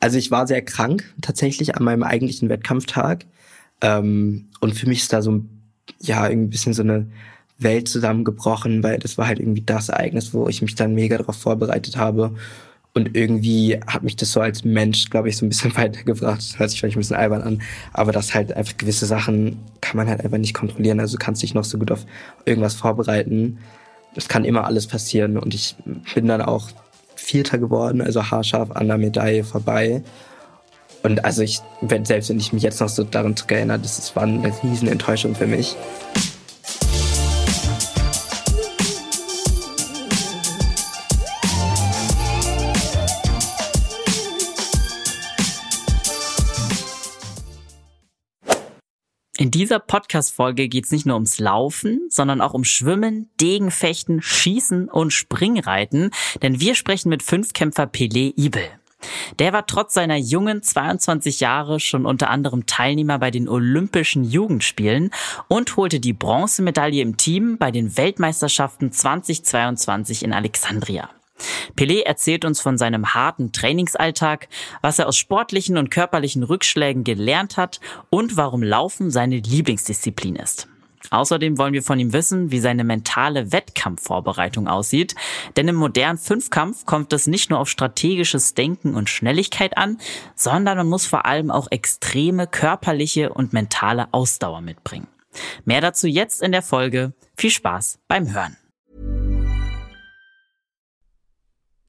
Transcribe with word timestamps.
Also 0.00 0.18
ich 0.18 0.30
war 0.30 0.46
sehr 0.46 0.62
krank 0.62 1.14
tatsächlich 1.22 1.76
an 1.76 1.84
meinem 1.84 2.02
eigentlichen 2.02 2.48
Wettkampftag. 2.48 3.26
Ähm, 3.80 4.48
und 4.60 4.74
für 4.74 4.88
mich 4.88 5.00
ist 5.00 5.12
da 5.12 5.22
so 5.22 5.42
ja, 6.00 6.28
irgendwie 6.28 6.48
ein 6.48 6.50
bisschen 6.50 6.74
so 6.74 6.82
eine 6.82 7.06
Welt 7.58 7.88
zusammengebrochen, 7.88 8.82
weil 8.82 8.98
das 8.98 9.16
war 9.16 9.26
halt 9.26 9.40
irgendwie 9.40 9.62
das 9.62 9.88
Ereignis, 9.88 10.34
wo 10.34 10.48
ich 10.48 10.62
mich 10.62 10.74
dann 10.74 10.94
mega 10.94 11.16
darauf 11.16 11.36
vorbereitet 11.36 11.96
habe. 11.96 12.34
Und 12.92 13.14
irgendwie 13.14 13.78
hat 13.86 14.02
mich 14.02 14.16
das 14.16 14.32
so 14.32 14.40
als 14.40 14.64
Mensch, 14.64 15.10
glaube 15.10 15.28
ich, 15.28 15.36
so 15.36 15.44
ein 15.44 15.50
bisschen 15.50 15.76
weitergebracht. 15.76 16.38
Das 16.38 16.58
hört 16.58 16.70
sich 16.70 16.80
vielleicht 16.80 16.96
ein 16.96 17.00
bisschen 17.00 17.16
albern 17.16 17.42
an, 17.42 17.62
aber 17.92 18.12
das 18.12 18.34
halt 18.34 18.52
einfach 18.52 18.76
gewisse 18.76 19.06
Sachen 19.06 19.58
kann 19.80 19.96
man 19.96 20.08
halt 20.08 20.22
einfach 20.24 20.38
nicht 20.38 20.54
kontrollieren. 20.54 21.00
Also 21.00 21.16
du 21.16 21.24
kannst 21.24 21.42
dich 21.42 21.54
noch 21.54 21.64
so 21.64 21.78
gut 21.78 21.90
auf 21.90 22.06
irgendwas 22.44 22.74
vorbereiten. 22.74 23.58
Das 24.14 24.28
kann 24.28 24.44
immer 24.44 24.64
alles 24.64 24.86
passieren. 24.86 25.36
Und 25.36 25.54
ich 25.54 25.76
bin 26.14 26.26
dann 26.26 26.40
auch 26.40 26.70
Vierter 27.16 27.58
geworden, 27.58 28.00
also 28.00 28.30
haarscharf 28.30 28.70
an 28.72 28.88
der 28.88 28.98
Medaille 28.98 29.44
vorbei. 29.44 30.02
Und 31.02 31.24
also 31.24 31.42
ich, 31.42 31.60
selbst 32.04 32.30
wenn 32.30 32.38
ich 32.38 32.52
mich 32.52 32.62
jetzt 32.62 32.80
noch 32.80 32.88
so 32.88 33.04
daran 33.04 33.34
erinnere, 33.48 33.78
das, 33.78 33.96
das 33.96 34.16
war 34.16 34.24
eine 34.24 34.52
riesen 34.62 34.88
Enttäuschung 34.88 35.34
für 35.34 35.46
mich. 35.46 35.76
In 49.38 49.50
dieser 49.50 49.80
Podcast-Folge 49.80 50.66
geht 50.68 50.86
es 50.86 50.90
nicht 50.92 51.04
nur 51.04 51.16
ums 51.16 51.38
Laufen, 51.38 52.00
sondern 52.08 52.40
auch 52.40 52.54
um 52.54 52.64
Schwimmen, 52.64 53.28
Degenfechten, 53.38 54.22
Schießen 54.22 54.88
und 54.88 55.12
Springreiten, 55.12 56.10
denn 56.40 56.58
wir 56.58 56.74
sprechen 56.74 57.10
mit 57.10 57.22
Fünfkämpfer 57.22 57.84
Pelé 57.84 58.32
Ibel. 58.38 58.64
Der 59.38 59.52
war 59.52 59.66
trotz 59.66 59.92
seiner 59.92 60.16
jungen 60.16 60.62
22 60.62 61.40
Jahre 61.40 61.80
schon 61.80 62.06
unter 62.06 62.30
anderem 62.30 62.64
Teilnehmer 62.64 63.18
bei 63.18 63.30
den 63.30 63.46
Olympischen 63.46 64.24
Jugendspielen 64.24 65.10
und 65.48 65.76
holte 65.76 66.00
die 66.00 66.14
Bronzemedaille 66.14 67.02
im 67.02 67.18
Team 67.18 67.58
bei 67.58 67.70
den 67.70 67.94
Weltmeisterschaften 67.98 68.90
2022 68.90 70.24
in 70.24 70.32
Alexandria. 70.32 71.10
Pelé 71.76 72.02
erzählt 72.02 72.44
uns 72.44 72.60
von 72.60 72.78
seinem 72.78 73.14
harten 73.14 73.52
Trainingsalltag, 73.52 74.48
was 74.82 74.98
er 74.98 75.08
aus 75.08 75.16
sportlichen 75.16 75.76
und 75.76 75.90
körperlichen 75.90 76.42
Rückschlägen 76.42 77.04
gelernt 77.04 77.56
hat 77.56 77.80
und 78.10 78.36
warum 78.36 78.62
Laufen 78.62 79.10
seine 79.10 79.36
Lieblingsdisziplin 79.38 80.36
ist. 80.36 80.68
Außerdem 81.10 81.58
wollen 81.58 81.72
wir 81.72 81.82
von 81.82 82.00
ihm 82.00 82.12
wissen, 82.12 82.50
wie 82.50 82.58
seine 82.58 82.84
mentale 82.84 83.52
Wettkampfvorbereitung 83.52 84.66
aussieht, 84.66 85.14
denn 85.56 85.68
im 85.68 85.76
modernen 85.76 86.18
Fünfkampf 86.18 86.84
kommt 86.84 87.12
es 87.12 87.26
nicht 87.26 87.50
nur 87.50 87.60
auf 87.60 87.68
strategisches 87.68 88.54
Denken 88.54 88.94
und 88.94 89.08
Schnelligkeit 89.08 89.76
an, 89.76 89.98
sondern 90.34 90.78
man 90.78 90.88
muss 90.88 91.06
vor 91.06 91.26
allem 91.26 91.50
auch 91.50 91.68
extreme 91.70 92.46
körperliche 92.46 93.32
und 93.32 93.52
mentale 93.52 94.08
Ausdauer 94.12 94.60
mitbringen. 94.60 95.06
Mehr 95.64 95.80
dazu 95.80 96.06
jetzt 96.06 96.42
in 96.42 96.52
der 96.52 96.62
Folge. 96.62 97.12
Viel 97.36 97.50
Spaß 97.50 97.98
beim 98.08 98.32
Hören. 98.32 98.56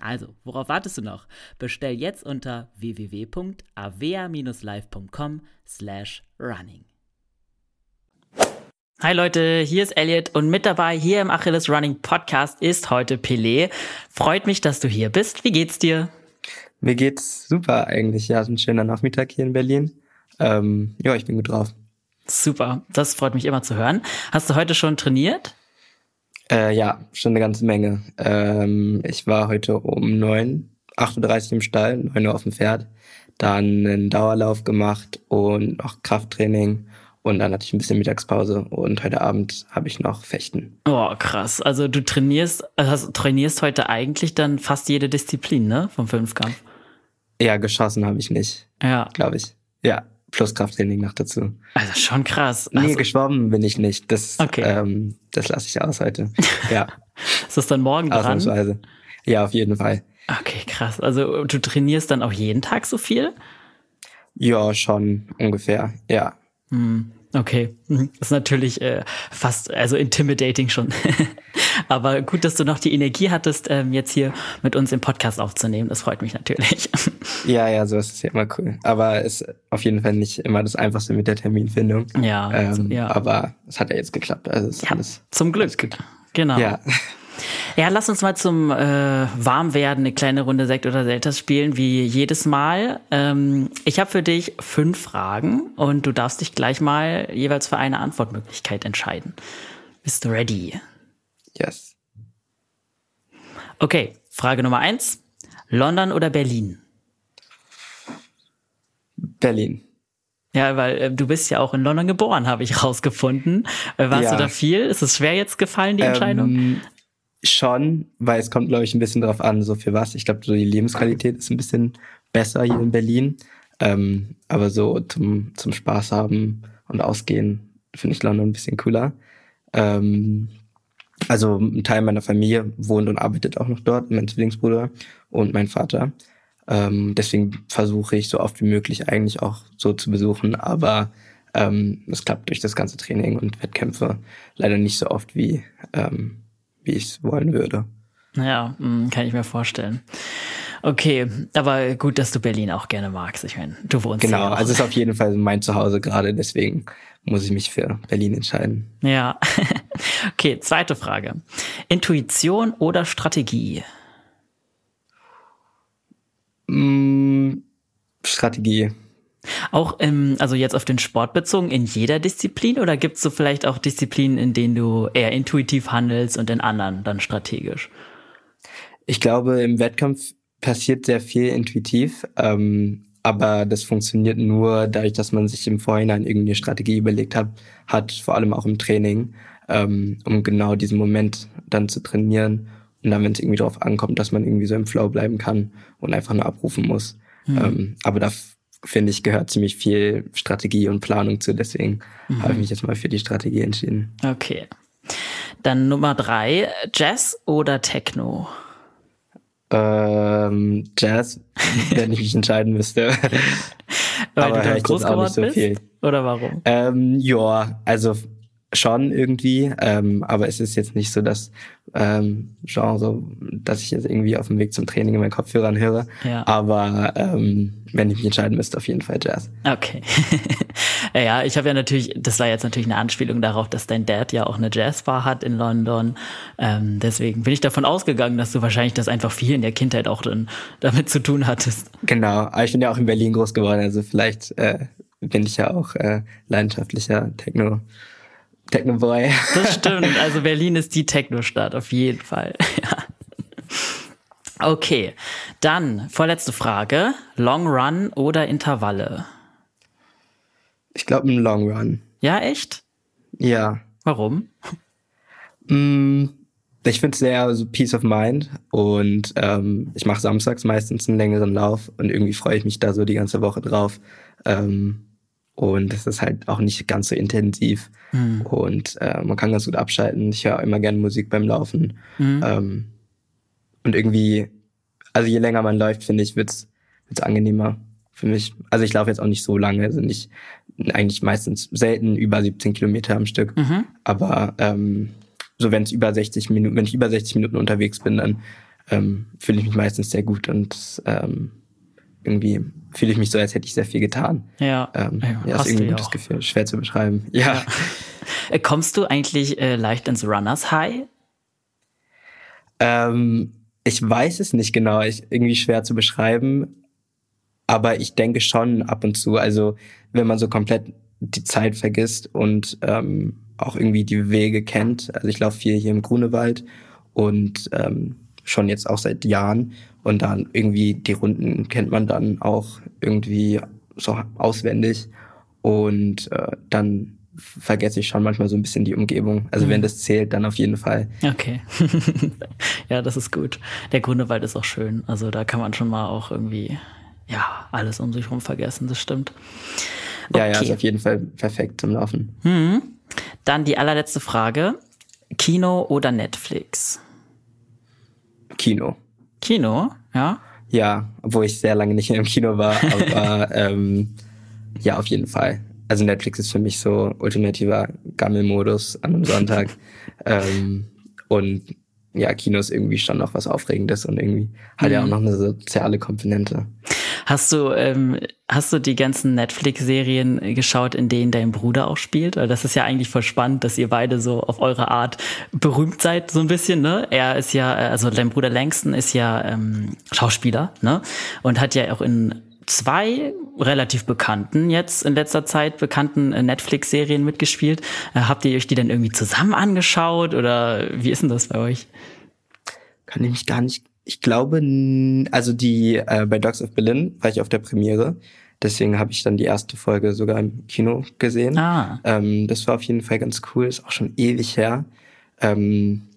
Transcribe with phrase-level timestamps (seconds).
[0.00, 1.26] Also, worauf wartest du noch?
[1.58, 6.84] Bestell jetzt unter www.avea-live.com slash running.
[9.02, 13.16] Hi Leute, hier ist Elliot und mit dabei hier im Achilles Running Podcast ist heute
[13.16, 13.70] Pelé.
[14.10, 15.42] Freut mich, dass du hier bist.
[15.42, 16.10] Wie geht's dir?
[16.82, 18.28] Mir geht's super eigentlich.
[18.28, 19.92] Ja, ein schöner Nachmittag hier in Berlin.
[20.38, 21.72] Ähm, ja, ich bin gut drauf.
[22.26, 24.02] Super, das freut mich immer zu hören.
[24.32, 25.54] Hast du heute schon trainiert?
[26.50, 28.02] Äh, ja, schon eine ganze Menge.
[28.18, 32.86] Ähm, ich war heute um neun, 8.30 Uhr im Stall, 9 Uhr auf dem Pferd,
[33.38, 36.86] dann einen Dauerlauf gemacht und noch Krafttraining
[37.22, 40.78] und dann hatte ich ein bisschen Mittagspause und heute Abend habe ich noch Fechten.
[40.88, 41.60] Oh, krass.
[41.60, 45.88] Also du trainierst, also trainierst heute eigentlich dann fast jede Disziplin, ne?
[45.94, 46.62] Vom Fünfkampf.
[47.40, 48.66] Ja, geschossen habe ich nicht.
[48.82, 49.08] Ja.
[49.14, 49.54] Glaube ich.
[49.82, 51.52] Ja plus Krafttraining noch dazu.
[51.74, 52.68] Also schon krass.
[52.72, 54.10] Nee, also, geschwommen bin ich nicht.
[54.10, 54.62] Das, okay.
[54.64, 56.30] ähm, das lasse ich aus heute.
[56.70, 56.88] Ja.
[57.46, 58.20] ist das dann morgen dran?
[58.20, 58.78] Ausnahmsweise.
[59.26, 60.02] Ja, auf jeden Fall.
[60.40, 61.00] Okay, krass.
[61.00, 63.34] Also du trainierst dann auch jeden Tag so viel?
[64.34, 66.38] Ja, schon ungefähr, ja.
[66.70, 67.12] Hm.
[67.32, 68.10] Okay, mhm.
[68.18, 70.88] das ist natürlich äh, fast, also intimidating schon.
[71.88, 74.32] Aber gut, dass du noch die Energie hattest, ähm, jetzt hier
[74.62, 75.88] mit uns im Podcast aufzunehmen.
[75.88, 76.90] Das freut mich natürlich.
[77.46, 78.78] ja, ja, so ist es ja immer cool.
[78.82, 82.06] Aber es ist auf jeden Fall nicht immer das Einfachste mit der Terminfindung.
[82.20, 83.14] Ja, ähm, also, ja.
[83.14, 84.48] Aber es hat ja jetzt geklappt.
[84.48, 85.70] Also es ja, alles, zum Glück.
[85.82, 85.98] Alles
[86.32, 86.58] genau.
[86.58, 86.80] Ja.
[87.76, 92.02] Ja, lass uns mal zum äh, Warmwerden eine kleine Runde Sekt oder Selters spielen, wie
[92.02, 93.00] jedes Mal.
[93.10, 97.78] Ähm, ich habe für dich fünf Fragen und du darfst dich gleich mal jeweils für
[97.78, 99.34] eine Antwortmöglichkeit entscheiden.
[100.02, 100.80] Bist du ready?
[101.58, 101.96] Yes.
[103.78, 105.22] Okay, Frage Nummer eins.
[105.68, 106.78] London oder Berlin?
[109.16, 109.82] Berlin.
[110.54, 113.66] Ja, weil äh, du bist ja auch in London geboren, habe ich rausgefunden.
[113.96, 114.32] Äh, warst ja.
[114.32, 114.80] du da viel?
[114.80, 116.50] Ist es schwer jetzt gefallen, die Entscheidung?
[116.50, 116.80] Ähm,
[117.42, 120.14] schon, weil es kommt, glaube ich, ein bisschen drauf an, so für was.
[120.14, 121.94] Ich glaube, so die Lebensqualität ist ein bisschen
[122.32, 123.36] besser hier in Berlin.
[123.78, 129.12] Ähm, aber so zum, zum Spaß haben und ausgehen finde ich London ein bisschen cooler.
[129.72, 130.48] Ähm,
[131.28, 134.90] also ein Teil meiner Familie wohnt und arbeitet auch noch dort, mein Zwillingsbruder
[135.30, 136.12] und mein Vater.
[136.68, 141.10] Ähm, deswegen versuche ich so oft wie möglich eigentlich auch so zu besuchen, aber
[141.54, 144.18] ähm, es klappt durch das ganze Training und Wettkämpfe
[144.56, 146.36] leider nicht so oft, wie, ähm,
[146.84, 147.84] wie ich es wollen würde.
[148.36, 150.00] Ja, mm, kann ich mir vorstellen.
[150.82, 153.44] Okay, aber gut, dass du Berlin auch gerne magst.
[153.44, 154.56] Ich meine, du wohnst Genau, ja auch.
[154.56, 156.86] also es ist auf jeden Fall mein Zuhause gerade, deswegen
[157.24, 158.86] muss ich mich für Berlin entscheiden.
[159.02, 159.38] Ja.
[160.32, 161.34] okay, zweite Frage.
[161.88, 163.84] Intuition oder Strategie?
[166.66, 167.58] Mm,
[168.24, 168.90] Strategie.
[169.70, 173.30] Auch im, also jetzt auf den Sport bezogen, in jeder Disziplin oder gibt es so
[173.30, 177.90] vielleicht auch Disziplinen, in denen du eher intuitiv handelst und in anderen dann strategisch?
[179.06, 185.32] Ich glaube, im Wettkampf passiert sehr viel intuitiv, ähm, aber das funktioniert nur dadurch, dass
[185.32, 187.48] man sich im Vorhinein irgendwie eine Strategie überlegt hat,
[187.86, 189.34] hat vor allem auch im Training,
[189.68, 192.68] ähm, um genau diesen Moment dann zu trainieren
[193.02, 195.72] und dann, wenn es irgendwie darauf ankommt, dass man irgendwie so im Flow bleiben kann
[195.98, 197.18] und einfach nur abrufen muss.
[197.46, 197.58] Mhm.
[197.58, 198.30] Ähm, aber da
[198.84, 201.54] finde ich, gehört ziemlich viel Strategie und Planung zu.
[201.54, 202.42] Deswegen mhm.
[202.42, 204.12] habe ich mich jetzt mal für die Strategie entschieden.
[204.24, 204.66] Okay.
[205.62, 208.48] Dann Nummer drei, Jazz oder Techno?
[209.72, 211.40] Ähm, Jazz,
[211.94, 213.12] wenn ich mich entscheiden müsste.
[214.34, 215.54] Weil Aber du da groß geworden so bist?
[215.54, 215.78] Viel.
[216.02, 216.62] Oder warum?
[216.64, 218.14] Ähm, ja, also
[218.72, 221.50] schon irgendwie, ähm, aber es ist jetzt nicht so das
[221.92, 226.06] ähm, Genre, dass ich jetzt irgendwie auf dem Weg zum Training in meinen Kopfhörern höre.
[226.24, 226.46] Ja.
[226.46, 229.50] Aber ähm, wenn ich mich entscheiden müsste, auf jeden Fall Jazz.
[229.64, 230.02] Okay.
[231.14, 234.32] ja, ich habe ja natürlich, das war jetzt natürlich eine Anspielung darauf, dass dein Dad
[234.32, 236.16] ja auch eine Jazzbar hat in London.
[236.58, 240.06] Ähm, deswegen bin ich davon ausgegangen, dass du wahrscheinlich das einfach viel in der Kindheit
[240.06, 241.90] auch dann damit zu tun hattest.
[242.04, 244.86] Genau, aber ich bin ja auch in Berlin groß geworden, also vielleicht äh,
[245.20, 247.80] bin ich ja auch äh, leidenschaftlicher Techno.
[248.70, 249.30] Techno-Boy.
[249.54, 250.18] Das stimmt.
[250.18, 252.54] Also Berlin ist die Techno-Stadt, auf jeden Fall.
[252.82, 252.96] ja.
[254.62, 255.14] Okay,
[255.60, 257.14] dann vorletzte Frage.
[257.36, 259.24] Long Run oder Intervalle?
[260.92, 262.02] Ich glaube ein Long Run.
[262.20, 262.82] Ja, echt?
[263.38, 263.80] Ja.
[264.04, 264.48] Warum?
[265.66, 266.26] Mm,
[266.84, 271.18] ich finde es sehr so Peace of Mind und ähm, ich mache samstags meistens einen
[271.18, 274.00] längeren Lauf und irgendwie freue ich mich da so die ganze Woche drauf.
[274.44, 275.09] Ähm,
[275.60, 277.90] und es ist halt auch nicht ganz so intensiv.
[278.12, 278.40] Mhm.
[278.46, 280.30] Und äh, man kann ganz gut abschalten.
[280.30, 281.98] Ich höre immer gerne Musik beim Laufen.
[282.16, 282.42] Mhm.
[282.42, 282.84] Ähm,
[283.84, 284.48] und irgendwie,
[285.12, 286.66] also je länger man läuft, finde ich, wird's
[287.08, 287.78] wird's angenehmer
[288.10, 288.54] für mich.
[288.70, 290.30] Also ich laufe jetzt auch nicht so lange, also nicht
[290.94, 293.54] eigentlich meistens selten über 17 Kilometer am Stück.
[293.54, 293.84] Mhm.
[294.02, 295.10] Aber ähm,
[295.58, 298.38] so wenn es über 60 Minuten, wenn ich über 60 Minuten unterwegs bin, dann
[298.90, 301.50] ähm, fühle ich mich meistens sehr gut und ähm,
[302.22, 302.60] irgendwie
[302.92, 304.44] fühle ich mich so, als hätte ich sehr viel getan.
[304.58, 306.10] Ja, ähm, ja, ist irgendwie ein gutes auch.
[306.10, 307.26] Gefühl, schwer zu beschreiben.
[307.32, 307.54] Ja.
[307.54, 307.66] ja.
[308.50, 311.06] Äh, kommst du eigentlich äh, leicht ins Runners High?
[312.78, 316.84] Ähm, ich weiß es nicht genau, ich, irgendwie schwer zu beschreiben,
[317.66, 319.36] aber ich denke schon ab und zu.
[319.36, 319.76] Also
[320.12, 325.14] wenn man so komplett die Zeit vergisst und ähm, auch irgendwie die Wege kennt.
[325.14, 326.64] Also ich laufe viel hier im Grunewald
[327.12, 329.72] und ähm, schon jetzt auch seit Jahren
[330.02, 333.60] und dann irgendwie die Runden kennt man dann auch irgendwie
[333.96, 335.08] so auswendig.
[335.62, 339.48] Und äh, dann vergesse ich schon manchmal so ein bisschen die Umgebung.
[339.50, 339.70] Also mhm.
[339.70, 341.08] wenn das zählt, dann auf jeden Fall.
[341.22, 341.60] Okay.
[342.88, 343.58] ja, das ist gut.
[343.92, 345.04] Der Grünewald ist auch schön.
[345.06, 346.78] Also da kann man schon mal auch irgendwie,
[347.28, 349.32] ja, alles um sich herum vergessen, das stimmt.
[350.30, 350.38] Okay.
[350.38, 352.34] Ja, ja, ist auf jeden Fall perfekt zum Laufen.
[352.42, 352.82] Mhm.
[353.44, 354.78] Dann die allerletzte Frage.
[355.38, 357.00] Kino oder Netflix?
[358.60, 358.94] Kino.
[359.40, 360.38] Kino, ja?
[360.68, 364.10] Ja, obwohl ich sehr lange nicht im Kino war, aber ähm,
[364.80, 365.60] ja, auf jeden Fall.
[365.88, 367.88] Also Netflix ist für mich so ultimativer
[368.18, 369.70] Gammelmodus an einem Sonntag.
[370.26, 370.84] ähm,
[371.28, 371.74] und
[372.12, 374.92] ja, Kino ist irgendwie schon noch was Aufregendes und irgendwie hat mhm.
[374.92, 375.10] ja auch mhm.
[375.10, 376.66] noch eine soziale Komponente.
[377.26, 378.18] Hast du, ähm,
[378.50, 382.36] hast du die ganzen Netflix-Serien geschaut, in denen dein Bruder auch spielt?
[382.36, 385.16] Weil das ist ja eigentlich voll spannend, dass ihr beide so auf eure Art
[385.52, 387.06] berühmt seid, so ein bisschen, ne?
[387.10, 391.02] Er ist ja, also dein Bruder Langston ist ja ähm, Schauspieler, ne?
[391.42, 397.24] Und hat ja auch in zwei relativ bekannten, jetzt in letzter Zeit bekannten äh, Netflix-Serien
[397.24, 397.82] mitgespielt.
[398.14, 401.58] Äh, habt ihr euch die dann irgendwie zusammen angeschaut oder wie ist denn das bei
[401.58, 401.86] euch?
[403.06, 404.60] Kann ich mich gar nicht ich glaube,
[405.30, 408.16] also die äh, bei Dogs of Berlin war ich auf der Premiere.
[408.60, 411.56] Deswegen habe ich dann die erste Folge sogar im Kino gesehen.
[411.56, 412.00] Ah.
[412.02, 414.84] Ähm, das war auf jeden Fall ganz cool, ist auch schon ewig her.
[415.40, 416.08] Ähm,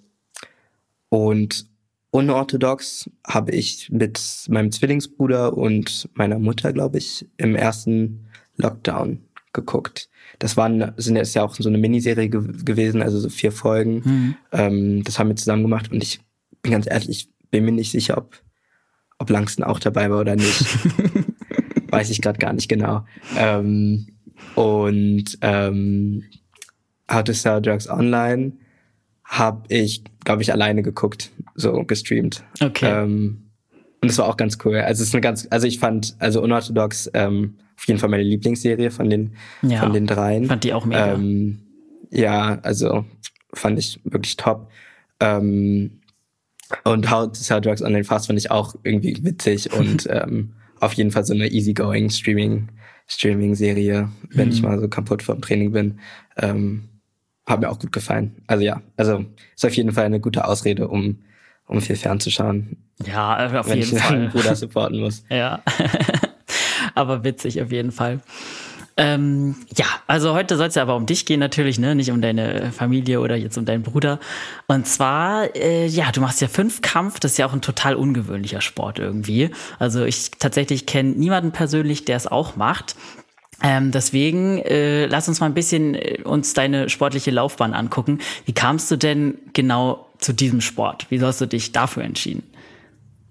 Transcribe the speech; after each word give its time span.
Und 1.09 1.67
unorthodox 2.09 3.07
habe 3.27 3.51
ich 3.51 3.91
mit 3.91 4.19
meinem 4.49 4.71
Zwillingsbruder 4.71 5.55
und 5.55 6.09
meiner 6.15 6.39
Mutter, 6.39 6.73
glaube 6.73 6.97
ich, 6.97 7.27
im 7.37 7.55
ersten 7.55 8.25
Lockdown 8.57 9.19
geguckt. 9.53 10.09
Das 10.39 10.57
waren, 10.57 10.93
sind 10.97 11.15
jetzt 11.15 11.35
ja 11.35 11.43
auch 11.43 11.53
so 11.53 11.69
eine 11.69 11.77
Miniserie 11.77 12.29
ge 12.29 12.41
gewesen, 12.65 13.03
also 13.03 13.19
so 13.19 13.29
vier 13.29 13.51
Folgen. 13.51 14.01
Mhm. 14.03 14.35
Ähm, 14.51 15.03
das 15.03 15.19
haben 15.19 15.29
wir 15.29 15.35
zusammen 15.35 15.61
gemacht 15.61 15.91
und 15.91 16.01
ich 16.01 16.19
bin 16.63 16.71
ganz 16.71 16.87
ehrlich, 16.87 17.09
ich 17.09 17.32
bin 17.53 17.65
mir 17.65 17.71
nicht 17.71 17.91
sicher, 17.91 18.17
ob, 18.17 18.35
ob 19.19 19.29
Langston 19.29 19.63
auch 19.63 19.79
dabei 19.79 20.09
war 20.09 20.19
oder 20.19 20.35
nicht. 20.35 20.65
Weiß 21.91 22.09
ich 22.09 22.19
gerade 22.19 22.39
gar 22.39 22.51
nicht 22.51 22.67
genau. 22.67 23.05
Ähm, 23.37 24.07
und 24.55 25.37
ähm, 25.41 26.23
How 27.11 27.23
to 27.23 27.31
Sell 27.31 27.61
Drugs 27.61 27.87
Online 27.87 28.53
habe 29.23 29.63
ich, 29.69 30.03
glaube 30.25 30.41
ich, 30.41 30.51
alleine 30.51 30.81
geguckt, 30.81 31.31
so 31.53 31.83
gestreamt. 31.83 32.43
Okay. 32.59 33.03
Ähm, 33.03 33.51
und 34.01 34.09
das 34.09 34.17
war 34.17 34.27
auch 34.27 34.37
ganz 34.37 34.57
cool. 34.65 34.77
Also 34.77 35.03
es 35.03 35.09
ist 35.09 35.15
eine 35.15 35.21
ganz, 35.21 35.47
also 35.51 35.67
ich 35.67 35.77
fand, 35.77 36.15
also 36.17 36.41
unorthodox 36.41 37.09
ähm, 37.13 37.59
auf 37.77 37.87
jeden 37.87 37.99
Fall 37.99 38.09
meine 38.09 38.23
Lieblingsserie 38.23 38.89
von 38.89 39.09
den 39.11 39.35
ja, 39.61 39.79
von 39.79 39.93
den 39.93 40.07
dreien. 40.07 40.45
Fand 40.45 40.63
die 40.63 40.73
auch 40.73 40.85
mega. 40.85 41.13
Ähm, 41.13 41.59
ja, 42.09 42.59
also 42.63 43.05
fand 43.53 43.77
ich 43.77 44.01
wirklich 44.03 44.37
top. 44.37 44.71
Ähm, 45.19 46.01
und 46.83 47.09
How 47.09 47.27
to 47.27 47.35
Sell 47.35 47.61
Drugs 47.61 47.81
Online 47.81 48.03
Fast 48.03 48.27
fand 48.27 48.39
ich 48.39 48.51
auch 48.51 48.75
irgendwie 48.83 49.17
witzig 49.23 49.71
und 49.77 50.07
ähm, 50.09 50.53
auf 50.79 50.93
jeden 50.93 51.11
Fall 51.11 51.25
so 51.25 51.33
eine 51.33 51.47
easygoing 51.47 52.09
Streaming 52.09 52.69
Streaming 53.07 53.53
Serie, 53.55 54.09
wenn 54.29 54.47
mhm. 54.47 54.53
ich 54.53 54.61
mal 54.61 54.79
so 54.79 54.87
kaputt 54.87 55.21
vom 55.21 55.41
Training 55.41 55.71
bin. 55.71 55.99
Ähm, 56.37 56.89
hat 57.45 57.59
mir 57.59 57.69
auch 57.69 57.79
gut 57.79 57.91
gefallen. 57.91 58.41
Also 58.47 58.63
ja, 58.63 58.81
also 58.95 59.25
ist 59.53 59.65
auf 59.65 59.75
jeden 59.75 59.91
Fall 59.91 60.05
eine 60.05 60.21
gute 60.21 60.45
Ausrede, 60.45 60.87
um 60.87 61.17
um 61.65 61.81
viel 61.81 61.95
fernzuschauen. 61.95 62.77
Ja, 63.05 63.47
auf 63.59 63.69
wenn 63.69 63.79
jeden 63.79 63.95
ich 63.95 64.03
Fall. 64.03 64.29
Bruder 64.29 64.55
supporten 64.55 64.99
muss. 64.99 65.23
ja. 65.29 65.61
aber 66.95 67.23
witzig 67.23 67.61
auf 67.61 67.71
jeden 67.71 67.91
Fall. 67.91 68.21
Ähm, 68.95 69.55
ja, 69.75 69.85
also 70.05 70.33
heute 70.33 70.55
soll 70.55 70.67
es 70.67 70.75
ja 70.75 70.83
aber 70.83 70.95
um 70.95 71.07
dich 71.07 71.25
gehen 71.25 71.39
natürlich, 71.39 71.79
ne? 71.79 71.95
Nicht 71.95 72.11
um 72.11 72.21
deine 72.21 72.71
Familie 72.71 73.21
oder 73.21 73.35
jetzt 73.35 73.57
um 73.57 73.65
deinen 73.65 73.81
Bruder. 73.81 74.19
Und 74.67 74.85
zwar, 74.87 75.55
äh, 75.55 75.87
ja, 75.87 76.11
du 76.11 76.21
machst 76.21 76.41
ja 76.41 76.47
Fünfkampf, 76.47 77.19
das 77.19 77.31
ist 77.31 77.37
ja 77.37 77.47
auch 77.47 77.53
ein 77.53 77.61
total 77.61 77.95
ungewöhnlicher 77.95 78.61
Sport 78.61 78.99
irgendwie. 78.99 79.49
Also 79.79 80.03
ich 80.03 80.31
tatsächlich 80.31 80.85
kenne 80.85 81.09
niemanden 81.11 81.51
persönlich, 81.51 82.05
der 82.05 82.17
es 82.17 82.27
auch 82.27 82.55
macht. 82.55 82.95
Ähm, 83.63 83.91
deswegen 83.91 84.59
äh, 84.59 85.05
lass 85.05 85.27
uns 85.27 85.39
mal 85.39 85.47
ein 85.47 85.53
bisschen 85.53 85.95
äh, 85.95 86.21
uns 86.23 86.53
deine 86.53 86.89
sportliche 86.89 87.31
Laufbahn 87.31 87.73
angucken. 87.73 88.19
Wie 88.45 88.53
kamst 88.53 88.91
du 88.91 88.97
denn 88.97 89.39
genau 89.53 90.07
zu 90.19 90.33
diesem 90.33 90.61
Sport? 90.61 91.07
Wie 91.09 91.21
hast 91.21 91.41
du 91.41 91.47
dich 91.47 91.71
dafür 91.71 92.03
entschieden? 92.03 92.43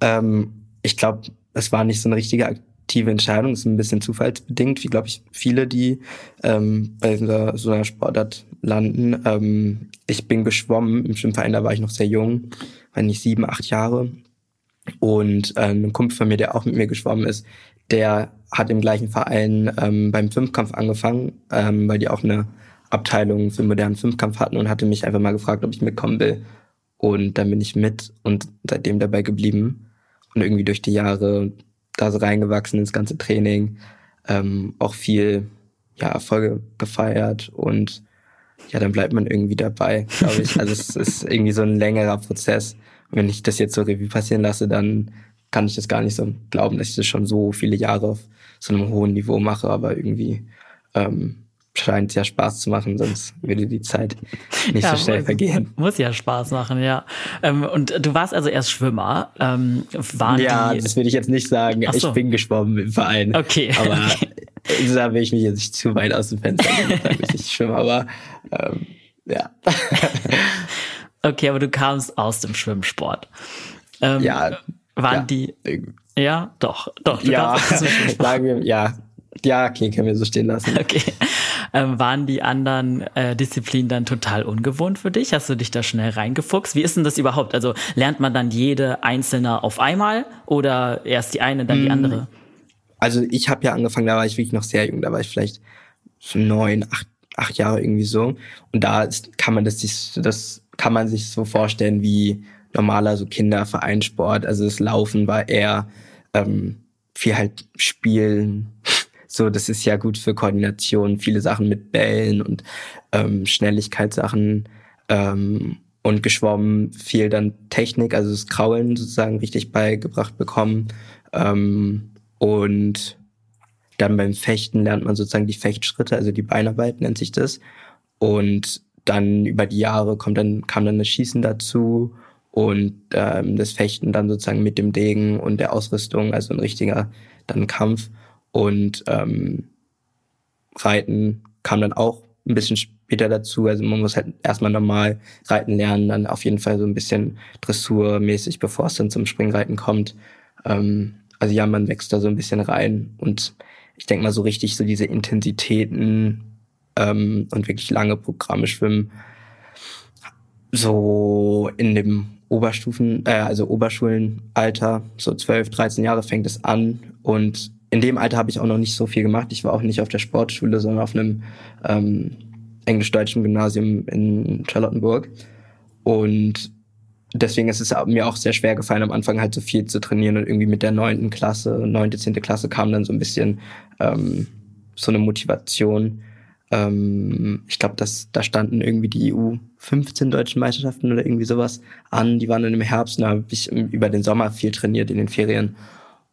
Ähm, 0.00 0.64
ich 0.83 0.97
glaube, 0.97 1.23
es 1.54 1.71
war 1.71 1.85
nicht 1.85 2.00
so 2.00 2.09
eine 2.09 2.16
richtige 2.16 2.47
aktive 2.92 3.11
Entscheidung, 3.11 3.54
ist 3.54 3.64
ein 3.64 3.78
bisschen 3.78 4.02
zufallsbedingt, 4.02 4.84
wie 4.84 4.88
glaube 4.88 5.08
ich 5.08 5.22
viele, 5.32 5.66
die 5.66 6.00
ähm, 6.42 6.99
bei 7.00 7.16
so 7.16 7.25
einer, 7.25 7.56
so 7.56 7.72
einer 7.72 7.84
Sportart 7.84 8.44
landen. 8.61 9.22
Ähm, 9.25 9.88
ich 10.06 10.28
bin 10.28 10.44
geschwommen 10.44 11.06
im 11.06 11.16
Schwimmverein, 11.16 11.54
da 11.54 11.64
war 11.64 11.72
ich 11.72 11.80
noch 11.80 11.88
sehr 11.88 12.06
jung, 12.06 12.50
war 12.92 13.02
nicht 13.02 13.22
sieben, 13.22 13.49
acht 13.49 13.64
Jahre. 13.64 14.11
Und 15.00 15.54
ähm, 15.56 15.87
ein 15.87 15.92
Kumpel 15.94 16.14
von 16.14 16.28
mir, 16.28 16.37
der 16.37 16.54
auch 16.54 16.66
mit 16.66 16.76
mir 16.76 16.87
geschwommen 16.87 17.25
ist, 17.25 17.46
der 17.90 18.30
hat 18.52 18.68
im 18.68 18.82
gleichen 18.82 19.08
Verein 19.08 19.72
ähm, 19.80 20.12
beim 20.12 20.30
Fünfkampf 20.30 20.75
angefangen, 20.75 21.32
ähm, 21.50 21.88
weil 21.88 21.99
die 21.99 22.08
auch 22.08 22.22
eine 22.22 22.46
Abteilung 22.90 23.52
für 23.52 23.62
modernen 23.62 23.96
Fünfkampf 23.96 24.38
hatten 24.38 24.58
und 24.58 24.68
hatte 24.68 24.84
mich 24.84 25.06
einfach 25.06 25.20
mal 25.20 25.32
gefragt, 25.32 25.64
ob 25.64 25.72
ich 25.72 25.80
mitkommen 25.80 26.20
will. 26.20 26.44
Und 26.99 27.38
dann 27.38 27.49
bin 27.49 27.62
ich 27.62 27.75
mit 27.75 28.12
und 28.22 28.49
seitdem 28.68 28.99
dabei 28.99 29.22
geblieben. 29.22 29.87
Und 30.34 30.42
irgendwie 30.42 30.64
durch 30.64 30.82
die 30.82 30.92
Jahre 30.92 31.52
da 31.96 32.11
so 32.11 32.18
reingewachsen 32.18 32.78
ins 32.78 32.92
ganze 32.92 33.18
Training, 33.18 33.78
ähm, 34.28 34.75
auch 34.78 34.94
viel 34.94 35.49
ja, 35.96 36.08
Erfolge 36.08 36.61
gefeiert 36.78 37.50
und 37.50 38.02
ja, 38.70 38.78
dann 38.78 38.92
bleibt 38.92 39.12
man 39.12 39.26
irgendwie 39.26 39.56
dabei, 39.56 40.06
glaube 40.18 40.42
ich. 40.42 40.58
Also 40.58 40.72
es 40.72 40.96
ist 40.96 41.25
irgendwie 41.28 41.52
so 41.52 41.62
ein 41.62 41.78
längerer 41.78 42.18
Prozess. 42.18 42.75
Und 43.11 43.18
wenn 43.18 43.28
ich 43.28 43.42
das 43.42 43.58
jetzt 43.58 43.75
so 43.75 43.82
Revue 43.82 44.08
passieren 44.08 44.42
lasse, 44.42 44.68
dann 44.68 45.11
kann 45.50 45.66
ich 45.66 45.75
das 45.75 45.88
gar 45.88 46.00
nicht 46.00 46.14
so 46.14 46.32
glauben, 46.50 46.78
dass 46.78 46.90
ich 46.90 46.96
das 46.96 47.06
schon 47.06 47.26
so 47.26 47.52
viele 47.52 47.76
Jahre 47.76 48.06
auf 48.06 48.20
so 48.58 48.75
einem 48.75 48.88
hohen 48.88 49.12
Niveau 49.12 49.38
mache, 49.38 49.68
aber 49.68 49.96
irgendwie 49.96 50.46
ähm, 50.94 51.42
scheint 51.75 52.14
ja 52.14 52.25
Spaß 52.25 52.61
zu 52.61 52.71
machen, 52.71 52.99
sonst 52.99 53.35
würde 53.41 53.67
die 53.67 53.81
Zeit 53.81 54.17
nicht 54.73 54.85
ja, 54.85 54.97
so 54.97 55.05
schnell 55.05 55.23
vergehen. 55.23 55.73
Muss 55.76 55.99
ja 55.99 56.12
Spaß 56.12 56.50
machen, 56.50 56.83
ja. 56.83 57.05
Ähm, 57.43 57.64
und 57.64 57.95
du 57.99 58.14
warst 58.14 58.35
also 58.35 58.49
erst 58.49 58.71
Schwimmer. 58.71 59.31
Ähm, 59.41 59.85
waren 59.93 60.41
ja, 60.41 60.75
die... 60.75 60.81
das 60.81 60.97
will 60.97 61.07
ich 61.07 61.14
jetzt 61.14 61.29
nicht 61.29 61.49
sagen. 61.49 61.85
So. 61.93 62.09
Ich 62.09 62.14
bin 62.14 62.31
geschwommen 62.31 62.79
im 62.79 62.93
Verein. 62.93 63.35
Okay. 63.35 63.73
Aber 63.79 63.93
okay. 64.64 64.95
da 64.95 65.12
will 65.14 65.23
ich 65.23 65.33
mich 65.33 65.43
jetzt 65.43 65.57
nicht 65.57 65.75
zu 65.75 65.95
weit 65.95 66.12
aus 66.12 66.29
dem 66.29 66.38
Fenster 66.38 66.69
sagen, 66.71 67.19
ich 67.23 67.33
nicht 67.33 67.52
schwimme, 67.52 67.76
aber 67.76 68.07
ähm, 68.50 68.87
ja. 69.25 69.50
okay, 71.23 71.49
aber 71.49 71.59
du 71.59 71.69
kamst 71.69 72.19
aus 72.19 72.41
dem 72.41 72.55
Schwimmsport. 72.55 73.29
Ähm, 74.00 74.23
ja. 74.23 74.59
Waren 74.95 75.14
ja, 75.14 75.23
die. 75.23 75.55
Ja, 76.19 76.55
doch, 76.59 76.88
doch. 77.02 77.23
ja, 77.23 77.57
sagen 78.19 78.45
wir, 78.45 78.62
ja, 78.62 78.93
ja, 79.45 79.67
okay, 79.67 79.91
können 79.91 80.07
wir 80.07 80.17
so 80.17 80.25
stehen 80.25 80.47
lassen. 80.47 80.76
Okay. 80.79 81.02
Ähm, 81.75 81.99
waren 81.99 82.26
die 82.26 82.43
anderen 82.43 83.00
äh, 83.14 83.35
Disziplinen 83.35 83.88
dann 83.88 84.05
total 84.05 84.43
ungewohnt 84.43 84.99
für 84.99 85.11
dich? 85.11 85.33
Hast 85.33 85.49
du 85.49 85.55
dich 85.55 85.71
da 85.71 85.83
schnell 85.83 86.11
reingefuchst? 86.11 86.75
Wie 86.75 86.83
ist 86.83 86.97
denn 86.97 87.05
das 87.05 87.17
überhaupt? 87.17 87.55
Also 87.55 87.75
lernt 87.95 88.21
man 88.21 88.35
dann 88.35 88.50
jede 88.50 89.02
einzelne 89.02 89.62
auf 89.62 89.81
einmal 89.81 90.26
oder 90.45 91.07
erst 91.07 91.33
die 91.33 91.41
eine, 91.41 91.64
dann 91.64 91.81
die 91.81 91.88
mm. 91.88 91.93
andere? 91.93 92.29
Also 92.99 93.23
ich 93.31 93.49
habe 93.49 93.64
ja 93.64 93.73
angefangen, 93.73 94.07
da 94.07 94.17
war 94.17 94.26
ich 94.26 94.37
wirklich 94.37 94.52
noch 94.52 94.62
sehr 94.62 94.87
jung, 94.87 95.00
da 95.00 95.11
war 95.11 95.21
ich 95.21 95.29
vielleicht 95.29 95.62
so 96.19 96.38
neun, 96.38 96.85
acht, 96.91 97.09
acht 97.37 97.57
Jahre 97.57 97.81
irgendwie 97.81 98.05
so. 98.05 98.37
Und 98.73 98.85
da 98.85 99.02
ist, 99.02 99.38
kann 99.38 99.55
man 99.55 99.64
das, 99.64 100.12
das 100.17 100.62
kann 100.76 100.93
man 100.93 101.09
sich 101.09 101.31
so 101.31 101.45
vorstellen 101.45 102.02
wie 102.02 102.45
normaler 102.75 103.17
so 103.17 103.26
Kindervereinssport. 103.26 104.47
Also 104.47 104.64
das 104.64 104.79
Laufen 104.79 105.26
war 105.26 105.49
eher 105.49 105.88
ähm, 106.35 106.83
viel 107.14 107.37
halt 107.37 107.67
Spielen, 107.76 108.69
so, 109.34 109.48
das 109.48 109.70
ist 109.70 109.86
ja 109.86 109.96
gut 109.96 110.18
für 110.18 110.34
Koordination, 110.34 111.18
viele 111.18 111.40
Sachen 111.40 111.66
mit 111.66 111.90
Bällen 111.90 112.42
und 112.42 112.62
ähm, 113.12 113.46
Schnelligkeitssachen 113.46 114.68
ähm, 115.08 115.78
und 116.02 116.22
geschwommen 116.22 116.92
viel 116.92 117.30
dann 117.30 117.54
Technik, 117.70 118.12
also 118.12 118.30
das 118.30 118.46
Kraulen 118.46 118.94
sozusagen 118.94 119.38
richtig 119.38 119.72
beigebracht 119.72 120.36
bekommen. 120.36 120.88
Ähm, 121.32 122.10
und 122.40 123.16
dann 123.96 124.18
beim 124.18 124.34
Fechten 124.34 124.84
lernt 124.84 125.04
man 125.04 125.16
sozusagen 125.16 125.46
die 125.46 125.54
Fechtschritte, 125.54 126.14
also 126.14 126.30
die 126.30 126.42
Beinarbeit 126.42 127.00
nennt 127.00 127.16
sich 127.16 127.32
das. 127.32 127.58
Und 128.18 128.82
dann 129.06 129.46
über 129.46 129.64
die 129.64 129.78
Jahre 129.78 130.18
kommt 130.18 130.36
dann, 130.36 130.66
kam 130.66 130.84
dann 130.84 130.98
das 130.98 131.08
Schießen 131.08 131.40
dazu 131.40 132.14
und 132.50 133.00
ähm, 133.14 133.56
das 133.56 133.72
Fechten 133.72 134.12
dann 134.12 134.28
sozusagen 134.28 134.62
mit 134.62 134.76
dem 134.76 134.92
Degen 134.92 135.40
und 135.40 135.56
der 135.58 135.72
Ausrüstung, 135.72 136.34
also 136.34 136.52
ein 136.52 136.60
richtiger 136.60 137.10
dann 137.46 137.66
Kampf. 137.66 138.10
Und 138.52 139.04
ähm, 139.09 139.68
Reiten 140.76 141.42
kam 141.62 141.80
dann 141.80 141.92
auch 141.92 142.23
ein 142.47 142.54
bisschen 142.54 142.76
später 142.76 143.28
dazu. 143.28 143.66
Also 143.66 143.85
man 143.85 144.00
muss 144.00 144.16
halt 144.16 144.35
erstmal 144.42 144.71
normal 144.71 145.21
reiten 145.47 145.76
lernen, 145.76 146.09
dann 146.09 146.26
auf 146.26 146.44
jeden 146.44 146.59
Fall 146.59 146.78
so 146.78 146.85
ein 146.85 146.94
bisschen 146.94 147.38
dressurmäßig, 147.61 148.59
bevor 148.59 148.87
es 148.87 148.94
dann 148.94 149.11
zum 149.11 149.26
Springreiten 149.26 149.76
kommt. 149.76 150.14
Ähm, 150.64 151.14
also 151.38 151.54
ja, 151.54 151.66
man 151.66 151.88
wächst 151.88 152.12
da 152.12 152.21
so 152.21 152.28
ein 152.28 152.37
bisschen 152.37 152.61
rein 152.61 153.14
und 153.18 153.54
ich 153.97 154.06
denke 154.06 154.23
mal 154.23 154.32
so 154.32 154.42
richtig 154.42 154.76
so 154.76 154.85
diese 154.85 155.04
Intensitäten 155.04 156.44
ähm, 156.97 157.49
und 157.52 157.68
wirklich 157.68 157.90
lange 157.90 158.16
Programme 158.16 158.66
schwimmen. 158.66 159.11
So 160.71 161.71
in 161.76 161.94
dem 161.94 162.26
Oberstufen, 162.49 163.25
äh, 163.26 163.32
also 163.32 163.68
Oberschulenalter, 163.68 165.02
so 165.18 165.35
12, 165.35 165.71
13 165.71 166.04
Jahre 166.04 166.23
fängt 166.23 166.47
es 166.47 166.64
an 166.64 167.00
und 167.23 167.73
in 167.92 168.00
dem 168.00 168.16
Alter 168.16 168.38
habe 168.38 168.49
ich 168.49 168.58
auch 168.58 168.66
noch 168.66 168.78
nicht 168.78 168.96
so 168.96 169.06
viel 169.06 169.22
gemacht. 169.22 169.49
Ich 169.50 169.64
war 169.64 169.75
auch 169.75 169.82
nicht 169.82 170.00
auf 170.00 170.08
der 170.08 170.18
Sportschule, 170.18 170.80
sondern 170.80 171.02
auf 171.02 171.14
einem 171.14 171.42
ähm, 171.84 172.30
englisch-deutschen 172.87 173.42
Gymnasium 173.42 174.06
in 174.08 174.64
Charlottenburg. 174.66 175.28
Und 176.02 176.72
deswegen 177.34 177.68
ist 177.68 177.80
es 177.80 177.94
mir 178.06 178.26
auch 178.26 178.37
sehr 178.37 178.54
schwer 178.54 178.76
gefallen, 178.76 179.02
am 179.02 179.12
Anfang 179.12 179.42
halt 179.42 179.54
so 179.54 179.61
viel 179.61 179.84
zu 179.84 180.00
trainieren 180.00 180.38
und 180.38 180.46
irgendwie 180.46 180.66
mit 180.66 180.82
der 180.82 180.90
neunten 180.90 181.28
Klasse, 181.28 181.87
neunte, 181.87 182.16
zehnte 182.16 182.40
Klasse 182.40 182.70
kam 182.70 182.92
dann 182.92 183.04
so 183.04 183.12
ein 183.12 183.18
bisschen 183.18 183.61
ähm, 184.00 184.46
so 184.96 185.12
eine 185.12 185.18
Motivation. 185.18 186.22
Ähm, 186.70 187.64
ich 187.68 187.78
glaube, 187.78 187.96
da 187.96 188.42
standen 188.42 188.80
irgendwie 188.80 189.08
die 189.08 189.34
EU 189.34 189.56
15 189.76 190.30
deutschen 190.30 190.61
Meisterschaften 190.61 191.12
oder 191.12 191.26
irgendwie 191.26 191.44
sowas 191.44 191.82
an. 192.08 192.38
Die 192.38 192.49
waren 192.49 192.62
dann 192.62 192.72
im 192.72 192.80
Herbst 192.80 193.18
und 193.18 193.25
da 193.25 193.28
habe 193.28 193.44
ich 193.50 193.70
über 193.70 194.08
den 194.08 194.22
Sommer 194.22 194.50
viel 194.50 194.70
trainiert 194.70 195.11
in 195.11 195.18
den 195.18 195.28
Ferien 195.28 195.76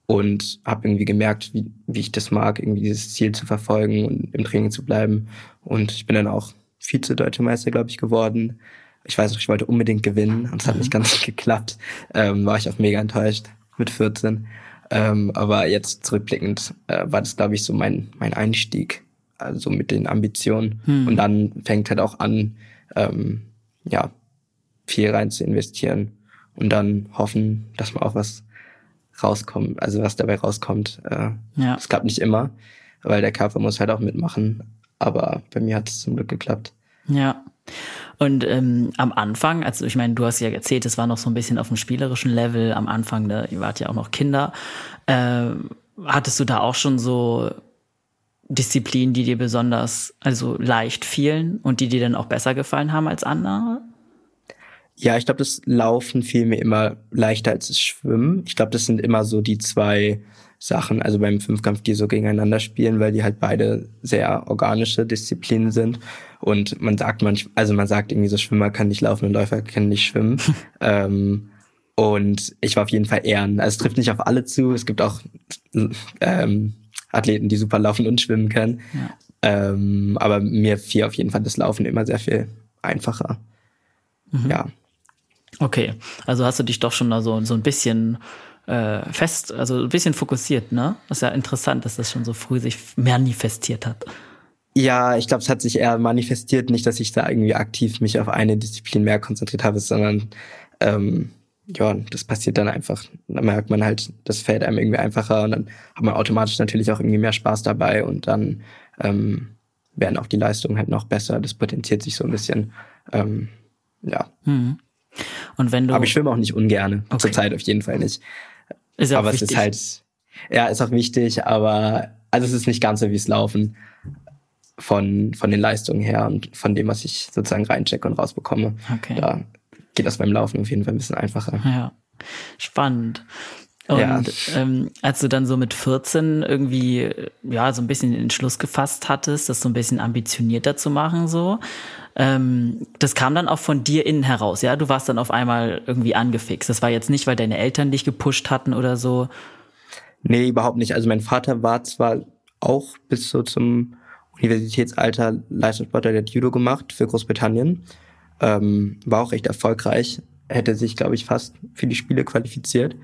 und 0.10 0.60
habe 0.66 0.88
irgendwie 0.88 1.06
gemerkt, 1.06 1.54
wie, 1.54 1.72
wie 1.86 2.00
ich 2.00 2.12
das 2.12 2.32
mag, 2.32 2.58
irgendwie 2.58 2.82
dieses 2.82 3.14
Ziel 3.14 3.32
zu 3.32 3.46
verfolgen 3.46 4.06
und 4.06 4.34
im 4.34 4.44
Training 4.44 4.72
zu 4.72 4.84
bleiben. 4.84 5.28
Und 5.62 5.92
ich 5.92 6.08
bin 6.08 6.16
dann 6.16 6.26
auch 6.26 6.52
Vize-Deutsche 6.80 7.44
Meister, 7.44 7.70
glaube 7.70 7.92
ich, 7.92 7.98
geworden. 7.98 8.60
ich 9.04 9.16
weiß 9.16 9.32
noch, 9.32 9.40
ich 9.40 9.48
wollte 9.48 9.68
unbedingt 9.68 10.02
gewinnen 10.02 10.50
und 10.52 10.64
es 10.64 10.68
hat 10.68 10.78
nicht 10.78 10.88
mhm. 10.88 10.94
ganz 10.94 11.22
geklappt. 11.26 11.78
Ähm, 12.16 12.44
war 12.44 12.58
ich 12.58 12.68
auch 12.68 12.80
mega 12.80 13.00
enttäuscht 13.00 13.50
mit 13.78 13.92
14. 13.92 14.48
Ähm, 14.90 15.30
aber 15.36 15.68
jetzt 15.68 16.08
zurückblickend 16.08 16.74
äh, 16.88 17.04
war 17.06 17.22
das, 17.22 17.36
glaube 17.36 17.54
ich, 17.54 17.64
so 17.64 17.74
mein, 17.74 18.10
mein 18.18 18.34
Einstieg, 18.34 19.04
also 19.38 19.70
mit 19.70 19.92
den 19.92 20.08
Ambitionen. 20.08 20.82
Hm. 20.86 21.06
Und 21.06 21.18
dann 21.18 21.52
fängt 21.66 21.92
halt 21.92 22.00
auch 22.00 22.18
an, 22.20 22.56
ähm, 22.96 23.44
ja, 23.84 24.10
viel 24.88 25.12
rein 25.12 25.30
zu 25.30 25.44
investieren 25.44 26.14
und 26.56 26.70
dann 26.70 27.10
hoffen, 27.14 27.68
dass 27.78 27.94
man 27.94 28.02
auch 28.02 28.16
was 28.16 28.44
rauskommt, 29.24 29.82
also 29.82 30.02
was 30.02 30.16
dabei 30.16 30.36
rauskommt. 30.36 31.02
Äh, 31.04 31.32
ja. 31.56 31.76
Das 31.76 31.90
klappt 31.90 32.06
nicht 32.06 32.20
immer, 32.20 32.50
weil 33.04 33.22
der 33.22 33.32
Körper 33.32 33.60
muss 33.60 33.80
halt 33.80 33.90
auch 33.90 34.00
mitmachen. 34.00 34.64
Aber 35.00 35.42
bei 35.54 35.60
mir 35.60 35.78
hat 35.78 35.90
es 35.90 36.02
zum 36.02 36.16
Glück 36.16 36.28
geklappt. 36.28 36.74
Ja. 37.08 37.44
Und 38.18 38.44
ähm, 38.44 38.92
am 38.98 39.12
Anfang, 39.14 39.64
also 39.64 39.86
ich 39.86 39.96
meine, 39.96 40.14
du 40.14 40.26
hast 40.26 40.40
ja 40.40 40.50
erzählt, 40.50 40.86
es 40.86 40.98
war 40.98 41.08
noch 41.08 41.18
so 41.18 41.30
ein 41.30 41.34
bisschen 41.34 41.58
auf 41.58 41.70
dem 41.70 41.78
spielerischen 41.78 42.32
Level 42.32 42.74
am 42.74 42.88
Anfang, 42.88 43.28
ne? 43.28 43.48
ihr 43.52 43.60
wart 43.60 43.80
ja 43.80 43.90
auch 43.90 43.94
noch 43.94 44.12
Kinder. 44.12 44.52
Äh, 45.06 45.52
hattest 46.06 46.40
du 46.40 46.46
da 46.46 46.60
auch 46.60 46.76
schon 46.76 47.00
so 47.00 47.52
Disziplinen, 48.50 49.14
die 49.14 49.24
dir 49.24 49.38
besonders, 49.38 50.16
also 50.20 50.58
leicht 50.58 51.06
fielen 51.06 51.60
und 51.62 51.80
die 51.80 51.88
dir 51.88 52.02
dann 52.02 52.16
auch 52.16 52.26
besser 52.26 52.56
gefallen 52.56 52.92
haben 52.92 53.08
als 53.08 53.24
andere? 53.24 53.82
Ja, 55.02 55.16
ich 55.16 55.26
glaube, 55.26 55.38
das 55.38 55.62
Laufen 55.64 56.24
fiel 56.24 56.46
mir 56.46 56.62
immer 56.62 56.98
leichter 57.10 57.52
als 57.52 57.70
das 57.70 57.80
Schwimmen. 57.80 58.44
Ich 58.46 58.58
glaube, 58.58 58.72
das 58.72 58.86
sind 58.86 59.00
immer 59.00 59.24
so 59.24 59.40
die 59.40 59.58
zwei 59.58 60.20
Sachen, 60.58 61.02
also 61.02 61.20
beim 61.20 61.40
Fünfkampf, 61.40 61.82
die 61.82 61.94
so 61.94 62.06
gegeneinander 62.06 62.60
spielen, 62.60 63.00
weil 63.00 63.14
die 63.14 63.24
halt 63.24 63.40
beide 63.40 63.88
sehr 64.02 64.50
organische 64.50 65.06
Disziplinen 65.06 65.72
sind. 65.72 66.00
Und 66.42 66.82
man 66.82 66.98
sagt 66.98 67.22
manchmal, 67.22 67.54
also 67.56 67.74
man 67.74 67.88
sagt 67.88 68.12
irgendwie 68.12 68.28
so, 68.28 68.36
Schwimmer 68.36 68.72
kann 68.72 68.90
nicht 68.90 69.00
laufen 69.00 69.26
und 69.26 69.32
Läufer 69.32 69.62
können 69.62 69.88
nicht 69.88 70.06
schwimmen. 70.06 70.42
ähm, 70.82 71.50
und 71.96 72.58
ich 72.60 72.76
war 72.76 72.84
auf 72.84 72.90
jeden 72.90 73.06
Fall 73.06 73.22
ehren. 73.24 73.62
Also 73.62 73.76
es 73.76 73.78
trifft 73.78 73.96
nicht 73.96 74.12
auf 74.12 74.28
alle 74.28 74.44
zu. 74.44 74.74
Es 74.74 74.86
gibt 74.86 75.02
auch 75.02 75.22
ähm, 76.20 76.74
Athleten, 77.14 77.48
die 77.48 77.58
super 77.58 77.80
laufen 77.80 78.06
und 78.06 78.20
schwimmen 78.20 78.50
können. 78.50 78.82
Ja. 78.94 79.70
Ähm, 79.72 80.18
aber 80.20 80.42
mir 80.42 80.78
fiel 80.78 81.06
auf 81.06 81.14
jeden 81.14 81.30
Fall 81.30 81.42
das 81.42 81.56
Laufen 81.56 81.86
immer 81.86 82.06
sehr 82.06 82.20
viel 82.20 82.50
einfacher. 82.82 83.40
Mhm. 84.32 84.50
Ja. 84.50 84.68
Okay, 85.60 85.94
also 86.26 86.46
hast 86.46 86.60
du 86.60 86.64
dich 86.64 86.80
doch 86.80 86.92
schon 86.92 87.10
da 87.10 87.22
so, 87.22 87.40
so 87.42 87.54
ein 87.54 87.62
bisschen 87.62 88.18
äh, 88.66 89.02
fest, 89.12 89.52
also 89.52 89.84
ein 89.84 89.90
bisschen 89.90 90.14
fokussiert, 90.14 90.72
ne? 90.72 90.96
Das 91.10 91.20
ist 91.20 91.22
ja 91.22 91.30
interessant, 91.30 91.86
dass 91.86 91.98
das 91.98 92.12
schon 92.12 92.24
so 92.24 92.34
früh 92.34 92.60
sich 92.60 92.78
manifestiert 92.96 93.86
hat. 93.86 94.06
Ja, 94.76 95.18
ich 95.18 95.28
glaube, 95.28 95.42
es 95.42 95.50
hat 95.50 95.62
sich 95.62 95.80
eher 95.80 95.98
manifestiert, 95.98 96.70
nicht, 96.70 96.86
dass 96.86 97.00
ich 97.00 97.12
da 97.12 97.28
irgendwie 97.28 97.56
aktiv 97.56 98.00
mich 98.00 98.20
auf 98.20 98.30
eine 98.30 98.56
Disziplin 98.56 99.04
mehr 99.04 99.20
konzentriert 99.20 99.64
habe, 99.64 99.80
sondern 99.80 100.30
ähm, 100.80 101.32
ja, 101.76 101.94
das 101.94 102.24
passiert 102.24 102.58
dann 102.58 102.68
einfach. 102.68 103.04
Da 103.28 103.42
merkt 103.42 103.70
man 103.70 103.84
halt, 103.84 104.12
das 104.24 104.42
fällt 104.42 104.64
einem 104.64 104.78
irgendwie 104.78 104.98
einfacher 104.98 105.44
und 105.44 105.52
dann 105.52 105.68
hat 105.96 106.04
man 106.04 106.14
automatisch 106.14 106.60
natürlich 106.60 106.92
auch 106.92 107.00
irgendwie 107.00 107.18
mehr 107.18 107.34
Spaß 107.34 107.64
dabei 107.64 108.04
und 108.06 108.28
dann 108.28 108.62
ähm, 109.00 109.50
werden 109.96 110.18
auch 110.18 110.28
die 110.28 110.38
Leistungen 110.38 110.78
halt 110.78 110.90
noch 110.90 111.06
besser. 111.06 111.40
Das 111.40 111.54
potenziert 111.54 112.04
sich 112.04 112.16
so 112.16 112.24
ein 112.24 112.32
bisschen. 112.32 112.72
Ähm, 113.12 113.50
ja. 114.02 114.30
Mhm. 114.46 114.80
Und 115.58 115.72
wenn 115.72 115.88
du. 115.88 115.94
Aber 115.94 116.04
ich 116.04 116.12
schwimme 116.12 116.30
auch 116.30 116.36
nicht 116.36 116.54
ungerne. 116.54 117.04
Okay. 117.10 117.18
Zurzeit 117.20 117.54
auf 117.54 117.62
jeden 117.62 117.82
Fall 117.82 118.00
nicht. 118.00 118.22
Ist 118.98 119.12
ja 119.12 119.20
aber 119.20 119.34
wichtig. 119.34 119.44
es 119.44 119.52
ist 119.52 119.58
halt, 119.58 120.04
ja, 120.50 120.68
ist 120.68 120.82
auch 120.82 120.92
wichtig, 120.92 121.46
aber 121.46 122.12
also 122.32 122.46
es 122.46 122.54
ist 122.54 122.68
nicht 122.68 122.82
ganz 122.82 123.00
so 123.00 123.10
wie 123.10 123.16
es 123.16 123.28
Laufen 123.28 123.76
von, 124.78 125.34
von 125.34 125.52
den 125.52 125.60
Leistungen 125.60 126.02
her 126.02 126.26
und 126.26 126.56
von 126.56 126.76
dem, 126.76 126.88
was 126.88 127.06
ich 127.06 127.30
sozusagen 127.32 127.66
reinchecke 127.66 128.08
und 128.08 128.18
rausbekomme. 128.18 128.76
Okay. 128.94 129.16
Da 129.16 129.42
geht 129.96 130.06
das 130.06 130.18
beim 130.18 130.32
Laufen 130.32 130.62
auf 130.62 130.70
jeden 130.70 130.84
Fall 130.84 130.94
ein 130.94 130.98
bisschen 130.98 131.18
einfacher. 131.18 131.60
Ja. 131.64 131.92
Spannend. 132.58 133.26
Und 133.90 134.00
ja. 134.00 134.22
ähm, 134.56 134.92
als 135.02 135.20
du 135.20 135.28
dann 135.28 135.48
so 135.48 135.58
mit 135.58 135.74
14 135.74 136.44
irgendwie 136.44 137.10
ja 137.42 137.74
so 137.74 137.82
ein 137.82 137.88
bisschen 137.88 138.12
den 138.12 138.22
Entschluss 138.22 138.60
gefasst 138.60 139.10
hattest, 139.10 139.50
das 139.50 139.62
so 139.62 139.70
ein 139.70 139.74
bisschen 139.74 140.00
ambitionierter 140.00 140.78
zu 140.78 140.92
machen, 140.92 141.28
so, 141.28 141.58
ähm, 142.16 142.86
das 143.00 143.16
kam 143.16 143.34
dann 143.34 143.48
auch 143.48 143.58
von 143.58 143.84
dir 143.84 144.06
innen 144.06 144.22
heraus, 144.22 144.62
ja? 144.62 144.76
Du 144.76 144.90
warst 144.90 145.10
dann 145.10 145.18
auf 145.18 145.32
einmal 145.32 145.82
irgendwie 145.88 146.14
angefixt. 146.14 146.70
Das 146.70 146.84
war 146.84 146.90
jetzt 146.90 147.10
nicht, 147.10 147.26
weil 147.26 147.36
deine 147.36 147.58
Eltern 147.58 147.90
dich 147.90 148.06
gepusht 148.06 148.52
hatten 148.52 148.76
oder 148.76 148.96
so. 148.96 149.28
Nee, 150.22 150.50
überhaupt 150.50 150.78
nicht. 150.78 150.94
Also 150.94 151.10
mein 151.10 151.22
Vater 151.22 151.64
war 151.64 151.84
zwar 151.84 152.26
auch 152.60 152.96
bis 153.08 153.32
so 153.32 153.42
zum 153.42 153.96
Universitätsalter 154.38 155.42
Leistungssportler, 155.50 156.12
der 156.12 156.22
hat 156.22 156.30
Judo 156.30 156.52
gemacht 156.52 156.94
für 156.94 157.08
Großbritannien. 157.08 157.86
Ähm, 158.40 159.00
war 159.04 159.24
auch 159.24 159.32
recht 159.32 159.48
erfolgreich. 159.48 160.22
Hätte 160.48 160.76
sich, 160.76 160.96
glaube 160.96 161.16
ich, 161.16 161.26
fast 161.26 161.56
für 161.74 161.88
die 161.88 161.96
Spiele 161.96 162.24
qualifiziert. 162.24 162.96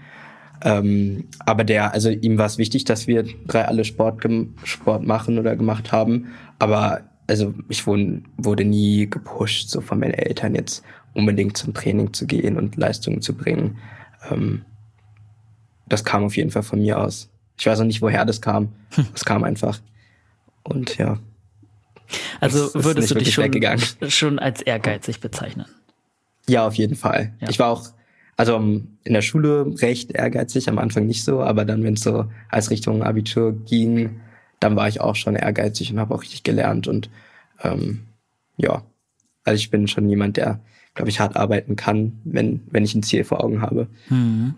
Ähm, 0.63 1.25
aber 1.39 1.63
der, 1.63 1.93
also 1.93 2.09
ihm 2.09 2.37
war 2.37 2.45
es 2.45 2.57
wichtig, 2.57 2.85
dass 2.85 3.07
wir 3.07 3.25
drei 3.47 3.65
alle 3.65 3.85
Sport, 3.85 4.25
Sport 4.63 5.03
machen 5.03 5.37
oder 5.39 5.55
gemacht 5.55 5.91
haben. 5.91 6.27
Aber 6.59 7.01
also 7.27 7.53
ich 7.69 7.85
wurde, 7.87 8.21
wurde 8.37 8.65
nie 8.65 9.09
gepusht, 9.09 9.69
so 9.69 9.81
von 9.81 9.99
meinen 9.99 10.13
Eltern 10.13 10.55
jetzt 10.55 10.83
unbedingt 11.13 11.57
zum 11.57 11.73
Training 11.73 12.13
zu 12.13 12.27
gehen 12.27 12.57
und 12.57 12.75
Leistungen 12.75 13.21
zu 13.21 13.33
bringen. 13.33 13.77
Ähm, 14.29 14.63
das 15.87 16.03
kam 16.03 16.23
auf 16.23 16.35
jeden 16.35 16.51
Fall 16.51 16.63
von 16.63 16.81
mir 16.81 16.99
aus. 16.99 17.29
Ich 17.57 17.65
weiß 17.65 17.79
auch 17.79 17.85
nicht, 17.85 18.01
woher 18.01 18.25
das 18.25 18.41
kam. 18.41 18.69
Es 19.13 19.23
kam 19.25 19.43
einfach. 19.43 19.79
Und 20.63 20.97
ja. 20.97 21.19
Also 22.39 22.71
würdest 22.73 23.11
du 23.11 23.15
dich 23.15 23.33
schon, 23.33 23.51
schon 24.09 24.39
als 24.39 24.61
ehrgeizig 24.61 25.19
bezeichnen? 25.19 25.65
Ja, 26.47 26.67
auf 26.67 26.75
jeden 26.75 26.95
Fall. 26.95 27.33
Ja. 27.39 27.49
Ich 27.49 27.59
war 27.59 27.69
auch, 27.69 27.87
also 28.37 28.57
in 28.57 29.13
der 29.13 29.21
Schule 29.21 29.65
recht 29.81 30.11
ehrgeizig, 30.11 30.67
am 30.67 30.77
Anfang 30.77 31.05
nicht 31.05 31.23
so, 31.23 31.41
aber 31.41 31.65
dann, 31.65 31.83
wenn 31.83 31.93
es 31.93 32.01
so 32.01 32.25
als 32.49 32.69
Richtung 32.69 33.03
Abitur 33.03 33.53
ging, 33.53 34.21
dann 34.59 34.75
war 34.75 34.87
ich 34.87 35.01
auch 35.01 35.15
schon 35.15 35.35
ehrgeizig 35.35 35.91
und 35.91 35.99
habe 35.99 36.13
auch 36.13 36.21
richtig 36.21 36.43
gelernt 36.43 36.87
und 36.87 37.09
ähm, 37.63 38.01
ja, 38.57 38.83
also 39.43 39.57
ich 39.57 39.69
bin 39.69 39.87
schon 39.87 40.09
jemand, 40.09 40.37
der, 40.37 40.59
glaube 40.95 41.09
ich, 41.09 41.19
hart 41.19 41.35
arbeiten 41.35 41.75
kann, 41.75 42.19
wenn, 42.23 42.61
wenn 42.69 42.83
ich 42.83 42.95
ein 42.95 43.03
Ziel 43.03 43.23
vor 43.23 43.43
Augen 43.43 43.61
habe. 43.61 43.87
Mhm. 44.09 44.55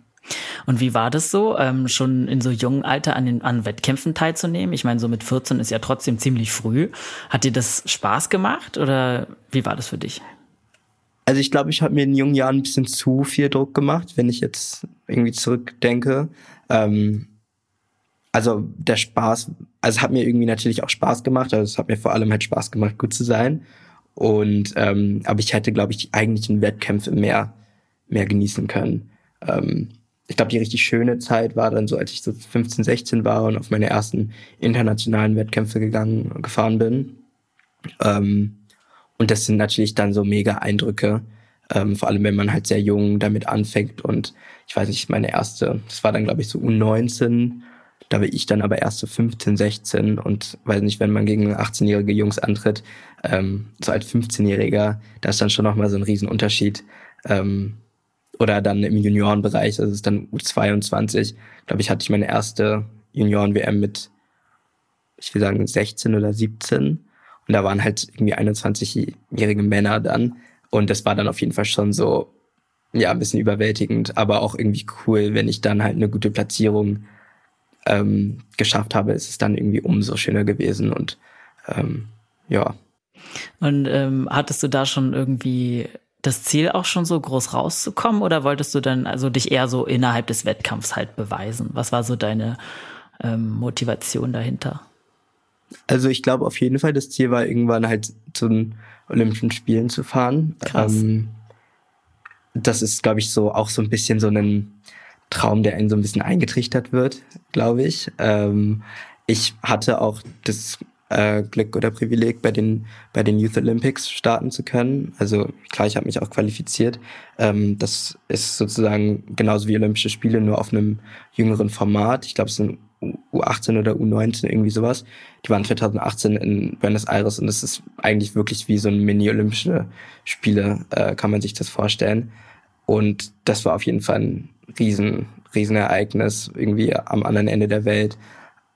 Und 0.66 0.80
wie 0.80 0.94
war 0.94 1.10
das 1.10 1.32
so, 1.32 1.58
ähm, 1.58 1.88
schon 1.88 2.28
in 2.28 2.42
so 2.42 2.50
jungen 2.50 2.84
Alter 2.84 3.16
an, 3.16 3.26
den, 3.26 3.42
an 3.42 3.66
Wettkämpfen 3.66 4.14
teilzunehmen? 4.14 4.74
Ich 4.74 4.84
meine, 4.84 5.00
so 5.00 5.08
mit 5.08 5.24
14 5.24 5.60
ist 5.60 5.72
ja 5.72 5.80
trotzdem 5.80 6.18
ziemlich 6.18 6.52
früh. 6.52 6.90
Hat 7.30 7.44
dir 7.44 7.52
das 7.52 7.84
Spaß 7.86 8.30
gemacht 8.30 8.78
oder 8.78 9.28
wie 9.52 9.66
war 9.66 9.76
das 9.76 9.88
für 9.88 9.98
dich? 9.98 10.22
Also 11.28 11.42
ich 11.42 11.52
glaube, 11.52 11.72
ich 11.72 11.82
habe 11.82 11.94
mir 11.94 12.06
in 12.06 12.16
jungen 12.16 12.36
Jahren 12.36 12.56
ein 12.56 12.64
bisschen 12.64 12.86
zu 12.86 13.26
viel 13.26 13.50
Druck 13.50 13.74
gemacht, 13.74 14.14
wenn 14.16 14.30
ich 14.30 14.40
jetzt 14.40 14.88
irgendwie 15.08 15.34
zurückdenke. 15.34 16.30
Ähm, 16.70 17.28
also 18.32 18.64
der 18.78 18.96
Spaß, 18.96 19.52
also 19.82 19.98
es 19.98 20.02
hat 20.02 20.12
mir 20.12 20.26
irgendwie 20.26 20.46
natürlich 20.46 20.84
auch 20.84 20.90
Spaß 20.90 21.26
gemacht. 21.26 21.54
Also 21.54 21.64
es 21.64 21.78
hat 21.78 21.90
mir 21.90 21.98
vor 21.98 22.14
allem 22.14 22.32
halt 22.32 22.46
Spaß 22.46 22.72
gemacht, 22.72 22.98
gut 22.98 23.14
zu 23.14 23.26
sein. 23.26 23.64
Und 24.14 24.72
ähm, 24.78 25.22
aber 25.26 25.42
ich 25.42 25.52
hätte, 25.52 25.74
glaube 25.74 25.92
ich, 25.92 25.98
die 25.98 26.14
eigentlichen 26.14 26.62
Wettkämpfe 26.62 27.12
mehr 27.12 27.54
mehr 28.08 28.26
genießen 28.26 28.68
können. 28.68 29.10
Ähm, 29.46 29.90
ich 30.28 30.38
glaube, 30.38 30.52
die 30.52 30.60
richtig 30.60 30.82
schöne 30.82 31.20
Zeit 31.20 31.58
war 31.58 31.72
dann 31.72 31.90
so, 31.90 31.98
als 31.98 32.14
ich 32.14 32.22
so 32.22 32.32
15, 32.32 32.86
16 32.86 33.26
war 33.26 33.44
und 33.44 33.58
auf 33.58 33.70
meine 33.70 33.90
ersten 33.90 34.32
internationalen 34.60 35.36
Wettkämpfe 35.36 35.82
gegangen, 35.82 36.42
gefahren 36.42 36.80
bin. 36.80 37.18
Ähm, 38.02 38.60
und 39.18 39.32
das 39.32 39.46
sind 39.46 39.58
natürlich 39.58 39.96
dann 39.96 40.14
so 40.14 40.24
mega 40.24 40.56
Eindrücke, 40.56 41.22
ähm, 41.74 41.96
vor 41.96 42.08
allem 42.08 42.24
wenn 42.24 42.36
man 42.36 42.54
halt 42.54 42.68
sehr 42.68 42.82
jung 42.82 43.20
damit 43.20 43.48
anfängt. 43.48 44.02
Und 44.02 44.34
ich 44.68 44.76
weiß 44.76 44.88
nicht, 44.88 45.10
meine 45.10 45.32
erste, 45.32 45.82
das 45.88 46.04
war 46.04 46.12
dann 46.12 46.26
glaube 46.26 46.42
ich 46.42 46.50
so 46.50 46.60
U19. 46.60 47.62
Da 48.10 48.20
war 48.20 48.28
ich 48.28 48.46
dann 48.46 48.62
aber 48.62 48.82
erst 48.82 49.00
so 49.00 49.08
15, 49.08 49.58
16 49.58 50.20
und 50.20 50.58
weiß 50.64 50.82
nicht, 50.82 51.00
wenn 51.00 51.12
man 51.12 51.26
gegen 51.26 51.54
18-jährige 51.54 52.14
Jungs 52.14 52.40
antritt, 52.40 52.84
ähm, 53.24 53.68
so 53.84 53.92
als 53.92 54.08
15-Jähriger, 54.14 55.00
da 55.22 55.30
ist 55.30 55.42
dann 55.42 55.50
schon 55.50 55.66
nochmal 55.66 55.90
so 55.90 55.98
ein 55.98 56.04
Riesenunterschied. 56.04 56.84
Ähm, 57.26 57.74
oder 58.40 58.62
dann 58.62 58.84
im 58.84 58.98
Juniorenbereich, 58.98 59.78
das 59.78 59.90
ist 59.90 60.06
dann 60.06 60.28
U22, 60.32 61.36
glaube 61.66 61.82
ich, 61.82 61.90
hatte 61.90 62.04
ich 62.04 62.10
meine 62.10 62.28
erste 62.28 62.86
Junioren-WM 63.14 63.80
mit, 63.80 64.12
ich 65.18 65.34
will 65.34 65.42
sagen, 65.42 65.66
16 65.66 66.16
oder 66.16 66.34
17. 66.34 67.07
Und 67.48 67.54
da 67.54 67.64
waren 67.64 67.84
halt 67.84 68.08
irgendwie 68.14 68.36
21-jährige 68.36 69.64
Männer 69.64 70.00
dann. 70.00 70.38
Und 70.70 70.90
das 70.90 71.06
war 71.06 71.16
dann 71.16 71.28
auf 71.28 71.40
jeden 71.40 71.54
Fall 71.54 71.66
schon 71.66 71.94
so, 71.94 72.34
ja, 72.94 73.12
ein 73.12 73.20
bisschen 73.20 73.40
überwältigend, 73.40 74.18
aber 74.18 74.42
auch 74.42 74.56
irgendwie 74.56 74.86
cool, 75.06 75.34
wenn 75.34 75.48
ich 75.48 75.62
dann 75.62 75.84
halt 75.84 75.96
eine 75.96 76.10
gute 76.10 76.32
Platzierung 76.32 77.06
ähm, 77.86 78.40
geschafft 78.58 78.96
habe, 78.96 79.14
ist 79.14 79.30
es 79.30 79.38
dann 79.38 79.56
irgendwie 79.56 79.82
umso 79.82 80.18
schöner 80.18 80.44
gewesen 80.44 80.92
und 80.92 81.18
ähm, 81.68 82.08
ja. 82.50 82.76
Und 83.60 83.88
ähm, 83.88 84.28
hattest 84.30 84.62
du 84.64 84.68
da 84.68 84.86
schon 84.86 85.14
irgendwie 85.14 85.88
das 86.22 86.44
Ziel 86.44 86.70
auch 86.70 86.86
schon 86.86 87.06
so 87.06 87.20
groß 87.20 87.54
rauszukommen 87.54 88.22
oder 88.22 88.44
wolltest 88.44 88.74
du 88.76 88.82
dann 88.82 89.08
also 89.08 89.30
dich 89.30 89.52
eher 89.52 89.68
so 89.68 89.86
innerhalb 89.86 90.28
des 90.28 90.46
Wettkampfs 90.46 90.96
halt 90.96 91.16
beweisen? 91.16 91.70
Was 91.74 91.92
war 91.92 92.04
so 92.04 92.16
deine 92.16 92.58
ähm, 93.24 93.50
Motivation 93.52 94.34
dahinter? 94.34 94.82
Also 95.88 96.10
ich 96.10 96.24
glaube 96.24 96.46
auf 96.46 96.60
jeden 96.60 96.80
Fall, 96.80 96.94
das 96.94 97.10
Ziel 97.10 97.32
war 97.32 97.46
irgendwann 97.46 97.88
halt 97.88 98.14
zu 98.34 98.48
den 98.48 98.76
Olympischen 99.10 99.52
Spielen 99.52 99.90
zu 99.90 100.04
fahren. 100.04 100.56
Krass. 100.60 100.94
Ähm, 100.94 101.30
das 102.54 102.82
ist, 102.82 103.04
glaube 103.04 103.20
ich, 103.20 103.32
so 103.32 103.54
auch 103.54 103.70
so 103.70 103.82
ein 103.82 103.90
bisschen 103.90 104.20
so 104.20 104.28
ein 104.28 104.72
Traum, 105.30 105.64
der 105.64 105.76
einen 105.76 105.90
so 105.90 105.96
ein 105.96 106.02
bisschen 106.02 106.22
eingetrichtert 106.22 106.92
wird, 106.92 107.22
glaube 107.52 107.84
ich. 107.84 108.12
Ähm, 108.18 108.84
ich 109.26 109.56
hatte 109.62 110.02
auch 110.02 110.22
das 110.44 110.80
äh, 111.10 111.44
Glück 111.44 111.76
oder 111.76 111.92
Privileg, 111.92 112.42
bei 112.42 112.52
den, 112.52 112.86
bei 113.14 113.24
den 113.24 113.40
Youth 113.40 113.58
Olympics 113.58 114.10
starten 114.10 114.52
zu 114.52 114.64
können. 114.64 115.14
Also 115.20 115.50
klar, 115.70 115.88
ich 115.88 115.96
habe 115.96 116.06
mich 116.06 116.22
auch 116.22 116.30
qualifiziert. 116.30 117.00
Ähm, 117.38 117.78
das 117.78 118.18
ist 118.28 118.58
sozusagen 118.58 119.24
genauso 119.36 119.68
wie 119.68 119.76
Olympische 119.76 120.10
Spiele, 120.10 120.42
nur 120.42 120.60
auf 120.60 120.72
einem 120.72 121.00
jüngeren 121.34 121.70
Format. 121.70 122.26
Ich 122.26 122.36
glaube, 122.36 122.50
es 122.50 122.56
sind 122.56 122.80
U18 123.34 123.80
oder 123.80 123.94
U19, 123.94 124.48
irgendwie 124.48 124.70
sowas. 124.70 125.06
Die 125.46 125.50
waren 125.50 125.64
2018 125.64 126.36
in 126.36 126.78
Buenos 126.80 127.06
Aires 127.06 127.40
und 127.40 127.48
es 127.48 127.64
ist 127.64 127.84
eigentlich 127.98 128.36
wirklich 128.36 128.68
wie 128.68 128.78
so 128.78 128.90
ein 128.90 129.00
Mini-Olympische 129.00 129.86
Spiele, 130.24 130.86
äh, 130.92 131.16
kann 131.16 131.32
man 131.32 131.42
sich 131.42 131.54
das 131.54 131.70
vorstellen. 131.70 132.32
Und 132.86 133.32
das 133.46 133.66
war 133.66 133.76
auf 133.76 133.84
jeden 133.84 134.02
Fall 134.02 134.22
ein 134.22 134.50
riesen, 134.80 135.28
riesen 135.54 135.76
Ereignis, 135.76 136.50
irgendwie 136.56 136.96
am 136.96 137.24
anderen 137.24 137.48
Ende 137.48 137.68
der 137.68 137.86
Welt. 137.86 138.18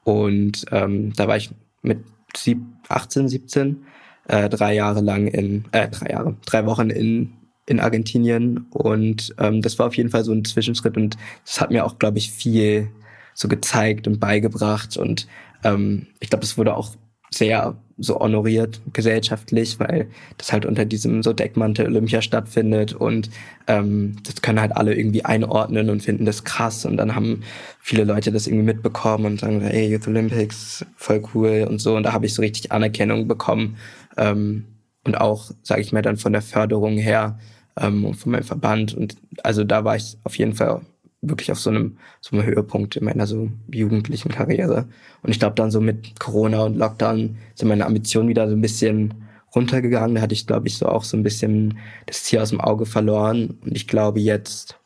Und 0.03 0.65
ähm, 0.71 1.13
da 1.13 1.27
war 1.27 1.37
ich 1.37 1.51
mit 1.81 1.99
sieb, 2.35 2.59
18, 2.89 3.29
17, 3.29 3.85
äh, 4.27 4.49
drei 4.49 4.73
Jahre 4.73 5.01
lang 5.01 5.27
in, 5.27 5.65
äh, 5.71 5.87
drei 5.89 6.11
Jahre, 6.11 6.35
drei 6.45 6.65
Wochen 6.65 6.89
in, 6.89 7.33
in 7.65 7.79
Argentinien. 7.79 8.65
Und 8.69 9.33
ähm, 9.39 9.61
das 9.61 9.79
war 9.79 9.87
auf 9.87 9.95
jeden 9.95 10.09
Fall 10.09 10.23
so 10.23 10.31
ein 10.33 10.45
Zwischenschritt 10.45 10.97
und 10.97 11.17
das 11.45 11.61
hat 11.61 11.71
mir 11.71 11.85
auch, 11.85 11.99
glaube 11.99 12.17
ich, 12.17 12.31
viel 12.31 12.89
so 13.33 13.47
gezeigt 13.47 14.07
und 14.07 14.19
beigebracht. 14.19 14.97
Und 14.97 15.27
ähm, 15.63 16.07
ich 16.19 16.29
glaube, 16.29 16.43
es 16.43 16.57
wurde 16.57 16.75
auch 16.75 16.95
sehr 17.33 17.75
so 17.97 18.19
honoriert 18.19 18.81
gesellschaftlich, 18.93 19.79
weil 19.79 20.07
das 20.37 20.51
halt 20.51 20.65
unter 20.65 20.85
diesem 20.85 21.23
so 21.23 21.33
Deckmantel 21.33 21.85
Olympia 21.85 22.21
stattfindet. 22.21 22.93
Und 22.93 23.29
ähm, 23.67 24.17
das 24.23 24.41
können 24.41 24.59
halt 24.59 24.75
alle 24.75 24.95
irgendwie 24.95 25.23
einordnen 25.23 25.89
und 25.89 26.01
finden 26.01 26.25
das 26.25 26.43
krass. 26.43 26.85
Und 26.85 26.97
dann 26.97 27.15
haben 27.15 27.43
viele 27.79 28.03
Leute 28.03 28.31
das 28.31 28.47
irgendwie 28.47 28.65
mitbekommen 28.65 29.25
und 29.25 29.39
sagen, 29.39 29.61
hey, 29.61 29.91
Youth 29.91 30.07
Olympics, 30.07 30.85
voll 30.95 31.21
cool 31.33 31.67
und 31.69 31.79
so. 31.79 31.95
Und 31.95 32.03
da 32.03 32.13
habe 32.13 32.25
ich 32.25 32.33
so 32.33 32.41
richtig 32.41 32.71
Anerkennung 32.71 33.27
bekommen 33.27 33.77
ähm, 34.17 34.65
und 35.05 35.19
auch, 35.19 35.51
sage 35.63 35.81
ich 35.81 35.91
mal, 35.91 36.01
dann 36.01 36.17
von 36.17 36.33
der 36.33 36.41
Förderung 36.41 36.97
her 36.97 37.39
ähm, 37.79 38.05
und 38.05 38.15
von 38.15 38.31
meinem 38.31 38.43
Verband. 38.43 38.93
Und 38.93 39.15
also 39.43 39.63
da 39.63 39.83
war 39.83 39.95
ich 39.95 40.17
auf 40.23 40.35
jeden 40.37 40.53
Fall 40.53 40.81
wirklich 41.21 41.51
auf 41.51 41.59
so 41.59 41.69
einem, 41.69 41.97
so 42.19 42.35
einem 42.35 42.45
Höhepunkt 42.45 42.95
in 42.95 43.05
meiner 43.05 43.27
so 43.27 43.49
jugendlichen 43.71 44.29
Karriere. 44.29 44.87
Und 45.21 45.29
ich 45.29 45.39
glaube, 45.39 45.55
dann 45.55 45.71
so 45.71 45.79
mit 45.79 46.19
Corona 46.19 46.63
und 46.63 46.77
Lockdown 46.77 47.37
sind 47.55 47.67
meine 47.67 47.85
Ambitionen 47.85 48.29
wieder 48.29 48.49
so 48.49 48.55
ein 48.55 48.61
bisschen 48.61 49.13
runtergegangen. 49.55 50.15
Da 50.15 50.21
hatte 50.21 50.33
ich, 50.33 50.47
glaube 50.47 50.67
ich, 50.67 50.77
so 50.77 50.87
auch 50.87 51.03
so 51.03 51.15
ein 51.15 51.23
bisschen 51.23 51.77
das 52.07 52.23
Ziel 52.23 52.39
aus 52.39 52.49
dem 52.49 52.61
Auge 52.61 52.85
verloren. 52.85 53.57
Und 53.61 53.75
ich 53.75 53.87
glaube 53.87 54.19
jetzt, 54.19 54.79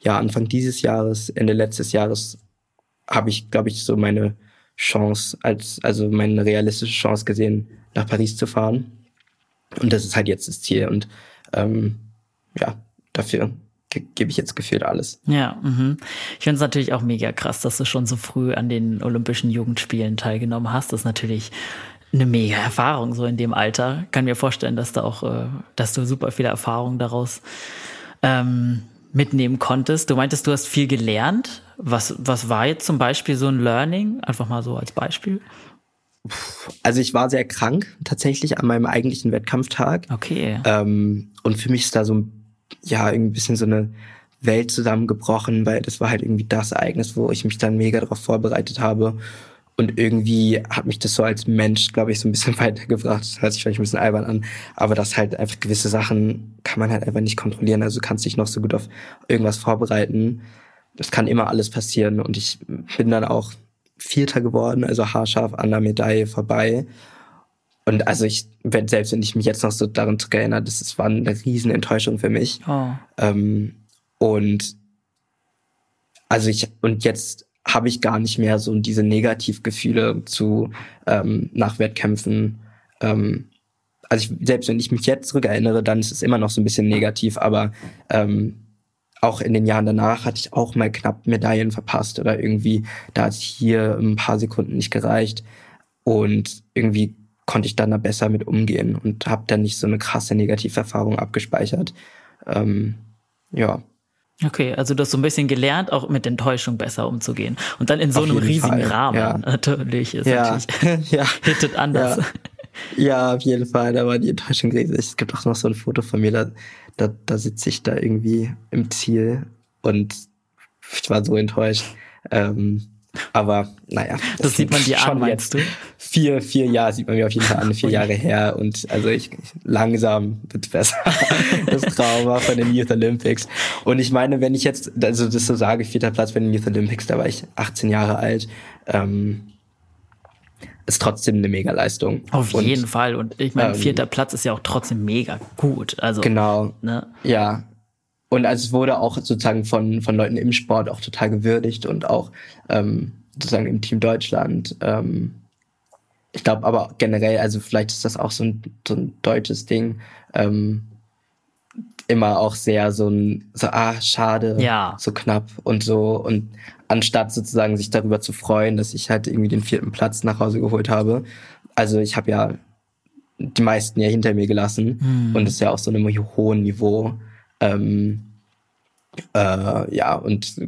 ja, 0.00 0.18
Anfang 0.18 0.48
dieses 0.48 0.82
Jahres, 0.82 1.30
Ende 1.30 1.54
letztes 1.54 1.92
Jahres, 1.92 2.38
habe 3.08 3.30
ich, 3.30 3.50
glaube 3.50 3.70
ich, 3.70 3.82
so 3.82 3.96
meine 3.96 4.36
Chance 4.76 5.36
als, 5.42 5.78
also 5.82 6.08
meine 6.10 6.44
realistische 6.44 6.92
Chance 6.92 7.24
gesehen, 7.24 7.68
nach 7.94 8.06
Paris 8.06 8.36
zu 8.36 8.46
fahren. 8.46 8.92
Und 9.80 9.92
das 9.92 10.04
ist 10.04 10.16
halt 10.16 10.28
jetzt 10.28 10.48
das 10.48 10.60
Ziel. 10.60 10.88
Und 10.88 11.08
ähm, 11.52 11.98
ja, 12.58 12.76
dafür 13.12 13.50
gebe 13.90 14.30
ich 14.30 14.36
jetzt 14.36 14.54
gefühlt 14.54 14.82
alles. 14.82 15.20
Ja, 15.26 15.56
mhm. 15.62 15.98
ich 16.38 16.44
finde 16.44 16.54
es 16.54 16.60
natürlich 16.60 16.92
auch 16.92 17.02
mega 17.02 17.32
krass, 17.32 17.60
dass 17.60 17.76
du 17.76 17.84
schon 17.84 18.06
so 18.06 18.16
früh 18.16 18.54
an 18.54 18.68
den 18.68 19.02
Olympischen 19.02 19.50
Jugendspielen 19.50 20.16
teilgenommen 20.16 20.72
hast. 20.72 20.92
Das 20.92 21.00
ist 21.00 21.04
natürlich 21.04 21.50
eine 22.12 22.26
mega 22.26 22.56
Erfahrung 22.56 23.14
so 23.14 23.24
in 23.24 23.36
dem 23.36 23.54
Alter. 23.54 24.06
Kann 24.10 24.24
mir 24.24 24.36
vorstellen, 24.36 24.76
dass 24.76 24.92
da 24.92 25.02
auch, 25.02 25.22
äh, 25.22 25.46
dass 25.76 25.92
du 25.92 26.04
super 26.04 26.30
viele 26.30 26.48
Erfahrungen 26.48 26.98
daraus 26.98 27.42
ähm, 28.22 28.82
mitnehmen 29.12 29.58
konntest. 29.58 30.10
Du 30.10 30.16
meintest, 30.16 30.46
du 30.46 30.52
hast 30.52 30.66
viel 30.66 30.86
gelernt. 30.86 31.62
Was, 31.76 32.14
was 32.18 32.48
war 32.48 32.66
jetzt 32.66 32.86
zum 32.86 32.98
Beispiel 32.98 33.36
so 33.36 33.48
ein 33.48 33.60
Learning? 33.60 34.20
Einfach 34.20 34.48
mal 34.48 34.62
so 34.62 34.76
als 34.76 34.92
Beispiel. 34.92 35.40
Also 36.82 37.00
ich 37.00 37.14
war 37.14 37.30
sehr 37.30 37.46
krank 37.46 37.96
tatsächlich 38.04 38.58
an 38.58 38.66
meinem 38.66 38.86
eigentlichen 38.86 39.32
Wettkampftag. 39.32 40.06
Okay. 40.10 40.60
Ähm, 40.64 41.32
und 41.42 41.56
für 41.56 41.70
mich 41.70 41.84
ist 41.84 41.96
da 41.96 42.04
so 42.04 42.14
ein 42.14 42.39
ja, 42.82 43.10
irgendwie 43.10 43.30
ein 43.30 43.32
bisschen 43.32 43.56
so 43.56 43.64
eine 43.64 43.90
Welt 44.40 44.70
zusammengebrochen, 44.70 45.66
weil 45.66 45.82
das 45.82 46.00
war 46.00 46.10
halt 46.10 46.22
irgendwie 46.22 46.44
das 46.44 46.72
Ereignis, 46.72 47.16
wo 47.16 47.30
ich 47.30 47.44
mich 47.44 47.58
dann 47.58 47.76
mega 47.76 48.00
darauf 48.00 48.18
vorbereitet 48.18 48.80
habe. 48.80 49.18
Und 49.76 49.98
irgendwie 49.98 50.62
hat 50.68 50.84
mich 50.84 50.98
das 50.98 51.14
so 51.14 51.22
als 51.22 51.46
Mensch, 51.46 51.92
glaube 51.92 52.12
ich, 52.12 52.20
so 52.20 52.28
ein 52.28 52.32
bisschen 52.32 52.58
weitergebracht. 52.58 53.20
Das 53.20 53.42
hört 53.42 53.52
sich 53.52 53.62
vielleicht 53.62 53.80
ein 53.80 53.82
bisschen 53.82 53.98
albern 53.98 54.24
an, 54.24 54.44
aber 54.76 54.94
das 54.94 55.16
halt 55.16 55.36
einfach 55.36 55.60
gewisse 55.60 55.88
Sachen 55.88 56.58
kann 56.64 56.80
man 56.80 56.90
halt 56.90 57.04
einfach 57.06 57.20
nicht 57.20 57.36
kontrollieren. 57.36 57.82
Also 57.82 58.00
du 58.00 58.06
kannst 58.06 58.24
dich 58.24 58.36
noch 58.36 58.46
so 58.46 58.60
gut 58.60 58.74
auf 58.74 58.88
irgendwas 59.28 59.56
vorbereiten. 59.56 60.42
Das 60.96 61.10
kann 61.10 61.26
immer 61.26 61.48
alles 61.48 61.70
passieren. 61.70 62.20
Und 62.20 62.36
ich 62.36 62.58
bin 62.96 63.10
dann 63.10 63.24
auch 63.24 63.52
Vierter 63.96 64.40
geworden, 64.40 64.84
also 64.84 65.12
haarscharf 65.12 65.54
an 65.54 65.70
der 65.70 65.80
Medaille 65.80 66.26
vorbei. 66.26 66.86
Und 67.90 68.06
also 68.06 68.24
ich, 68.24 68.46
wenn, 68.62 68.86
selbst 68.86 69.10
wenn 69.10 69.20
ich 69.20 69.34
mich 69.34 69.46
jetzt 69.46 69.64
noch 69.64 69.72
so 69.72 69.84
daran 69.84 70.16
erinnere, 70.30 70.62
das, 70.62 70.78
das 70.78 70.96
war 70.96 71.06
eine 71.06 71.34
riesen 71.44 71.72
Enttäuschung 71.72 72.20
für 72.20 72.30
mich. 72.30 72.60
Oh. 72.68 72.90
Ähm, 73.18 73.74
und 74.18 74.76
also 76.28 76.50
ich, 76.50 76.68
und 76.82 77.02
jetzt 77.02 77.48
habe 77.66 77.88
ich 77.88 78.00
gar 78.00 78.20
nicht 78.20 78.38
mehr 78.38 78.60
so 78.60 78.72
diese 78.78 79.02
Negativgefühle 79.02 80.24
zu 80.24 80.70
ähm, 81.08 81.50
nach 81.52 81.80
Wettkämpfen. 81.80 82.60
Ähm, 83.00 83.50
also 84.08 84.32
ich, 84.32 84.46
selbst 84.46 84.68
wenn 84.68 84.78
ich 84.78 84.92
mich 84.92 85.04
jetzt 85.06 85.30
zurückerinnere, 85.30 85.82
dann 85.82 85.98
ist 85.98 86.12
es 86.12 86.22
immer 86.22 86.38
noch 86.38 86.50
so 86.50 86.60
ein 86.60 86.64
bisschen 86.64 86.86
negativ, 86.86 87.38
aber 87.38 87.72
ähm, 88.08 88.66
auch 89.20 89.40
in 89.40 89.52
den 89.52 89.66
Jahren 89.66 89.86
danach 89.86 90.26
hatte 90.26 90.38
ich 90.38 90.52
auch 90.52 90.76
mal 90.76 90.92
knapp 90.92 91.26
Medaillen 91.26 91.72
verpasst 91.72 92.20
oder 92.20 92.40
irgendwie, 92.40 92.84
da 93.14 93.24
hat 93.24 93.34
hier 93.34 93.98
ein 93.98 94.14
paar 94.14 94.38
Sekunden 94.38 94.76
nicht 94.76 94.92
gereicht. 94.92 95.42
Und 96.04 96.62
irgendwie 96.72 97.19
konnte 97.50 97.66
ich 97.66 97.74
dann 97.74 97.90
da 97.90 97.96
besser 97.96 98.28
mit 98.28 98.46
umgehen 98.46 98.94
und 98.94 99.26
habe 99.26 99.42
dann 99.48 99.62
nicht 99.62 99.76
so 99.76 99.88
eine 99.88 99.98
krasse 99.98 100.36
Negativerfahrung 100.36 101.18
abgespeichert. 101.18 101.92
Ähm, 102.46 102.94
ja. 103.50 103.82
Okay, 104.46 104.72
also 104.74 104.94
du 104.94 105.02
hast 105.02 105.10
so 105.10 105.18
ein 105.18 105.22
bisschen 105.22 105.48
gelernt, 105.48 105.90
auch 105.90 106.08
mit 106.08 106.28
Enttäuschung 106.28 106.78
besser 106.78 107.08
umzugehen. 107.08 107.56
Und 107.80 107.90
dann 107.90 107.98
in 107.98 108.12
so 108.12 108.20
Auf 108.20 108.30
einem 108.30 108.36
riesigen 108.36 108.68
Fall. 108.68 108.84
Rahmen 108.84 109.18
ja. 109.18 109.36
natürlich. 109.36 110.14
Ist 110.14 110.28
ja. 110.28 110.58
natürlich 110.58 111.10
ja. 111.10 111.26
hittet 111.42 111.74
anders. 111.74 112.18
Ja. 112.96 113.02
ja. 113.04 113.34
auf 113.34 113.42
jeden 113.42 113.66
Fall. 113.66 113.94
Da 113.94 114.06
war 114.06 114.20
die 114.20 114.30
Enttäuschung 114.30 114.70
riesig. 114.70 114.96
Es 114.96 115.16
gibt 115.16 115.34
auch 115.34 115.44
noch 115.44 115.56
so 115.56 115.66
ein 115.66 115.74
Foto 115.74 116.02
von 116.02 116.20
mir, 116.20 116.30
da, 116.30 116.52
da, 116.96 117.12
da 117.26 117.36
sitze 117.36 117.68
ich 117.68 117.82
da 117.82 117.96
irgendwie 117.96 118.54
im 118.70 118.92
Ziel 118.92 119.44
und 119.82 120.14
ich 121.02 121.10
war 121.10 121.24
so 121.24 121.34
enttäuscht. 121.34 121.84
Ähm, 122.30 122.99
aber 123.32 123.68
naja. 123.88 124.16
Das, 124.38 124.48
das 124.48 124.56
sieht 124.56 124.70
man 124.70 124.82
dir 124.84 125.02
an, 125.02 125.18
meinst 125.18 125.54
du? 125.54 125.58
Vier, 125.96 126.40
vier 126.40 126.66
Jahre 126.66 126.92
sieht 126.92 127.06
man 127.06 127.16
mir 127.16 127.26
auf 127.26 127.32
jeden 127.32 127.44
Fall 127.44 127.58
an, 127.58 127.74
vier 127.74 127.90
Jahre 127.90 128.12
her. 128.12 128.56
Und 128.58 128.86
also 128.90 129.08
ich 129.08 129.30
langsam 129.64 130.40
wird 130.48 130.70
besser. 130.70 130.96
das 131.66 131.82
Trauma 131.82 132.38
von 132.38 132.56
den 132.56 132.74
Youth 132.74 132.90
Olympics. 132.90 133.48
Und 133.84 133.98
ich 133.98 134.12
meine, 134.12 134.40
wenn 134.40 134.54
ich 134.54 134.64
jetzt, 134.64 134.92
also 135.02 135.28
das 135.28 135.46
so 135.46 135.56
sage, 135.56 135.84
vierter 135.84 136.10
Platz 136.10 136.32
bei 136.32 136.40
den 136.40 136.52
Youth 136.52 136.66
Olympics, 136.66 137.06
da 137.06 137.18
war 137.18 137.26
ich 137.26 137.44
18 137.56 137.90
Jahre 137.90 138.16
alt. 138.16 138.48
Ähm, 138.86 139.42
ist 140.86 141.02
trotzdem 141.02 141.36
eine 141.36 141.48
Mega-Leistung. 141.48 142.22
Auf 142.32 142.54
und, 142.54 142.64
jeden 142.64 142.86
Fall. 142.86 143.14
Und 143.14 143.40
ich 143.40 143.54
meine, 143.54 143.74
ähm, 143.74 143.80
vierter 143.80 144.06
Platz 144.06 144.34
ist 144.34 144.44
ja 144.44 144.52
auch 144.52 144.60
trotzdem 144.62 145.04
mega 145.04 145.38
gut. 145.56 145.96
Also, 146.00 146.20
genau. 146.20 146.74
Ne? 146.82 147.06
Ja, 147.22 147.64
und 148.30 148.46
also 148.46 148.64
es 148.64 148.72
wurde 148.72 148.98
auch 148.98 149.16
sozusagen 149.16 149.64
von, 149.64 150.02
von 150.02 150.16
Leuten 150.16 150.36
im 150.36 150.52
Sport 150.52 150.88
auch 150.88 151.00
total 151.00 151.30
gewürdigt 151.30 151.84
und 151.84 152.08
auch 152.08 152.30
ähm, 152.68 153.12
sozusagen 153.34 153.66
im 153.66 153.80
Team 153.80 153.98
Deutschland. 153.98 154.76
Ähm, 154.80 155.34
ich 156.32 156.44
glaube 156.44 156.64
aber 156.64 156.94
generell, 156.98 157.38
also 157.38 157.58
vielleicht 157.58 157.90
ist 157.90 158.04
das 158.04 158.16
auch 158.16 158.30
so 158.30 158.44
ein, 158.44 158.62
so 158.86 158.94
ein 158.94 159.14
deutsches 159.22 159.66
Ding, 159.66 159.98
ähm, 160.32 160.82
immer 162.06 162.38
auch 162.38 162.54
sehr 162.54 162.92
so 162.92 163.08
ein, 163.08 163.50
so, 163.52 163.66
ah, 163.66 164.00
schade, 164.00 164.56
ja. 164.60 164.96
so 164.98 165.10
knapp 165.12 165.50
und 165.64 165.82
so. 165.82 166.16
Und 166.16 166.50
anstatt 166.86 167.32
sozusagen 167.32 167.76
sich 167.76 167.90
darüber 167.90 168.20
zu 168.20 168.32
freuen, 168.32 168.76
dass 168.76 168.94
ich 168.94 169.10
halt 169.10 169.26
irgendwie 169.26 169.48
den 169.48 169.62
vierten 169.62 169.90
Platz 169.90 170.22
nach 170.22 170.38
Hause 170.38 170.60
geholt 170.60 170.88
habe. 170.88 171.24
Also 171.74 171.98
ich 171.98 172.16
habe 172.16 172.30
ja 172.30 172.54
die 173.38 173.62
meisten 173.62 174.00
ja 174.00 174.08
hinter 174.08 174.34
mir 174.34 174.46
gelassen 174.46 175.00
mhm. 175.00 175.36
und 175.36 175.48
es 175.48 175.54
ist 175.54 175.60
ja 175.60 175.70
auf 175.70 175.80
so 175.80 175.90
einem 175.90 176.06
hohen 176.36 176.62
Niveau. 176.62 177.14
Ähm, 177.60 178.30
äh, 179.34 179.94
ja, 179.94 180.14
und 180.14 180.60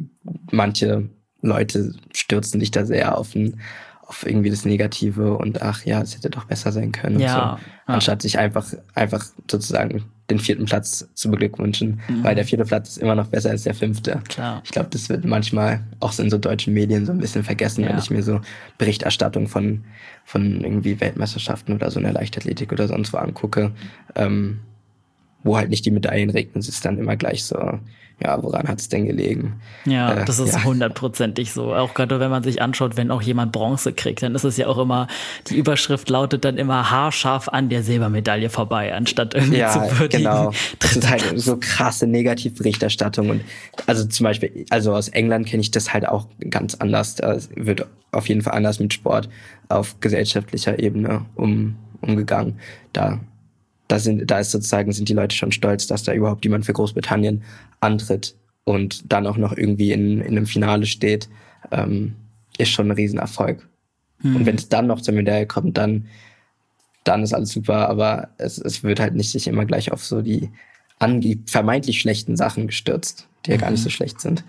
manche 0.51 1.09
Leute 1.41 1.93
stürzen 2.13 2.59
dich 2.59 2.71
da 2.71 2.85
sehr 2.85 3.17
auf, 3.17 3.35
ein, 3.35 3.59
auf 4.07 4.25
irgendwie 4.25 4.49
das 4.49 4.65
Negative 4.65 5.37
und 5.37 5.61
ach 5.61 5.85
ja, 5.85 6.01
es 6.01 6.15
hätte 6.15 6.29
doch 6.29 6.45
besser 6.45 6.71
sein 6.71 6.91
können. 6.91 7.19
Ja, 7.19 7.59
so, 7.85 7.93
anstatt 7.93 8.21
sich 8.21 8.37
einfach, 8.37 8.65
einfach 8.95 9.25
sozusagen 9.49 10.05
den 10.29 10.39
vierten 10.39 10.65
Platz 10.65 11.09
zu 11.13 11.29
beglückwünschen, 11.29 11.99
mhm. 12.07 12.23
weil 12.23 12.35
der 12.35 12.45
vierte 12.45 12.63
Platz 12.63 12.89
ist 12.89 12.97
immer 12.97 13.15
noch 13.15 13.27
besser 13.27 13.49
als 13.49 13.63
der 13.63 13.73
fünfte. 13.73 14.21
Klar. 14.29 14.61
Ich 14.63 14.71
glaube, 14.71 14.89
das 14.89 15.09
wird 15.09 15.25
manchmal 15.25 15.81
auch 15.99 16.13
so 16.13 16.23
in 16.23 16.29
so 16.29 16.37
deutschen 16.37 16.73
Medien 16.73 17.05
so 17.05 17.11
ein 17.11 17.17
bisschen 17.17 17.43
vergessen, 17.43 17.83
ja. 17.83 17.89
wenn 17.89 17.97
ich 17.97 18.09
mir 18.09 18.23
so 18.23 18.39
Berichterstattung 18.77 19.47
von, 19.47 19.83
von 20.23 20.61
irgendwie 20.61 21.01
Weltmeisterschaften 21.01 21.73
oder 21.73 21.91
so 21.91 21.99
in 21.99 22.05
der 22.05 22.13
Leichtathletik 22.13 22.71
oder 22.71 22.87
sonst 22.87 23.11
wo 23.11 23.17
angucke. 23.17 23.71
Ähm, 24.15 24.61
wo 25.43 25.57
halt 25.57 25.69
nicht 25.69 25.85
die 25.85 25.91
Medaillen 25.91 26.29
regnen, 26.29 26.59
ist 26.59 26.69
es 26.69 26.81
dann 26.81 26.97
immer 26.97 27.15
gleich 27.15 27.43
so, 27.43 27.79
ja, 28.23 28.41
woran 28.41 28.67
hat 28.67 28.79
es 28.79 28.89
denn 28.89 29.05
gelegen? 29.05 29.59
Ja, 29.85 30.21
äh, 30.21 30.25
das 30.25 30.39
ist 30.39 30.63
hundertprozentig 30.63 31.49
ja. 31.49 31.53
so. 31.53 31.75
Auch 31.75 31.93
gerade 31.93 32.19
wenn 32.19 32.29
man 32.29 32.43
sich 32.43 32.61
anschaut, 32.61 32.95
wenn 32.95 33.11
auch 33.11 33.21
jemand 33.21 33.51
Bronze 33.51 33.91
kriegt, 33.91 34.23
dann 34.23 34.35
ist 34.35 34.43
es 34.43 34.55
ja 34.57 34.67
auch 34.67 34.77
immer, 34.77 35.07
die 35.47 35.57
Überschrift 35.57 36.09
lautet 36.09 36.45
dann 36.45 36.57
immer 36.57 36.89
haarscharf 36.89 37.49
an 37.49 37.69
der 37.69 37.83
Silbermedaille 37.83 38.49
vorbei, 38.49 38.93
anstatt 38.93 39.33
irgendwie 39.33 39.57
ja, 39.57 39.71
zu 39.71 39.99
würdigen. 39.99 40.23
Genau. 40.23 40.51
Das 40.79 40.95
ist 40.95 41.09
halt 41.09 41.39
so 41.39 41.57
krasse 41.59 42.07
Negativberichterstattung. 42.07 43.29
Und 43.29 43.41
also 43.87 44.05
zum 44.05 44.25
Beispiel, 44.25 44.65
also 44.69 44.93
aus 44.93 45.07
England 45.09 45.47
kenne 45.47 45.61
ich 45.61 45.71
das 45.71 45.93
halt 45.93 46.07
auch 46.07 46.27
ganz 46.49 46.75
anders. 46.75 47.15
Da 47.15 47.37
wird 47.55 47.87
auf 48.11 48.27
jeden 48.27 48.41
Fall 48.41 48.53
anders 48.53 48.79
mit 48.79 48.93
Sport 48.93 49.29
auf 49.69 49.99
gesellschaftlicher 49.99 50.79
Ebene 50.79 51.25
um, 51.35 51.75
umgegangen. 52.01 52.59
Da 52.91 53.19
da 53.87 53.99
sind, 53.99 54.29
da 54.29 54.39
ist 54.39 54.51
sozusagen, 54.51 54.91
sind 54.91 55.09
die 55.09 55.13
Leute 55.13 55.35
schon 55.35 55.51
stolz, 55.51 55.87
dass 55.87 56.03
da 56.03 56.13
überhaupt 56.13 56.45
jemand 56.45 56.65
für 56.65 56.73
Großbritannien 56.73 57.43
antritt 57.79 58.35
und 58.63 59.11
dann 59.11 59.27
auch 59.27 59.37
noch 59.37 59.55
irgendwie 59.55 59.91
in, 59.91 60.21
in 60.21 60.37
einem 60.37 60.45
Finale 60.45 60.85
steht, 60.85 61.29
ähm, 61.71 62.15
ist 62.57 62.69
schon 62.69 62.87
ein 62.87 62.95
Riesenerfolg. 62.95 63.67
Mhm. 64.21 64.35
Und 64.37 64.45
wenn 64.45 64.55
es 64.55 64.69
dann 64.69 64.87
noch 64.87 65.01
zur 65.01 65.13
Medaille 65.13 65.47
kommt, 65.47 65.77
dann, 65.77 66.07
dann 67.03 67.23
ist 67.23 67.33
alles 67.33 67.49
super, 67.49 67.89
aber 67.89 68.29
es, 68.37 68.57
es 68.57 68.83
wird 68.83 68.99
halt 68.99 69.15
nicht 69.15 69.31
sich 69.31 69.47
immer 69.47 69.65
gleich 69.65 69.91
auf 69.91 70.03
so 70.03 70.21
die 70.21 70.49
vermeintlich 71.45 71.99
schlechten 71.99 72.37
Sachen 72.37 72.67
gestürzt, 72.67 73.27
die 73.45 73.51
ja 73.51 73.57
mhm. 73.57 73.61
gar 73.61 73.71
nicht 73.71 73.81
so 73.81 73.89
mhm. 73.89 73.93
schlecht 73.93 74.21
sind. 74.21 74.45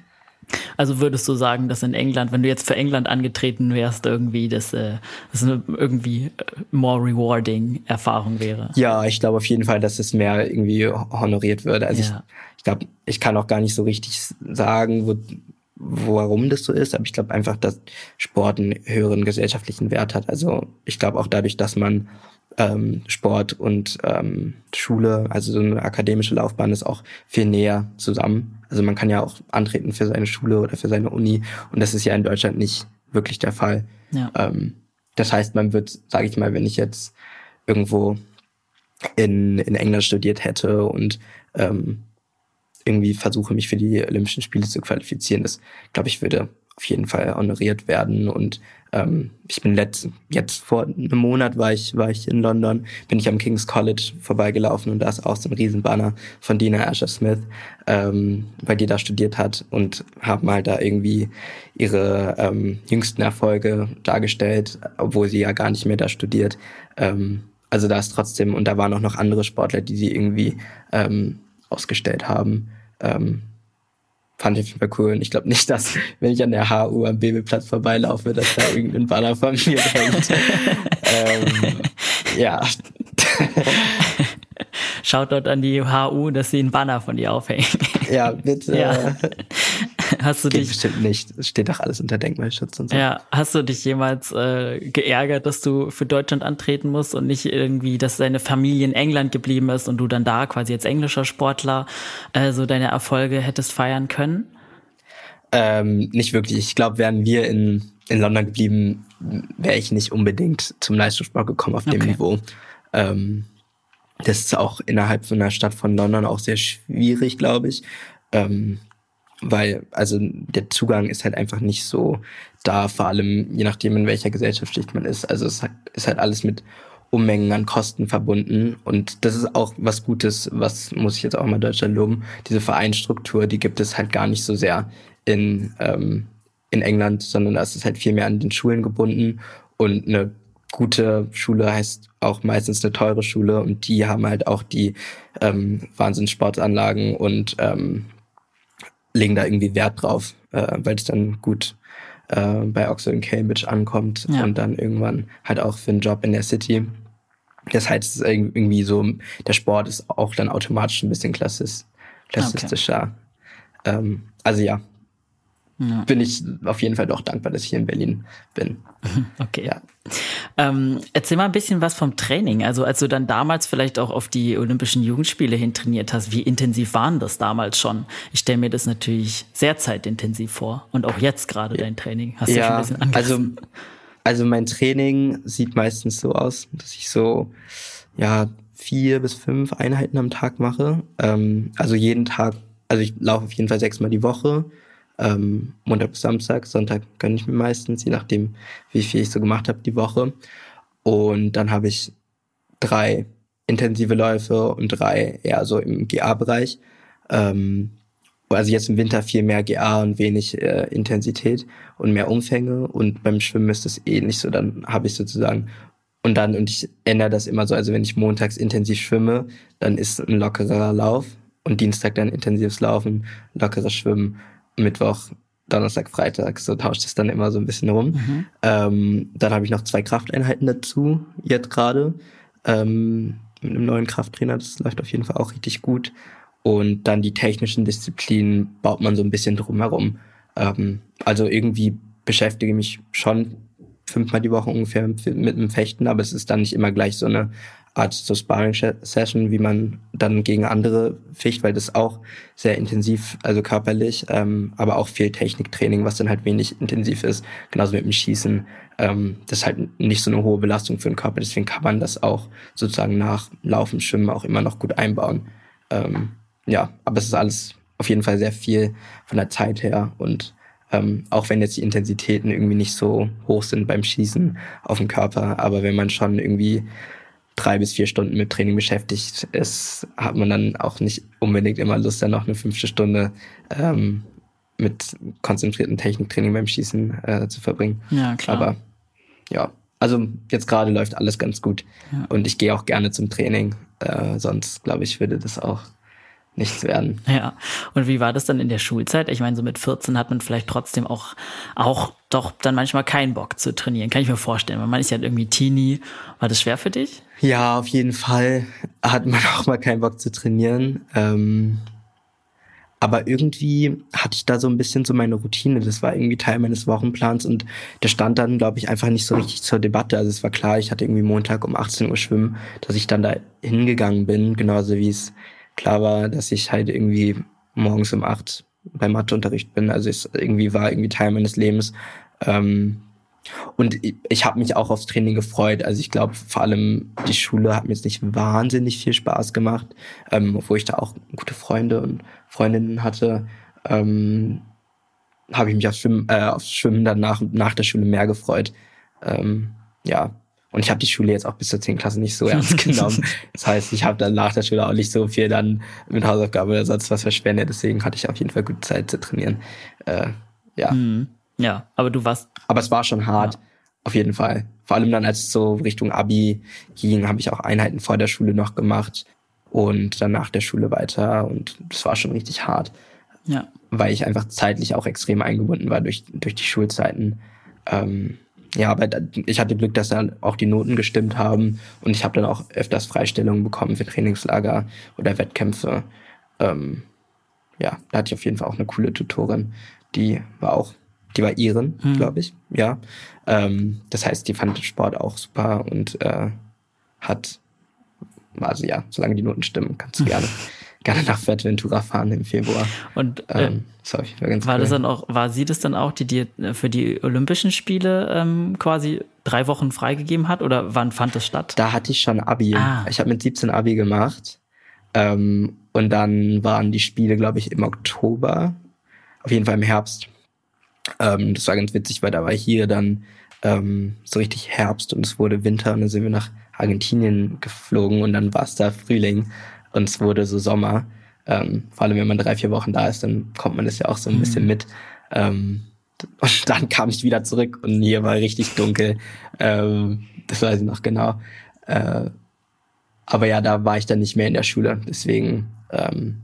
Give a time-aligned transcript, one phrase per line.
[0.76, 4.48] Also würdest du sagen, dass in England, wenn du jetzt für England angetreten wärst, irgendwie
[4.48, 4.94] das, äh,
[5.32, 6.30] das eine irgendwie äh,
[6.70, 8.70] more rewarding Erfahrung wäre?
[8.74, 11.86] Ja, ich glaube auf jeden Fall, dass es mehr irgendwie honoriert würde.
[11.86, 12.24] Also ja.
[12.26, 15.16] ich, ich glaube, ich kann auch gar nicht so richtig sagen, wo,
[15.76, 17.80] warum das so ist, aber ich glaube einfach, dass
[18.16, 20.28] Sport einen höheren gesellschaftlichen Wert hat.
[20.28, 22.08] Also ich glaube auch dadurch, dass man
[22.56, 28.58] ähm, Sport und ähm, Schule, also so eine akademische Laufbahn ist auch viel näher zusammen.
[28.74, 31.94] Also man kann ja auch antreten für seine Schule oder für seine Uni und das
[31.94, 33.84] ist ja in Deutschland nicht wirklich der Fall.
[34.10, 34.32] Ja.
[34.34, 34.74] Ähm,
[35.14, 37.14] das heißt, man wird, sage ich mal, wenn ich jetzt
[37.68, 38.16] irgendwo
[39.14, 41.20] in, in England studiert hätte und
[41.54, 42.02] ähm,
[42.84, 45.60] irgendwie versuche, mich für die Olympischen Spiele zu qualifizieren, das
[45.92, 48.28] glaube ich würde auf jeden Fall honoriert werden.
[48.28, 48.60] Und
[48.92, 53.18] ähm, ich bin letzt, jetzt vor einem Monat war ich, war ich in London, bin
[53.18, 57.08] ich am King's College vorbeigelaufen und da ist auch so ein Riesenbanner von Dina Asher
[57.08, 57.40] Smith,
[57.86, 61.28] ähm, weil die da studiert hat und haben halt da irgendwie
[61.74, 66.56] ihre ähm, jüngsten Erfolge dargestellt, obwohl sie ja gar nicht mehr da studiert.
[66.96, 70.56] Ähm, also da ist trotzdem, und da waren auch noch andere Sportler, die sie irgendwie
[70.92, 72.68] ähm, ausgestellt haben.
[73.00, 73.42] Ähm,
[74.44, 75.12] fand ich auf jeden Fall cool.
[75.12, 78.68] Und ich glaube nicht, dass, wenn ich an der HU am Babelplatz vorbeilaufe, dass da
[78.68, 80.28] irgendein Banner von mir hängt.
[81.02, 81.76] ähm,
[82.36, 82.60] ja.
[85.02, 87.64] Schaut dort an die HU, dass sie einen Banner von dir aufhängen.
[88.10, 88.76] Ja, bitte.
[88.76, 89.16] Ja.
[90.22, 91.36] Hast du Geht dich bestimmt nicht.
[91.36, 92.96] Es steht doch alles unter Denkmalschutz und so.
[92.96, 97.46] Ja, hast du dich jemals äh, geärgert, dass du für Deutschland antreten musst und nicht
[97.46, 101.24] irgendwie, dass deine Familie in England geblieben ist und du dann da quasi als englischer
[101.24, 101.86] Sportler
[102.32, 104.46] äh, so deine Erfolge hättest feiern können?
[105.52, 106.58] Ähm, nicht wirklich.
[106.58, 109.06] Ich glaube, wären wir in, in London geblieben,
[109.56, 112.10] wäre ich nicht unbedingt zum Leistungssport gekommen auf dem okay.
[112.10, 112.38] Niveau.
[112.92, 113.44] Ähm,
[114.18, 117.82] das ist auch innerhalb von der Stadt von London auch sehr schwierig, glaube ich.
[118.32, 118.78] Ähm,
[119.40, 122.20] weil also der Zugang ist halt einfach nicht so
[122.62, 125.24] da, vor allem je nachdem, in welcher Gesellschaftsschicht man ist.
[125.26, 126.62] Also es ist halt alles mit
[127.10, 131.46] Unmengen an Kosten verbunden und das ist auch was Gutes, was muss ich jetzt auch
[131.46, 132.24] mal Deutschland loben.
[132.48, 134.90] Diese Vereinsstruktur, die gibt es halt gar nicht so sehr
[135.24, 136.26] in, ähm,
[136.70, 139.40] in England, sondern da ist es halt viel mehr an den Schulen gebunden
[139.76, 140.32] und eine
[140.72, 144.94] gute Schule heißt auch meistens eine teure Schule und die haben halt auch die
[145.40, 148.06] ähm, Wahnsinnssportanlagen und ähm,
[149.14, 151.76] legen da irgendwie Wert drauf, äh, weil es dann gut
[152.28, 154.42] äh, bei Oxford und Cambridge ankommt ja.
[154.42, 156.86] und dann irgendwann halt auch für einen Job in der City.
[157.72, 159.04] Das heißt, irgendwie so,
[159.46, 163.14] der Sport ist auch dann automatisch ein bisschen klassistischer.
[163.80, 163.96] Okay.
[163.96, 164.80] Ähm, also ja,
[165.78, 166.04] ja.
[166.04, 168.78] bin ich auf jeden Fall doch dankbar, dass ich hier in Berlin bin.
[169.38, 169.66] Okay.
[169.66, 169.82] Ja.
[170.56, 172.64] Ähm, erzähl mal ein bisschen was vom Training.
[172.64, 176.40] Also als du dann damals vielleicht auch auf die Olympischen Jugendspiele hin trainiert hast, wie
[176.40, 178.06] intensiv waren das damals schon?
[178.32, 182.34] Ich stelle mir das natürlich sehr zeitintensiv vor und auch jetzt gerade dein Training.
[182.38, 183.40] Hast du ja, schon ein bisschen also,
[184.24, 187.50] also mein Training sieht meistens so aus, dass ich so
[188.16, 191.02] ja vier bis fünf Einheiten am Tag mache.
[191.18, 192.54] Ähm, also jeden Tag,
[192.88, 194.64] also ich laufe auf jeden Fall sechsmal die Woche
[195.18, 198.54] ähm, Montag bis Samstag, Sonntag gönne ich mir meistens, je nachdem,
[198.92, 200.32] wie viel ich so gemacht habe die Woche.
[201.02, 202.12] Und dann habe ich
[202.80, 203.26] drei
[203.66, 206.78] intensive Läufe und drei eher so im GA-Bereich.
[207.30, 207.90] Ähm,
[208.48, 211.66] also jetzt im Winter viel mehr GA und wenig äh, Intensität
[211.98, 212.86] und mehr Umfänge.
[212.88, 214.50] Und beim Schwimmen ist das ähnlich so.
[214.50, 215.68] Dann habe ich sozusagen
[216.24, 219.46] und dann, und ich ändere das immer so, also wenn ich montags intensiv schwimme,
[219.78, 221.26] dann ist ein lockerer Lauf
[221.64, 224.40] und Dienstag dann intensives Laufen, lockeres Schwimmen
[224.76, 225.30] Mittwoch,
[225.68, 228.12] Donnerstag, Freitag, so tauscht es dann immer so ein bisschen rum.
[228.12, 228.46] Mhm.
[228.62, 232.14] Ähm, dann habe ich noch zwei Krafteinheiten dazu, jetzt gerade.
[232.64, 236.12] Ähm, mit einem neuen Krafttrainer, das läuft auf jeden Fall auch richtig gut.
[236.62, 240.18] Und dann die technischen Disziplinen baut man so ein bisschen drumherum.
[240.56, 243.56] Ähm, also irgendwie beschäftige ich mich schon
[244.06, 247.26] fünfmal die Woche ungefähr mit dem Fechten, aber es ist dann nicht immer gleich so
[247.26, 247.50] eine
[247.94, 252.18] Art so Sparring-Session, wie man dann gegen andere ficht, weil das auch
[252.56, 257.44] sehr intensiv, also körperlich, ähm, aber auch viel Techniktraining, was dann halt wenig intensiv ist,
[257.70, 258.66] genauso mit dem Schießen.
[258.98, 262.00] Ähm, das ist halt nicht so eine hohe Belastung für den Körper, deswegen kann man
[262.00, 265.46] das auch sozusagen nach Laufen, Schwimmen auch immer noch gut einbauen.
[265.90, 266.32] Ähm,
[266.66, 270.54] ja, aber es ist alles auf jeden Fall sehr viel von der Zeit her und
[270.90, 275.08] ähm, auch wenn jetzt die Intensitäten irgendwie nicht so hoch sind beim Schießen auf dem
[275.08, 276.84] Körper, aber wenn man schon irgendwie
[277.56, 281.98] drei bis vier Stunden mit Training beschäftigt ist, hat man dann auch nicht unbedingt immer
[281.98, 283.32] Lust, dann noch eine fünfte Stunde
[283.70, 284.24] ähm,
[284.76, 288.02] mit konzentriertem Techniktraining beim Schießen äh, zu verbringen.
[288.10, 288.56] Ja, klar.
[288.56, 288.76] Aber
[289.50, 292.26] ja, also jetzt gerade läuft alles ganz gut ja.
[292.28, 293.74] und ich gehe auch gerne zum Training.
[294.00, 295.80] Äh, sonst glaube ich würde das auch
[296.56, 297.20] nichts werden.
[297.26, 297.54] Ja.
[297.94, 299.28] Und wie war das dann in der Schulzeit?
[299.28, 301.34] Ich meine, so mit 14 hat man vielleicht trotzdem auch,
[301.74, 304.10] auch doch dann manchmal keinen Bock zu trainieren.
[304.10, 304.80] Kann ich mir vorstellen.
[304.80, 306.00] Weil man ist ja irgendwie Teenie.
[306.38, 307.22] War das schwer für dich?
[307.40, 308.66] Ja, auf jeden Fall
[309.02, 311.02] hat man auch mal keinen Bock zu trainieren.
[311.14, 311.78] Ähm,
[313.00, 315.80] aber irgendwie hatte ich da so ein bisschen so meine Routine.
[315.80, 317.66] Das war irgendwie Teil meines Wochenplans und
[318.02, 320.16] der stand dann, glaube ich, einfach nicht so richtig zur Debatte.
[320.16, 323.22] Also es war klar, ich hatte irgendwie Montag um 18 Uhr Schwimmen, dass ich dann
[323.22, 325.34] da hingegangen bin, genauso wie es
[325.76, 327.36] klar war, dass ich halt irgendwie
[327.74, 329.90] morgens um acht beim Matheunterricht bin.
[329.90, 331.92] Also es irgendwie war irgendwie Teil meines Lebens.
[332.40, 333.02] Ähm,
[333.76, 335.84] und ich, habe mich auch aufs Training gefreut.
[335.84, 339.86] Also ich glaube, vor allem die Schule hat mir jetzt nicht wahnsinnig viel Spaß gemacht,
[340.30, 343.46] ähm, obwohl ich da auch gute Freunde und Freundinnen hatte.
[343.84, 344.62] Ähm,
[345.52, 348.72] habe ich mich aufs Schwimmen, äh, aufs Schwimmen dann nach, nach der Schule mehr gefreut.
[349.22, 349.70] Ähm,
[350.04, 350.30] ja,
[350.74, 351.98] und ich habe die Schule jetzt auch bis zur 10.
[351.98, 353.24] Klasse nicht so ernst genommen.
[353.52, 356.70] Das heißt, ich habe dann nach der Schule auch nicht so viel dann mit Hausaufgaben
[356.70, 357.68] oder sonst was verschwendet.
[357.68, 359.58] Deswegen hatte ich auf jeden Fall gute Zeit zu trainieren.
[360.06, 360.30] Äh,
[360.76, 360.92] ja.
[360.92, 361.28] Mhm.
[361.58, 362.48] Ja, aber du warst.
[362.68, 363.60] Aber es war schon hart, ja.
[364.04, 364.66] auf jeden Fall.
[364.84, 366.62] Vor allem dann, als es so Richtung Abi
[366.94, 369.24] ging, habe ich auch Einheiten vor der Schule noch gemacht
[369.70, 371.46] und dann nach der Schule weiter.
[371.46, 372.92] Und das war schon richtig hart.
[373.46, 373.68] Ja.
[373.90, 377.40] Weil ich einfach zeitlich auch extrem eingebunden war durch, durch die Schulzeiten.
[377.86, 378.38] Ähm,
[378.74, 379.08] ja, aber
[379.46, 382.70] ich hatte Glück, dass dann auch die Noten gestimmt haben und ich habe dann auch
[382.70, 384.86] öfters Freistellungen bekommen für Trainingslager
[385.16, 386.02] oder Wettkämpfe.
[386.58, 387.04] Ähm,
[387.78, 389.72] ja, da hatte ich auf jeden Fall auch eine coole Tutorin,
[390.14, 390.92] die war auch,
[391.36, 392.16] die war Iren, mhm.
[392.16, 392.98] glaube ich, ja.
[393.46, 396.50] Ähm, das heißt, die fand Sport auch super und äh,
[397.20, 397.60] hat,
[398.60, 400.46] also ja, solange die Noten stimmen, kannst du gerne
[401.04, 402.86] gerne nach Fuerteventura fahren im Februar.
[403.14, 404.80] Und äh, ähm, das war, ganz war cool.
[404.80, 408.28] das dann auch, war sie das dann auch, die dir äh, für die Olympischen Spiele
[408.32, 411.74] ähm, quasi drei Wochen freigegeben hat oder wann fand das statt?
[411.76, 412.74] Da hatte ich schon Abi.
[412.74, 413.04] Ah.
[413.08, 414.58] Ich habe mit 17 Abi gemacht.
[415.12, 418.74] Ähm, und dann waren die Spiele, glaube ich, im Oktober.
[419.42, 420.28] Auf jeden Fall im Herbst.
[421.18, 423.24] Ähm, das war ganz witzig, weil da war hier dann
[423.62, 428.22] ähm, so richtig Herbst und es wurde Winter und dann sind wir nach Argentinien geflogen
[428.22, 429.50] und dann war es da Frühling
[429.92, 431.06] und es wurde so Sommer.
[431.46, 434.06] Ähm, vor allem, wenn man drei, vier Wochen da ist, dann kommt man das ja
[434.08, 434.68] auch so ein bisschen mhm.
[434.68, 434.86] mit.
[435.30, 435.82] Ähm,
[436.40, 439.18] und dann kam ich wieder zurück und hier war richtig dunkel.
[439.58, 441.40] Ähm, das weiß ich noch genau.
[441.86, 442.30] Äh,
[443.26, 445.00] aber ja, da war ich dann nicht mehr in der Schule.
[445.06, 446.42] Deswegen ähm,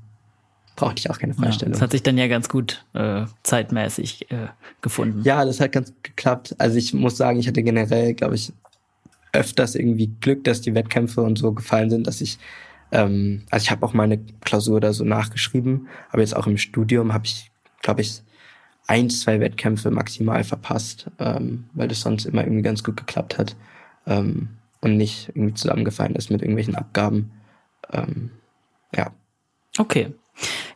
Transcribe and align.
brauchte 0.81 1.01
ich 1.01 1.11
auch 1.11 1.19
keine 1.19 1.35
Freistellung. 1.35 1.73
Ja, 1.73 1.75
das 1.75 1.83
hat 1.83 1.93
sich 1.93 2.03
dann 2.03 2.19
ja 2.19 2.27
ganz 2.27 2.49
gut 2.49 2.85
äh, 2.95 3.27
zeitmäßig 3.43 4.31
äh, 4.31 4.49
gefunden. 4.81 5.23
Ja, 5.23 5.45
das 5.45 5.61
hat 5.61 5.73
ganz 5.73 5.93
geklappt. 6.03 6.55
Also 6.59 6.77
ich 6.77 6.95
muss 6.95 7.16
sagen, 7.16 7.38
ich 7.38 7.47
hatte 7.47 7.62
generell, 7.62 8.14
glaube 8.14 8.35
ich, 8.35 8.53
öfters 9.33 9.75
irgendwie 9.75 10.09
Glück, 10.21 10.43
dass 10.45 10.61
die 10.61 10.75
Wettkämpfe 10.75 11.21
und 11.23 11.37
so 11.37 11.53
gefallen 11.53 11.90
sind, 11.90 12.07
dass 12.07 12.21
ich 12.21 12.38
ähm, 12.93 13.43
also 13.51 13.64
ich 13.64 13.71
habe 13.71 13.85
auch 13.87 13.93
meine 13.93 14.19
Klausur 14.40 14.81
da 14.81 14.93
so 14.93 15.05
nachgeschrieben, 15.05 15.88
aber 16.11 16.23
jetzt 16.23 16.37
auch 16.37 16.47
im 16.47 16.57
Studium 16.57 17.12
habe 17.12 17.27
ich, 17.27 17.51
glaube 17.83 18.01
ich, 18.01 18.23
ein, 18.87 19.11
zwei 19.11 19.38
Wettkämpfe 19.38 19.90
maximal 19.90 20.43
verpasst, 20.43 21.11
ähm, 21.19 21.66
weil 21.75 21.88
das 21.88 22.01
sonst 22.01 22.25
immer 22.25 22.43
irgendwie 22.43 22.62
ganz 22.62 22.83
gut 22.83 22.97
geklappt 22.97 23.38
hat 23.38 23.55
ähm, 24.07 24.49
und 24.81 24.97
nicht 24.97 25.29
irgendwie 25.29 25.55
zusammengefallen 25.55 26.16
ist 26.16 26.31
mit 26.31 26.43
irgendwelchen 26.43 26.75
Abgaben. 26.75 27.31
Ähm, 27.93 28.31
ja. 28.97 29.12
Okay. 29.79 30.12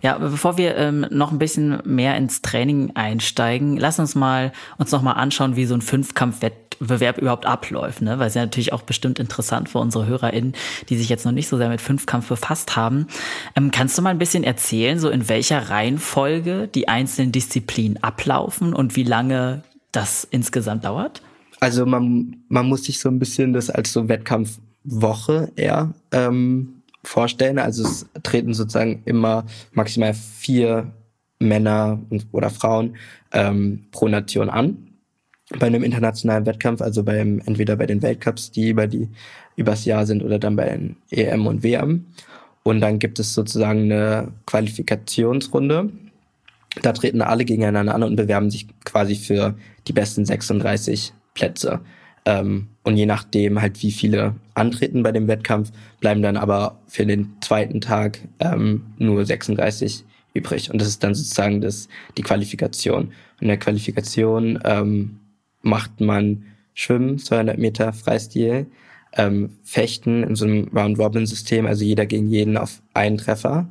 Ja, 0.05 0.19
bevor 0.19 0.59
wir 0.59 0.77
ähm, 0.77 1.07
noch 1.09 1.33
ein 1.33 1.39
bisschen 1.39 1.79
mehr 1.87 2.15
ins 2.19 2.43
Training 2.43 2.93
einsteigen, 2.95 3.79
lass 3.79 3.99
uns 3.99 4.15
mal 4.15 4.53
uns 4.77 4.93
noch 4.93 5.01
mal 5.01 5.15
anschauen, 5.15 5.57
wie 5.57 5.65
so 5.65 5.73
ein 5.73 5.81
Fünfkampfwettbewerb 5.81 7.17
überhaupt 7.17 7.47
abläuft, 7.47 8.03
ne? 8.03 8.19
Weil 8.19 8.27
es 8.27 8.35
ja 8.35 8.43
natürlich 8.43 8.75
auch 8.75 8.83
bestimmt 8.83 9.19
interessant 9.19 9.71
für 9.71 9.79
unsere 9.79 10.05
HörerInnen, 10.05 10.53
die 10.91 10.99
sich 10.99 11.09
jetzt 11.09 11.25
noch 11.25 11.33
nicht 11.33 11.49
so 11.49 11.57
sehr 11.57 11.71
mit 11.71 11.81
Fünfkampf 11.81 12.29
befasst 12.29 12.77
haben. 12.77 13.07
Ähm, 13.57 13.71
kannst 13.71 13.97
du 13.97 14.03
mal 14.03 14.11
ein 14.11 14.19
bisschen 14.19 14.45
erzählen, 14.45 14.99
so 14.99 15.09
in 15.09 15.27
welcher 15.31 15.71
Reihenfolge 15.71 16.69
die 16.69 16.87
einzelnen 16.87 17.33
Disziplinen 17.33 18.03
ablaufen 18.03 18.75
und 18.75 18.97
wie 18.97 19.05
lange 19.05 19.63
das 19.91 20.29
insgesamt 20.31 20.85
dauert? 20.85 21.23
Also 21.61 21.87
man, 21.87 22.45
man 22.49 22.67
muss 22.67 22.85
sich 22.85 23.01
so 23.01 23.09
ein 23.09 23.19
bisschen 23.19 23.55
das 23.55 23.71
als 23.71 23.95
so 23.95 24.07
Wettkampfwoche 24.07 25.51
eher 25.57 25.95
ähm, 26.13 26.83
vorstellen. 27.05 27.59
Also 27.59 27.85
es 27.85 28.07
treten 28.23 28.55
sozusagen 28.55 29.03
immer 29.05 29.45
maximal 29.73 30.15
vier 30.15 30.93
Männer 31.39 32.01
oder 32.33 32.51
Frauen 32.51 32.97
ähm, 33.33 33.87
pro 33.91 34.09
Nation 34.09 34.51
an 34.51 34.95
bei 35.59 35.67
einem 35.67 35.85
internationalen 35.85 36.47
Wettkampf, 36.47 36.81
also 36.81 37.03
beim 37.03 37.41
entweder 37.45 37.77
bei 37.77 37.87
den 37.87 38.03
Weltcups, 38.03 38.51
die 38.51 38.71
über 38.71 38.87
die 38.87 39.09
übers 39.57 39.85
Jahr 39.85 40.07
sind, 40.07 40.23
oder 40.23 40.39
dann 40.39 40.57
bei 40.57 40.71
den 40.71 40.97
EM 41.11 41.47
und 41.47 41.63
WM. 41.63 42.07
Und 42.63 42.81
dann 42.81 42.99
gibt 42.99 43.19
es 43.19 43.35
sozusagen 43.35 43.93
eine 43.93 44.33
Qualifikationsrunde. 44.47 45.91
Da 46.83 46.93
treten 46.93 47.21
alle 47.21 47.45
gegeneinander 47.45 47.95
an 47.95 48.03
und 48.03 48.17
bewerben 48.17 48.51
sich 48.51 48.67
quasi 48.85 49.15
für 49.15 49.55
die 49.87 49.93
besten 49.93 50.25
36 50.25 51.13
Plätze. 51.35 51.81
Ähm, 52.27 52.69
und 52.83 52.97
je 52.97 53.07
nachdem 53.07 53.61
halt, 53.61 53.83
wie 53.83 53.91
viele 53.93 54.35
antreten 54.55 55.03
bei 55.03 55.13
dem 55.13 55.29
Wettkampf, 55.29 55.73
bleiben 56.01 56.23
dann 56.23 56.37
aber 56.37 56.81
für 56.87 57.05
den 57.07 57.37
zweiten 57.41 57.81
Tag 57.81 58.21
ähm, 58.41 58.87
nur 58.99 59.25
36 59.25 60.05
übrig. 60.35 60.71
Und 60.71 60.81
das 60.81 60.89
ist 60.89 61.03
dann 61.03 61.15
sozusagen 61.15 61.61
das, 61.61 61.89
die 62.17 62.23
Qualifikation. 62.23 63.13
In 63.41 63.49
der 63.49 63.59
Qualifikation 63.59 64.59
ähm, 64.65 65.21
macht 65.63 66.01
man 66.01 66.45
Schwimmen, 66.75 67.19
200 67.19 67.59
Meter 67.59 67.93
Freistil, 67.93 68.67
ähm, 69.17 69.51
Fechten 69.63 70.25
in 70.25 70.35
so 70.35 70.45
einem 70.45 70.69
Round-Robin-System, 70.75 71.67
also 71.67 71.85
jeder 71.85 72.07
gegen 72.07 72.29
jeden 72.29 72.57
auf 72.57 72.83
einen 72.95 73.19
Treffer. 73.19 73.69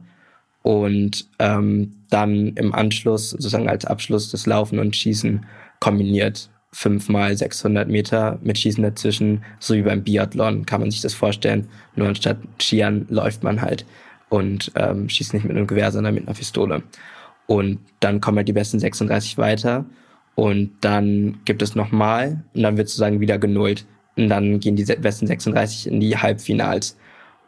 Und 0.61 1.27
ähm, 1.39 1.93
dann 2.09 2.53
im 2.55 2.73
Anschluss, 2.73 3.31
sozusagen 3.31 3.67
als 3.67 3.85
Abschluss, 3.85 4.31
das 4.31 4.45
Laufen 4.45 4.79
und 4.79 4.95
Schießen 4.95 5.45
kombiniert. 5.81 6.49
Fünfmal 6.73 7.37
600 7.37 7.87
Meter 7.87 8.39
mit 8.43 8.57
Schießen 8.57 8.83
dazwischen, 8.83 9.43
so 9.59 9.75
wie 9.75 9.83
beim 9.83 10.03
Biathlon, 10.03 10.65
kann 10.65 10.81
man 10.81 10.91
sich 10.91 11.01
das 11.01 11.13
vorstellen. 11.13 11.69
Nur 11.95 12.07
anstatt 12.07 12.37
Skiern 12.59 13.05
läuft 13.09 13.43
man 13.43 13.61
halt 13.61 13.85
und 14.29 14.71
ähm, 14.75 15.07
schießt 15.07 15.33
nicht 15.33 15.45
mit 15.45 15.55
einem 15.55 15.67
Gewehr, 15.67 15.91
sondern 15.91 16.15
mit 16.15 16.27
einer 16.27 16.35
Pistole. 16.35 16.83
Und 17.45 17.79
dann 17.99 18.19
kommen 18.19 18.37
halt 18.37 18.47
die 18.47 18.53
besten 18.53 18.79
36 18.79 19.37
weiter 19.37 19.85
und 20.35 20.71
dann 20.81 21.39
gibt 21.45 21.61
es 21.61 21.75
nochmal 21.75 22.43
und 22.53 22.63
dann 22.63 22.77
wird 22.77 22.89
sozusagen 22.89 23.19
wieder 23.19 23.37
genullt. 23.37 23.85
Und 24.15 24.29
dann 24.29 24.59
gehen 24.59 24.75
die 24.75 24.83
besten 24.83 25.27
36 25.27 25.87
in 25.87 25.99
die 25.99 26.17
Halbfinals. 26.17 26.97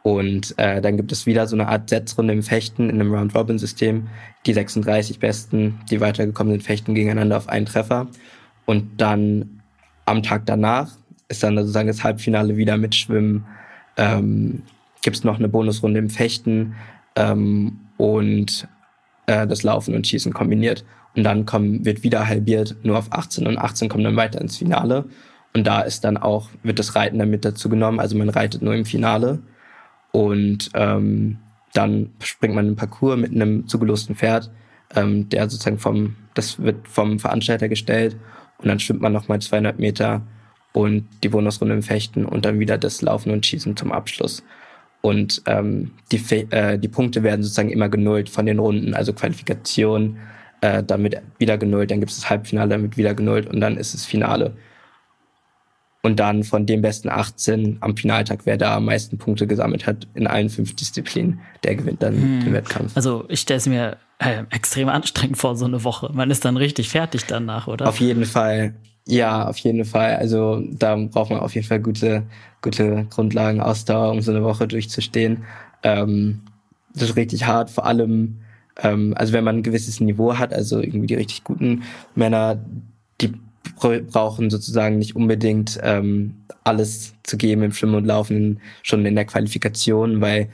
Und 0.02 0.54
äh, 0.56 0.80
dann 0.80 0.96
gibt 0.96 1.10
es 1.10 1.26
wieder 1.26 1.48
so 1.48 1.56
eine 1.56 1.68
Art 1.68 1.90
Setzrunde 1.90 2.32
im 2.32 2.42
Fechten 2.42 2.88
in 2.88 3.00
einem 3.00 3.12
Round-Robin-System. 3.12 4.06
Die 4.46 4.52
36 4.52 5.18
Besten, 5.18 5.80
die 5.90 6.00
weitergekommen 6.00 6.52
sind, 6.52 6.62
fechten 6.62 6.94
gegeneinander 6.94 7.36
auf 7.36 7.48
einen 7.48 7.66
Treffer. 7.66 8.06
Und 8.66 9.00
dann 9.00 9.62
am 10.04 10.22
Tag 10.22 10.46
danach 10.46 10.92
ist 11.28 11.42
dann 11.42 11.56
sozusagen 11.56 11.88
das 11.88 12.04
Halbfinale 12.04 12.56
wieder 12.56 12.76
mit 12.76 12.94
Schwimmen. 12.94 13.46
Ähm, 13.96 14.62
gibt 15.02 15.16
es 15.16 15.24
noch 15.24 15.38
eine 15.38 15.48
Bonusrunde 15.48 15.98
im 15.98 16.10
Fechten 16.10 16.74
ähm, 17.16 17.78
und 17.96 18.68
äh, 19.26 19.46
das 19.46 19.62
Laufen 19.62 19.94
und 19.94 20.06
Schießen 20.06 20.32
kombiniert. 20.32 20.84
Und 21.14 21.24
dann 21.24 21.46
kommen, 21.46 21.84
wird 21.84 22.02
wieder 22.02 22.26
halbiert, 22.28 22.76
nur 22.82 22.98
auf 22.98 23.12
18 23.12 23.46
und 23.46 23.56
18 23.56 23.88
kommen 23.88 24.04
dann 24.04 24.16
weiter 24.16 24.40
ins 24.40 24.58
Finale. 24.58 25.06
Und 25.54 25.66
da 25.66 25.80
ist 25.80 26.04
dann 26.04 26.18
auch, 26.18 26.50
wird 26.62 26.78
das 26.78 26.94
Reiten 26.94 27.18
damit 27.18 27.44
dazu 27.44 27.70
genommen. 27.70 27.98
Also 27.98 28.16
man 28.16 28.28
reitet 28.28 28.60
nur 28.60 28.74
im 28.74 28.84
Finale. 28.84 29.38
Und 30.12 30.70
ähm, 30.74 31.38
dann 31.72 32.10
springt 32.20 32.54
man 32.54 32.66
den 32.66 32.76
Parcours 32.76 33.16
mit 33.16 33.32
einem 33.32 33.66
zugelosten 33.66 34.14
Pferd, 34.14 34.50
ähm, 34.94 35.28
der 35.30 35.48
sozusagen 35.48 35.78
vom, 35.78 36.16
das 36.34 36.60
wird 36.62 36.86
vom 36.86 37.18
Veranstalter 37.18 37.68
gestellt. 37.68 38.16
Und 38.58 38.68
dann 38.68 38.80
schwimmt 38.80 39.00
man 39.00 39.12
nochmal 39.12 39.40
200 39.40 39.78
Meter 39.78 40.22
und 40.72 41.08
die 41.22 41.28
Bonusrunde 41.28 41.74
im 41.74 41.82
Fechten 41.82 42.24
und 42.24 42.44
dann 42.44 42.58
wieder 42.58 42.78
das 42.78 43.02
Laufen 43.02 43.30
und 43.30 43.46
Schießen 43.46 43.76
zum 43.76 43.92
Abschluss. 43.92 44.42
Und 45.00 45.42
ähm, 45.46 45.92
die, 46.10 46.16
äh, 46.50 46.78
die 46.78 46.88
Punkte 46.88 47.22
werden 47.22 47.42
sozusagen 47.42 47.70
immer 47.70 47.88
genullt 47.88 48.28
von 48.28 48.46
den 48.46 48.58
Runden, 48.58 48.94
also 48.94 49.12
Qualifikation, 49.12 50.18
äh, 50.60 50.82
damit 50.82 51.20
wieder 51.38 51.58
genullt, 51.58 51.90
dann 51.90 52.00
gibt 52.00 52.10
es 52.10 52.18
das 52.18 52.30
Halbfinale, 52.30 52.70
damit 52.70 52.96
wieder 52.96 53.14
genullt 53.14 53.46
und 53.46 53.60
dann 53.60 53.76
ist 53.76 53.94
es 53.94 54.04
Finale. 54.04 54.56
Und 56.06 56.20
dann 56.20 56.44
von 56.44 56.66
den 56.66 56.82
besten 56.82 57.08
18 57.08 57.78
am 57.80 57.96
Finaltag, 57.96 58.42
wer 58.44 58.56
da 58.56 58.76
am 58.76 58.84
meisten 58.84 59.18
Punkte 59.18 59.48
gesammelt 59.48 59.88
hat 59.88 60.06
in 60.14 60.28
allen 60.28 60.50
fünf 60.50 60.76
Disziplinen, 60.76 61.40
der 61.64 61.74
gewinnt 61.74 62.00
dann 62.00 62.14
hm. 62.14 62.44
den 62.44 62.52
Wettkampf. 62.52 62.96
Also 62.96 63.24
ich 63.28 63.40
stelle 63.40 63.58
es 63.58 63.66
mir 63.66 63.96
äh, 64.20 64.44
extrem 64.50 64.88
anstrengend 64.88 65.36
vor, 65.36 65.56
so 65.56 65.64
eine 65.64 65.82
Woche. 65.82 66.12
Man 66.12 66.30
ist 66.30 66.44
dann 66.44 66.56
richtig 66.56 66.90
fertig 66.90 67.24
danach, 67.26 67.66
oder? 67.66 67.88
Auf 67.88 67.98
jeden 67.98 68.24
Fall. 68.24 68.76
Ja, 69.08 69.48
auf 69.48 69.58
jeden 69.58 69.84
Fall. 69.84 70.14
Also 70.14 70.62
da 70.70 70.94
braucht 70.94 71.30
man 71.30 71.40
auf 71.40 71.56
jeden 71.56 71.66
Fall 71.66 71.80
gute, 71.80 72.22
gute 72.62 73.08
Grundlagen, 73.10 73.60
Ausdauer, 73.60 74.12
um 74.12 74.20
so 74.20 74.30
eine 74.30 74.44
Woche 74.44 74.68
durchzustehen. 74.68 75.42
Ähm, 75.82 76.42
das 76.94 77.10
ist 77.10 77.16
richtig 77.16 77.46
hart, 77.46 77.68
vor 77.68 77.84
allem 77.84 78.42
ähm, 78.80 79.12
also 79.16 79.32
wenn 79.32 79.42
man 79.42 79.56
ein 79.56 79.62
gewisses 79.64 80.00
Niveau 80.00 80.38
hat, 80.38 80.54
also 80.54 80.80
irgendwie 80.80 81.08
die 81.08 81.14
richtig 81.16 81.42
guten 81.42 81.82
Männer, 82.14 82.64
brauchen 83.74 84.50
sozusagen 84.50 84.98
nicht 84.98 85.16
unbedingt 85.16 85.78
ähm, 85.82 86.34
alles 86.64 87.14
zu 87.22 87.36
geben 87.36 87.62
im 87.62 87.72
Schwimmen 87.72 87.94
und 87.94 88.06
Laufen 88.06 88.60
schon 88.82 89.04
in 89.06 89.14
der 89.14 89.24
Qualifikation, 89.24 90.20
weil 90.20 90.48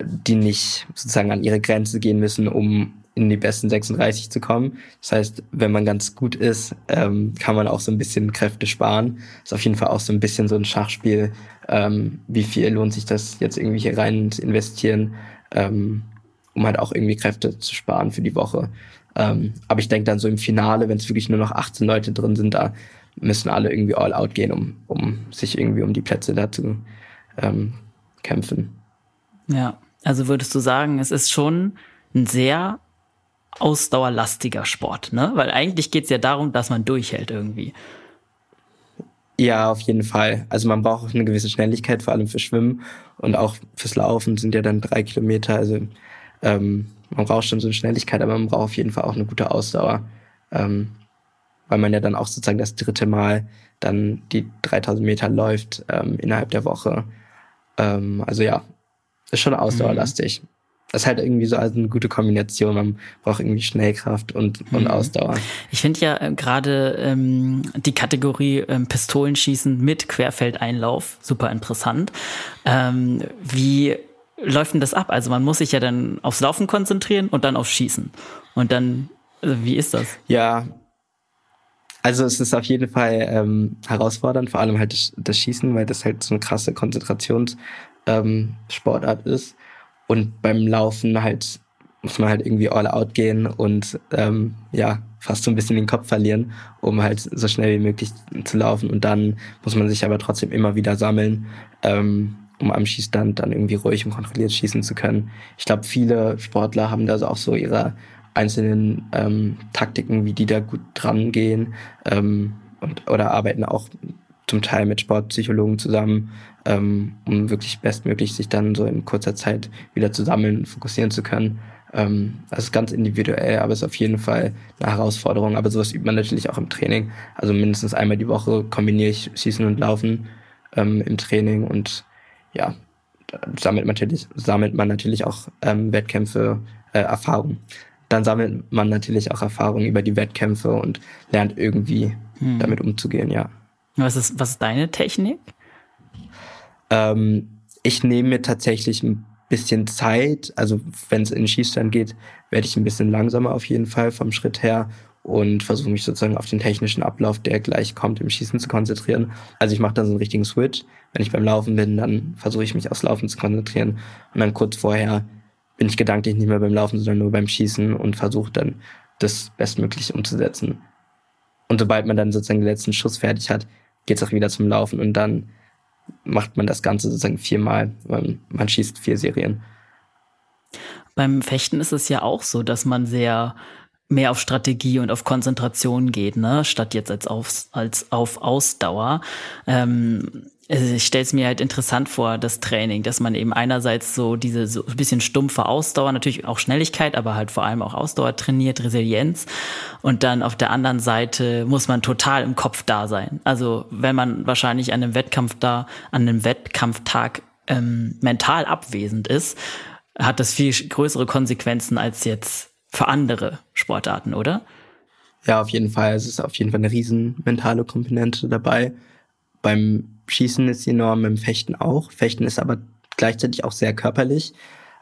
die 0.00 0.34
nicht 0.34 0.86
sozusagen 0.94 1.32
an 1.32 1.44
ihre 1.44 1.60
Grenze 1.60 2.00
gehen 2.00 2.18
müssen, 2.18 2.48
um 2.48 2.92
in 3.14 3.30
die 3.30 3.38
besten 3.38 3.70
36 3.70 4.30
zu 4.30 4.40
kommen. 4.40 4.78
Das 5.00 5.12
heißt, 5.12 5.42
wenn 5.50 5.72
man 5.72 5.86
ganz 5.86 6.14
gut 6.14 6.34
ist, 6.34 6.76
ähm, 6.88 7.32
kann 7.38 7.56
man 7.56 7.66
auch 7.66 7.80
so 7.80 7.90
ein 7.90 7.96
bisschen 7.96 8.32
Kräfte 8.32 8.66
sparen. 8.66 9.20
Ist 9.42 9.54
auf 9.54 9.64
jeden 9.64 9.76
Fall 9.76 9.88
auch 9.88 10.00
so 10.00 10.12
ein 10.12 10.20
bisschen 10.20 10.48
so 10.48 10.54
ein 10.54 10.66
Schachspiel. 10.66 11.32
Ähm, 11.68 12.20
wie 12.28 12.42
viel 12.42 12.68
lohnt 12.68 12.92
sich 12.92 13.06
das 13.06 13.40
jetzt 13.40 13.56
irgendwie 13.56 13.78
hier 13.78 13.96
rein 13.96 14.30
zu 14.30 14.42
investieren? 14.42 15.14
Ähm, 15.50 16.02
um 16.52 16.66
halt 16.66 16.78
auch 16.78 16.92
irgendwie 16.92 17.16
Kräfte 17.16 17.58
zu 17.58 17.74
sparen 17.74 18.10
für 18.10 18.22
die 18.22 18.34
Woche. 18.34 18.68
Ähm, 19.16 19.54
aber 19.66 19.80
ich 19.80 19.88
denke 19.88 20.04
dann 20.04 20.18
so 20.18 20.28
im 20.28 20.38
Finale, 20.38 20.88
wenn 20.88 20.98
es 20.98 21.08
wirklich 21.08 21.28
nur 21.28 21.38
noch 21.38 21.50
18 21.50 21.86
Leute 21.86 22.12
drin 22.12 22.36
sind, 22.36 22.54
da 22.54 22.74
müssen 23.16 23.48
alle 23.48 23.72
irgendwie 23.72 23.94
all 23.94 24.12
out 24.12 24.34
gehen, 24.34 24.52
um, 24.52 24.76
um 24.86 25.18
sich 25.30 25.58
irgendwie 25.58 25.82
um 25.82 25.94
die 25.94 26.02
Plätze 26.02 26.34
da 26.34 26.52
zu 26.52 26.76
ähm, 27.38 27.74
kämpfen. 28.22 28.76
Ja, 29.48 29.78
also 30.04 30.28
würdest 30.28 30.54
du 30.54 30.58
sagen, 30.58 30.98
es 30.98 31.10
ist 31.10 31.30
schon 31.30 31.72
ein 32.14 32.26
sehr 32.26 32.78
ausdauerlastiger 33.58 34.66
Sport, 34.66 35.14
ne? 35.14 35.32
Weil 35.34 35.50
eigentlich 35.50 35.90
geht 35.90 36.04
es 36.04 36.10
ja 36.10 36.18
darum, 36.18 36.52
dass 36.52 36.68
man 36.68 36.84
durchhält 36.84 37.30
irgendwie. 37.30 37.72
Ja, 39.38 39.70
auf 39.70 39.80
jeden 39.80 40.02
Fall. 40.02 40.46
Also 40.50 40.68
man 40.68 40.82
braucht 40.82 41.14
eine 41.14 41.24
gewisse 41.24 41.48
Schnelligkeit, 41.48 42.02
vor 42.02 42.12
allem 42.12 42.26
für 42.26 42.38
Schwimmen 42.38 42.82
und 43.18 43.34
auch 43.34 43.56
fürs 43.76 43.94
Laufen 43.94 44.36
sind 44.36 44.54
ja 44.54 44.62
dann 44.62 44.80
drei 44.80 45.02
Kilometer. 45.02 45.56
Also 45.56 45.80
ähm, 46.42 46.86
man 47.10 47.26
braucht 47.26 47.44
schon 47.44 47.60
so 47.60 47.68
eine 47.68 47.74
Schnelligkeit, 47.74 48.22
aber 48.22 48.32
man 48.32 48.48
braucht 48.48 48.62
auf 48.62 48.76
jeden 48.76 48.90
Fall 48.90 49.04
auch 49.04 49.14
eine 49.14 49.24
gute 49.24 49.50
Ausdauer, 49.50 50.04
ähm, 50.52 50.92
weil 51.68 51.78
man 51.78 51.92
ja 51.92 52.00
dann 52.00 52.14
auch 52.14 52.26
sozusagen 52.26 52.58
das 52.58 52.74
dritte 52.74 53.06
Mal 53.06 53.46
dann 53.80 54.22
die 54.32 54.50
3000 54.62 55.04
Meter 55.04 55.28
läuft 55.28 55.84
ähm, 55.88 56.16
innerhalb 56.18 56.50
der 56.50 56.64
Woche. 56.64 57.04
Ähm, 57.76 58.24
also 58.26 58.42
ja, 58.42 58.62
ist 59.30 59.40
schon 59.40 59.54
ausdauerlastig. 59.54 60.42
Mhm. 60.42 60.48
Das 60.92 61.02
ist 61.02 61.06
halt 61.06 61.18
irgendwie 61.18 61.46
so 61.46 61.56
also 61.56 61.78
eine 61.78 61.88
gute 61.88 62.08
Kombination. 62.08 62.74
Man 62.74 62.98
braucht 63.22 63.40
irgendwie 63.40 63.62
Schnellkraft 63.62 64.32
und, 64.32 64.60
und 64.72 64.82
mhm. 64.82 64.86
Ausdauer. 64.86 65.36
Ich 65.72 65.80
finde 65.80 66.00
ja 66.00 66.16
äh, 66.20 66.32
gerade 66.32 66.96
ähm, 67.00 67.62
die 67.74 67.92
Kategorie 67.92 68.58
ähm, 68.60 68.86
Pistolenschießen 68.86 69.78
mit 69.80 70.08
Querfeldeinlauf 70.08 71.18
super 71.20 71.50
interessant. 71.50 72.12
Ähm, 72.64 73.22
wie 73.42 73.96
läuft 74.36 74.74
denn 74.74 74.80
das 74.80 74.94
ab? 74.94 75.10
Also 75.10 75.30
man 75.30 75.42
muss 75.42 75.58
sich 75.58 75.72
ja 75.72 75.80
dann 75.80 76.18
aufs 76.22 76.40
Laufen 76.40 76.66
konzentrieren 76.66 77.28
und 77.28 77.44
dann 77.44 77.56
aufs 77.56 77.70
Schießen. 77.70 78.10
Und 78.54 78.72
dann, 78.72 79.08
also 79.42 79.64
wie 79.64 79.76
ist 79.76 79.94
das? 79.94 80.06
Ja, 80.28 80.66
also 82.02 82.24
es 82.24 82.38
ist 82.38 82.54
auf 82.54 82.64
jeden 82.64 82.88
Fall 82.88 83.26
ähm, 83.28 83.76
herausfordernd, 83.86 84.50
vor 84.50 84.60
allem 84.60 84.78
halt 84.78 85.12
das, 85.16 85.38
Schießen, 85.38 85.74
weil 85.74 85.86
das 85.86 86.04
halt 86.04 86.22
so 86.22 86.34
eine 86.34 86.40
krasse 86.40 86.72
Konzentrationssportart 86.72 87.56
ähm, 88.06 89.32
ist. 89.32 89.56
Und 90.06 90.40
beim 90.40 90.68
Laufen 90.68 91.22
halt 91.22 91.60
muss 92.02 92.20
man 92.20 92.28
halt 92.28 92.46
irgendwie 92.46 92.68
all 92.68 92.86
out 92.86 93.14
gehen 93.14 93.46
und 93.46 93.98
ähm, 94.12 94.54
ja, 94.70 95.02
fast 95.18 95.42
so 95.42 95.50
ein 95.50 95.56
bisschen 95.56 95.74
den 95.74 95.88
Kopf 95.88 96.06
verlieren, 96.06 96.52
um 96.80 97.02
halt 97.02 97.18
so 97.18 97.48
schnell 97.48 97.80
wie 97.80 97.82
möglich 97.82 98.10
zu 98.44 98.58
laufen. 98.58 98.90
Und 98.90 99.04
dann 99.04 99.38
muss 99.64 99.74
man 99.74 99.88
sich 99.88 100.04
aber 100.04 100.18
trotzdem 100.18 100.52
immer 100.52 100.76
wieder 100.76 100.94
sammeln. 100.94 101.46
Ähm, 101.82 102.36
um 102.60 102.72
am 102.72 102.86
Schießstand 102.86 103.38
dann 103.38 103.52
irgendwie 103.52 103.74
ruhig 103.74 104.06
und 104.06 104.12
kontrolliert 104.12 104.52
schießen 104.52 104.82
zu 104.82 104.94
können. 104.94 105.30
Ich 105.58 105.64
glaube, 105.64 105.84
viele 105.84 106.38
Sportler 106.38 106.90
haben 106.90 107.06
da 107.06 107.16
auch 107.26 107.36
so 107.36 107.54
ihre 107.54 107.94
einzelnen 108.34 109.06
ähm, 109.12 109.56
Taktiken, 109.72 110.24
wie 110.24 110.32
die 110.32 110.46
da 110.46 110.60
gut 110.60 110.80
dran 110.94 111.32
gehen 111.32 111.74
ähm, 112.04 112.54
und, 112.80 113.08
oder 113.10 113.32
arbeiten 113.32 113.64
auch 113.64 113.88
zum 114.46 114.62
Teil 114.62 114.86
mit 114.86 115.00
Sportpsychologen 115.00 115.78
zusammen, 115.78 116.30
ähm, 116.64 117.14
um 117.26 117.50
wirklich 117.50 117.80
bestmöglich 117.80 118.34
sich 118.34 118.48
dann 118.48 118.74
so 118.74 118.84
in 118.84 119.04
kurzer 119.04 119.34
Zeit 119.34 119.70
wieder 119.94 120.12
zu 120.12 120.24
sammeln 120.24 120.58
und 120.58 120.68
fokussieren 120.68 121.10
zu 121.10 121.22
können. 121.22 121.58
Ähm, 121.92 122.40
das 122.50 122.64
ist 122.64 122.72
ganz 122.72 122.92
individuell, 122.92 123.58
aber 123.58 123.72
es 123.72 123.80
ist 123.80 123.84
auf 123.84 123.94
jeden 123.96 124.18
Fall 124.18 124.52
eine 124.80 124.92
Herausforderung. 124.92 125.56
Aber 125.56 125.70
sowas 125.70 125.92
übt 125.92 126.04
man 126.04 126.14
natürlich 126.14 126.50
auch 126.50 126.58
im 126.58 126.68
Training. 126.68 127.10
Also 127.34 127.52
mindestens 127.52 127.94
einmal 127.94 128.16
die 128.16 128.28
Woche 128.28 128.64
kombiniere 128.64 129.10
ich 129.10 129.30
Schießen 129.34 129.64
und 129.64 129.80
Laufen 129.80 130.26
ähm, 130.76 131.00
im 131.00 131.16
Training 131.16 131.64
und 131.64 132.04
ja, 132.56 132.74
sammelt 133.58 133.86
man 133.86 133.94
natürlich, 133.94 134.28
sammelt 134.34 134.74
man 134.74 134.88
natürlich 134.88 135.26
auch 135.26 135.48
ähm, 135.62 135.92
Wettkämpfe, 135.92 136.60
äh, 136.92 137.00
Erfahrung. 137.00 137.58
Dann 138.08 138.24
sammelt 138.24 138.70
man 138.72 138.88
natürlich 138.88 139.32
auch 139.32 139.42
Erfahrung 139.42 139.84
über 139.84 140.02
die 140.02 140.16
Wettkämpfe 140.16 140.72
und 140.72 141.00
lernt 141.32 141.58
irgendwie 141.58 142.16
hm. 142.38 142.58
damit 142.58 142.80
umzugehen, 142.80 143.30
ja. 143.30 143.50
Was 143.96 144.16
ist, 144.16 144.38
was 144.38 144.50
ist 144.50 144.62
deine 144.62 144.90
Technik? 144.90 145.38
Ähm, 146.90 147.60
ich 147.82 148.04
nehme 148.04 148.28
mir 148.28 148.42
tatsächlich 148.42 149.02
ein 149.02 149.24
bisschen 149.48 149.86
Zeit. 149.86 150.52
Also 150.56 150.80
wenn 151.08 151.22
es 151.22 151.30
in 151.30 151.42
den 151.42 151.48
Schießstand 151.48 151.92
geht, 151.92 152.14
werde 152.50 152.66
ich 152.66 152.76
ein 152.76 152.84
bisschen 152.84 153.10
langsamer 153.10 153.52
auf 153.52 153.64
jeden 153.64 153.86
Fall 153.86 154.12
vom 154.12 154.32
Schritt 154.32 154.62
her 154.62 154.88
und 155.26 155.64
versuche 155.64 155.90
mich 155.90 156.04
sozusagen 156.04 156.36
auf 156.36 156.46
den 156.46 156.60
technischen 156.60 157.02
Ablauf, 157.02 157.40
der 157.40 157.58
gleich 157.58 157.96
kommt, 157.96 158.20
im 158.20 158.30
Schießen 158.30 158.60
zu 158.60 158.68
konzentrieren. 158.68 159.32
Also 159.58 159.74
ich 159.74 159.80
mache 159.80 159.94
dann 159.94 160.06
so 160.06 160.12
einen 160.12 160.20
richtigen 160.20 160.44
Switch. 160.44 160.84
Wenn 161.12 161.22
ich 161.22 161.32
beim 161.32 161.42
Laufen 161.42 161.74
bin, 161.74 161.96
dann 161.96 162.34
versuche 162.36 162.62
ich 162.62 162.76
mich 162.76 162.92
aufs 162.92 163.02
Laufen 163.02 163.28
zu 163.28 163.36
konzentrieren. 163.36 163.98
Und 164.34 164.40
dann 164.40 164.54
kurz 164.54 164.76
vorher 164.76 165.24
bin 165.78 165.88
ich 165.88 165.96
gedanklich 165.96 166.36
nicht 166.36 166.46
mehr 166.46 166.60
beim 166.60 166.72
Laufen, 166.72 166.98
sondern 166.98 167.18
nur 167.18 167.32
beim 167.32 167.48
Schießen 167.48 167.92
und 167.94 168.14
versuche 168.14 168.52
dann 168.52 168.76
das 169.18 169.50
bestmöglich 169.56 170.14
umzusetzen. 170.14 170.78
Und 171.68 171.80
sobald 171.80 172.06
man 172.06 172.16
dann 172.16 172.30
sozusagen 172.30 172.60
den 172.60 172.68
letzten 172.68 172.92
Schuss 172.92 173.18
fertig 173.18 173.50
hat, 173.50 173.66
geht's 174.06 174.22
auch 174.22 174.30
wieder 174.30 174.48
zum 174.48 174.68
Laufen 174.68 175.00
und 175.00 175.14
dann 175.14 175.48
macht 176.22 176.56
man 176.56 176.68
das 176.68 176.84
Ganze 176.84 177.08
sozusagen 177.08 177.38
viermal. 177.38 177.90
Man, 178.06 178.38
man 178.48 178.68
schießt 178.68 179.00
vier 179.00 179.18
Serien. 179.18 179.60
Beim 181.16 181.42
Fechten 181.42 181.80
ist 181.80 181.92
es 181.92 182.08
ja 182.08 182.22
auch 182.22 182.42
so, 182.42 182.62
dass 182.62 182.84
man 182.84 183.06
sehr 183.06 183.56
mehr 184.08 184.30
auf 184.30 184.38
Strategie 184.38 184.98
und 184.98 185.10
auf 185.10 185.24
Konzentration 185.24 186.12
geht, 186.12 186.36
ne, 186.36 186.64
statt 186.64 186.94
jetzt 186.94 187.10
als 187.10 187.26
auf, 187.26 187.66
als 187.72 188.12
auf 188.12 188.40
Ausdauer. 188.40 189.20
Ähm, 189.66 190.50
also 190.68 190.94
ich 190.94 191.06
stelle 191.06 191.22
es 191.22 191.32
mir 191.32 191.46
halt 191.46 191.60
interessant 191.60 192.08
vor, 192.08 192.38
das 192.38 192.58
Training, 192.58 193.04
dass 193.04 193.20
man 193.20 193.36
eben 193.36 193.52
einerseits 193.52 194.16
so 194.16 194.34
diese 194.34 194.66
so 194.66 194.84
ein 194.84 194.96
bisschen 194.96 195.20
stumpfe 195.20 195.66
Ausdauer, 195.66 196.10
natürlich 196.10 196.44
auch 196.44 196.58
Schnelligkeit, 196.58 197.16
aber 197.16 197.36
halt 197.36 197.52
vor 197.52 197.64
allem 197.64 197.82
auch 197.82 197.94
Ausdauer 197.94 198.34
trainiert, 198.34 198.82
Resilienz. 198.82 199.46
Und 200.02 200.24
dann 200.24 200.42
auf 200.42 200.56
der 200.56 200.70
anderen 200.70 200.98
Seite 200.98 201.66
muss 201.66 201.86
man 201.86 202.02
total 202.02 202.42
im 202.42 202.56
Kopf 202.56 202.82
da 202.82 203.06
sein. 203.06 203.40
Also 203.44 203.86
wenn 203.90 204.16
man 204.16 204.46
wahrscheinlich 204.46 204.92
an 204.92 205.02
einem 205.02 205.14
Wettkampf 205.14 205.56
da, 205.60 205.86
an 206.10 206.22
einem 206.22 206.44
Wettkampftag 206.44 207.42
ähm, 207.68 208.18
mental 208.20 208.64
abwesend 208.64 209.28
ist, 209.28 209.56
hat 210.18 210.40
das 210.40 210.52
viel 210.52 210.72
größere 210.72 211.26
Konsequenzen 211.26 211.96
als 211.96 212.24
jetzt 212.24 212.75
für 212.96 213.08
andere 213.08 213.58
Sportarten, 213.74 214.32
oder? 214.32 214.62
Ja, 215.44 215.60
auf 215.60 215.68
jeden 215.68 215.90
Fall. 215.90 216.14
Es 216.14 216.26
ist 216.26 216.40
auf 216.40 216.54
jeden 216.56 216.70
Fall 216.70 216.80
eine 216.80 216.90
riesen 216.90 217.36
mentale 217.44 217.84
Komponente 217.84 218.48
dabei. 218.48 218.92
Beim 219.60 220.20
Schießen 220.26 220.66
ist 220.68 220.82
sie 220.82 220.90
enorm, 220.90 221.24
im 221.26 221.36
Fechten 221.36 221.74
auch. 221.74 222.10
Fechten 222.10 222.44
ist 222.44 222.58
aber 222.58 222.78
gleichzeitig 223.18 223.64
auch 223.64 223.72
sehr 223.72 223.94
körperlich. 223.94 224.54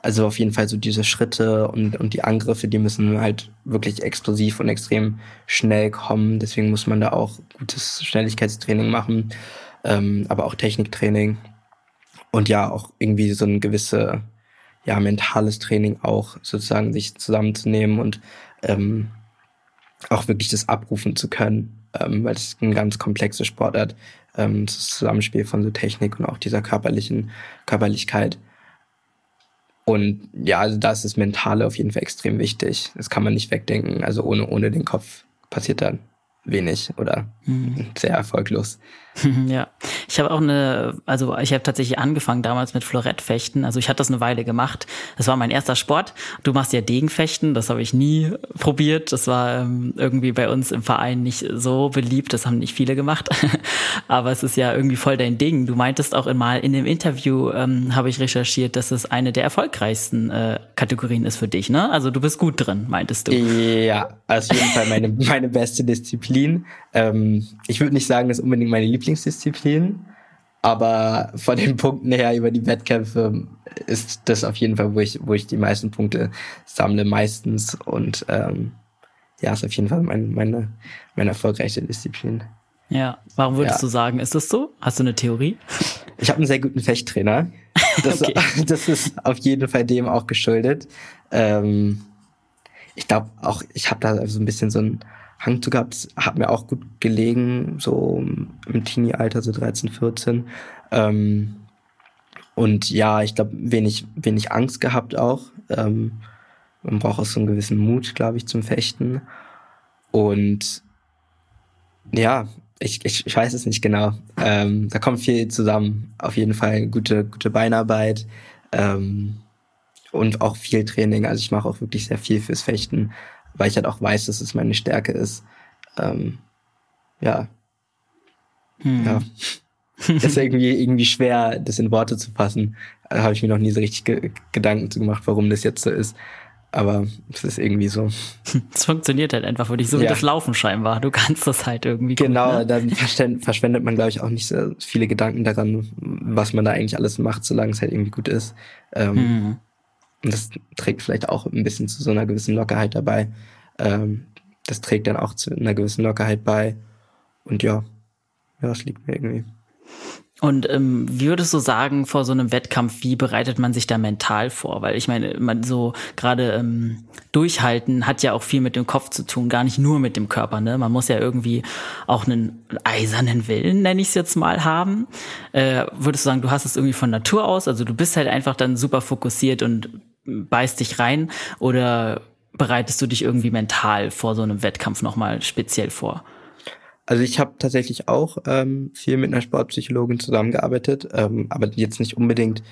Also 0.03 0.27
auf 0.27 0.39
jeden 0.39 0.53
Fall 0.53 0.69
so 0.69 0.77
diese 0.77 1.05
Schritte 1.05 1.69
und, 1.69 1.97
und 1.97 2.13
die 2.13 2.25
Angriffe, 2.25 2.67
die 2.69 2.79
müssen 2.79 3.21
halt 3.21 3.51
wirklich 3.65 4.03
explosiv 4.03 4.59
und 4.59 4.69
extrem 4.69 5.21
schnell 5.47 5.91
kommen. 5.91 6.41
Deswegen 6.41 6.71
muss 6.71 6.87
man 6.89 7.01
da 7.01 7.13
auch 7.13 7.39
gutes 7.59 8.05
Schnelligkeitstraining 8.05 8.91
machen, 8.91 9.31
ähm, 9.85 10.27
aber 10.29 10.45
auch 10.45 10.57
Techniktraining. 10.57 11.39
Und 12.33 12.49
ja, 12.49 12.71
auch 12.71 12.91
irgendwie 12.99 13.33
so 13.33 13.47
ein 13.47 13.61
gewisse 13.61 14.21
ja, 14.85 15.01
mentales 15.01 15.59
Training 15.59 15.99
auch 16.03 16.37
sozusagen 16.43 16.93
sich 16.93 17.15
zusammenzunehmen 17.17 17.99
und 17.99 18.21
ähm, 18.63 19.11
auch 20.11 20.29
wirklich 20.29 20.49
das 20.49 20.69
abrufen 20.69 21.17
zu 21.17 21.29
können, 21.29 21.87
ähm, 21.99 22.25
weil 22.25 22.35
es 22.35 22.57
ein 22.61 22.75
ganz 22.75 22.99
komplexes 22.99 23.47
Sportart, 23.47 23.97
ähm, 24.37 24.67
das 24.67 24.87
Zusammenspiel 24.89 25.45
von 25.45 25.63
so 25.63 25.71
Technik 25.71 26.19
und 26.19 26.27
auch 26.27 26.39
dieser 26.39 26.63
körperlichen 26.63 27.31
Körperlichkeit. 27.67 28.39
Und 29.87 30.29
ja, 30.33 30.61
also 30.61 30.79
da 30.79 30.93
ist 30.93 31.05
das 31.05 31.17
Mentale 31.17 31.67
auf 31.67 31.77
jeden 31.77 31.93
Fall 31.93 32.03
extrem 32.03 32.39
wichtig. 32.39 32.91
Das 32.95 33.11
kann 33.11 33.23
man 33.23 33.35
nicht 33.35 33.51
wegdenken. 33.51 34.03
Also 34.03 34.23
ohne, 34.23 34.47
ohne 34.49 34.71
den 34.71 34.85
Kopf 34.85 35.25
passiert 35.51 35.83
dann 35.83 35.99
wenig 36.45 36.91
oder 36.97 37.27
mhm. 37.47 37.87
sehr 37.97 38.11
erfolglos. 38.11 38.79
Ja, 39.47 39.69
ich 40.09 40.19
habe 40.19 40.31
auch 40.31 40.41
eine, 40.41 40.97
also 41.07 41.37
ich 41.39 41.53
habe 41.53 41.63
tatsächlich 41.63 41.99
angefangen 41.99 42.43
damals 42.43 42.75
mit 42.75 42.85
Florettfechten. 42.85 43.65
Also 43.65 43.79
ich 43.79 43.89
hatte 43.89 43.99
das 43.99 44.09
eine 44.09 44.21
Weile 44.21 44.45
gemacht. 44.45 44.87
Das 45.17 45.29
war 45.29 45.37
mein 45.37 45.51
erster 45.51 45.77
Sport. 45.77 46.15
Du 46.43 46.53
machst 46.53 46.73
ja 46.73 46.81
Degenfechten, 46.81 47.55
das 47.55 47.71
habe 47.71 47.83
ich 47.83 47.95
nie 47.95 48.33
probiert. 48.59 49.13
Das 49.13 49.27
war 49.27 49.61
ähm, 49.61 49.95
irgendwie 49.97 50.33
bei 50.33 50.49
uns 50.49 50.73
im 50.73 50.83
Verein 50.83 51.23
nicht 51.23 51.47
so 51.53 51.91
beliebt. 51.91 52.33
Das 52.33 52.47
haben 52.47 52.59
nicht 52.59 52.75
viele 52.75 52.97
gemacht. 52.97 53.29
Aber 54.09 54.31
es 54.33 54.43
ist 54.43 54.57
ja 54.57 54.75
irgendwie 54.75 54.97
voll 54.97 55.17
dein 55.17 55.39
Ding. 55.39 55.67
Du 55.67 55.75
meintest 55.75 56.15
auch 56.15 56.33
mal 56.35 56.61
in 56.61 56.73
dem 56.73 56.87
Interview, 56.87 57.51
ähm, 57.51 57.95
habe 57.95 58.09
ich 58.09 58.19
recherchiert, 58.21 58.77
dass 58.77 58.91
es 58.91 59.07
eine 59.07 59.33
der 59.33 59.45
erfolgreichsten 59.45 60.31
äh, 60.31 60.59
Kategorien 60.75 61.25
ist 61.25 61.37
für 61.37 61.49
dich. 61.49 61.71
Ne? 61.71 61.91
Also 61.91 62.11
du 62.11 62.21
bist 62.21 62.39
gut 62.39 62.67
drin, 62.67 62.87
meintest 62.89 63.29
du. 63.29 63.33
Ja, 63.33 64.09
also 64.27 64.53
auf 64.53 64.61
jeden 64.61 64.73
Fall 64.73 64.87
meine, 64.87 65.09
meine 65.29 65.49
beste 65.49 65.85
Disziplin. 65.85 66.34
Ähm, 66.93 67.47
ich 67.67 67.81
würde 67.81 67.95
nicht 67.95 68.07
sagen, 68.07 68.29
das 68.29 68.39
ist 68.39 68.45
unbedingt 68.45 68.71
meine 68.71 68.87
Lieblingsdisziplin, 68.87 70.01
aber 70.63 71.33
von 71.37 71.57
den 71.57 71.77
Punkten 71.77 72.13
her 72.13 72.35
über 72.35 72.51
die 72.51 72.65
Wettkämpfe 72.67 73.47
ist 73.87 74.23
das 74.25 74.45
auf 74.45 74.57
jeden 74.57 74.77
Fall, 74.77 74.95
wo 74.95 75.01
ich, 75.01 75.19
wo 75.23 75.35
ich 75.35 75.47
die 75.47 75.57
meisten 75.57 75.91
Punkte 75.91 76.31
sammle, 76.65 77.05
meistens. 77.05 77.77
Und 77.85 78.25
ähm, 78.29 78.73
ja, 79.41 79.53
ist 79.53 79.65
auf 79.65 79.73
jeden 79.73 79.89
Fall 79.89 80.03
mein, 80.03 80.33
meine, 80.33 80.69
meine 81.17 81.31
erfolgreichste 81.31 81.83
Disziplin. 81.83 82.45
Ja, 82.89 83.19
warum 83.37 83.57
würdest 83.57 83.79
ja. 83.79 83.81
du 83.83 83.87
sagen, 83.89 84.21
ist 84.21 84.35
das 84.35 84.49
so? 84.49 84.73
Hast 84.81 84.99
du 84.99 85.03
eine 85.03 85.15
Theorie? 85.15 85.59
Ich 86.19 86.29
habe 86.29 86.39
einen 86.39 86.47
sehr 86.47 86.61
guten 86.61 86.81
Fechttrainer. 86.81 87.49
Das, 88.03 88.23
okay. 88.23 88.35
das 88.67 88.89
ist 88.89 89.25
auf 89.25 89.39
jeden 89.39 89.69
Fall 89.69 89.85
dem 89.85 90.07
auch 90.07 90.27
geschuldet. 90.27 90.89
Ähm, 91.31 92.03
ich 92.95 93.09
glaube 93.09 93.31
auch, 93.43 93.63
ich 93.73 93.91
habe 93.91 94.01
da 94.01 94.27
so 94.27 94.39
ein 94.39 94.45
bisschen 94.45 94.71
so 94.71 94.81
ein 94.81 95.01
Hang 95.39 95.63
zu 95.63 95.71
gehabt. 95.71 96.09
Hat 96.17 96.39
mir 96.39 96.49
auch 96.49 96.67
gut 96.67 96.83
gelegen, 97.01 97.77
so 97.79 98.25
im 98.67 98.85
Teenie-Alter, 98.85 99.43
so 99.43 99.53
13, 99.53 99.91
14. 99.91 100.47
Ähm, 100.91 101.57
und 102.55 102.91
ja, 102.91 103.23
ich 103.23 103.35
glaube, 103.35 103.51
wenig, 103.55 104.07
wenig 104.15 104.53
Angst 104.53 104.81
gehabt 104.81 105.17
auch. 105.17 105.43
Ähm, 105.69 106.13
man 106.83 106.99
braucht 106.99 107.19
auch 107.19 107.25
so 107.25 107.41
einen 107.41 107.47
gewissen 107.47 107.79
Mut, 107.79 108.15
glaube 108.15 108.37
ich, 108.37 108.47
zum 108.47 108.63
Fechten. 108.63 109.23
Und 110.11 110.83
ja, 112.13 112.47
ich, 112.79 113.05
ich, 113.05 113.27
ich 113.27 113.37
weiß 113.37 113.55
es 113.55 113.67
nicht 113.67 113.83
genau. 113.83 114.13
Ähm, 114.37 114.89
da 114.89 114.99
kommt 114.99 115.21
viel 115.21 115.49
zusammen. 115.49 116.15
Auf 116.19 116.37
jeden 116.37 116.55
Fall 116.55 116.87
gute, 116.87 117.25
gute 117.25 117.51
Beinarbeit 117.51 118.27
ähm, 118.73 119.37
und 120.13 120.41
auch 120.41 120.57
viel 120.57 120.85
Training. 120.85 121.27
Also 121.27 121.41
ich 121.41 121.51
mache 121.51 121.69
auch 121.69 121.81
wirklich 121.81 122.07
sehr 122.07 122.19
viel 122.19 122.41
fürs 122.41 122.63
Fechten 122.63 123.13
weil 123.55 123.69
ich 123.69 123.77
halt 123.77 123.87
auch 123.87 124.01
weiß, 124.01 124.27
dass 124.27 124.41
es 124.41 124.55
meine 124.55 124.75
Stärke 124.75 125.13
ist. 125.13 125.45
Ähm, 125.97 126.39
ja. 127.21 127.49
Hm. 128.81 129.05
Ja. 129.05 129.23
ist 130.15 130.37
irgendwie, 130.37 130.71
irgendwie 130.71 131.05
schwer, 131.05 131.59
das 131.59 131.79
in 131.79 131.91
Worte 131.91 132.17
zu 132.17 132.33
fassen. 132.33 132.77
Da 133.09 133.23
habe 133.23 133.33
ich 133.33 133.43
mir 133.43 133.49
noch 133.49 133.59
nie 133.59 133.71
so 133.71 133.81
richtig 133.81 134.05
ge 134.05 134.31
Gedanken 134.53 134.91
zu 134.91 134.99
gemacht, 134.99 135.23
warum 135.27 135.51
das 135.51 135.63
jetzt 135.63 135.83
so 135.83 135.91
ist. 135.91 136.17
Aber 136.73 137.07
es 137.33 137.45
ist 137.45 137.59
irgendwie 137.59 137.87
so. 137.87 138.09
Es 138.75 138.85
funktioniert 138.85 139.33
halt 139.33 139.45
einfach 139.45 139.69
für 139.69 139.77
dich, 139.77 139.89
so 139.89 139.99
ja. 139.99 140.03
wie 140.03 140.07
das 140.09 140.23
Laufen 140.23 140.55
scheinbar. 140.55 141.01
Du 141.01 141.13
kannst 141.13 141.47
das 141.47 141.67
halt 141.67 141.87
irgendwie. 141.87 142.17
Genau, 142.17 142.59
gut, 142.59 142.69
ne? 142.69 142.91
dann 143.17 143.41
verschwendet 143.41 143.85
man, 143.85 143.95
glaube 143.95 144.11
ich, 144.11 144.21
auch 144.21 144.29
nicht 144.29 144.49
so 144.49 144.73
viele 144.81 145.07
Gedanken 145.07 145.45
daran, 145.45 145.89
was 145.97 146.53
man 146.53 146.65
da 146.65 146.73
eigentlich 146.73 146.97
alles 146.97 147.19
macht, 147.19 147.45
solange 147.45 147.71
es 147.71 147.81
halt 147.81 147.93
irgendwie 147.93 148.11
gut 148.11 148.27
ist. 148.27 148.57
Ähm, 148.93 149.15
mhm. 149.15 149.57
Und 150.25 150.33
das 150.33 150.51
trägt 150.77 151.03
vielleicht 151.03 151.29
auch 151.29 151.47
ein 151.47 151.65
bisschen 151.65 151.89
zu 151.89 152.03
so 152.03 152.11
einer 152.11 152.27
gewissen 152.27 152.55
Lockerheit 152.55 152.95
dabei. 152.95 153.29
Ähm, 153.79 154.27
das 154.67 154.81
trägt 154.81 155.07
dann 155.07 155.17
auch 155.17 155.35
zu 155.35 155.55
einer 155.55 155.75
gewissen 155.75 156.03
Lockerheit 156.03 156.45
bei. 156.45 156.77
Und 157.45 157.63
ja, 157.63 157.85
ja, 158.63 158.69
das 158.69 158.85
liegt 158.85 159.07
mir 159.07 159.15
irgendwie. 159.15 159.45
Und 160.41 160.69
ähm, 160.69 161.07
wie 161.09 161.29
würdest 161.29 161.55
du 161.55 161.59
sagen, 161.59 162.07
vor 162.07 162.25
so 162.25 162.33
einem 162.33 162.51
Wettkampf, 162.51 163.03
wie 163.03 163.15
bereitet 163.15 163.59
man 163.59 163.73
sich 163.73 163.87
da 163.87 163.99
mental 163.99 164.51
vor? 164.51 164.83
Weil 164.83 164.97
ich 164.97 165.07
meine, 165.07 165.39
man 165.39 165.63
so 165.63 165.93
gerade 166.17 166.53
ähm, 166.53 167.05
durchhalten 167.33 168.07
hat 168.07 168.23
ja 168.23 168.33
auch 168.33 168.43
viel 168.43 168.61
mit 168.61 168.75
dem 168.75 168.87
Kopf 168.87 169.11
zu 169.11 169.25
tun, 169.25 169.49
gar 169.49 169.63
nicht 169.65 169.79
nur 169.79 170.01
mit 170.01 170.17
dem 170.17 170.29
Körper. 170.29 170.61
Ne? 170.61 170.77
Man 170.77 170.91
muss 170.91 171.09
ja 171.09 171.19
irgendwie 171.19 171.63
auch 172.07 172.27
einen 172.27 172.65
eisernen 172.83 173.47
Willen, 173.47 173.83
nenne 173.83 174.03
ich 174.03 174.09
es 174.09 174.15
jetzt 174.15 174.35
mal, 174.35 174.65
haben. 174.65 175.07
Äh, 175.53 175.87
würdest 175.93 176.25
du 176.25 176.31
sagen, 176.31 176.43
du 176.43 176.51
hast 176.51 176.65
es 176.65 176.77
irgendwie 176.77 176.95
von 176.95 177.11
Natur 177.11 177.47
aus? 177.47 177.69
Also 177.69 177.85
du 177.85 177.95
bist 177.95 178.17
halt 178.17 178.29
einfach 178.29 178.57
dann 178.57 178.77
super 178.77 179.01
fokussiert 179.01 179.63
und 179.63 179.89
beißt 180.27 180.81
dich 180.81 180.99
rein 180.99 181.31
oder 181.59 182.23
bereitest 182.53 183.01
du 183.03 183.07
dich 183.07 183.23
irgendwie 183.23 183.51
mental 183.51 184.11
vor 184.11 184.35
so 184.35 184.43
einem 184.43 184.63
Wettkampf 184.63 185.03
nochmal 185.03 185.43
speziell 185.43 185.91
vor? 185.91 186.25
Also 187.07 187.23
ich 187.23 187.39
habe 187.39 187.55
tatsächlich 187.59 188.09
auch 188.09 188.39
ähm, 188.47 188.91
viel 188.95 189.19
mit 189.19 189.33
einer 189.33 189.43
Sportpsychologin 189.43 190.21
zusammengearbeitet, 190.21 191.09
ähm, 191.13 191.47
aber 191.51 191.69
jetzt 191.75 192.01
nicht 192.01 192.17
unbedingt 192.17 192.63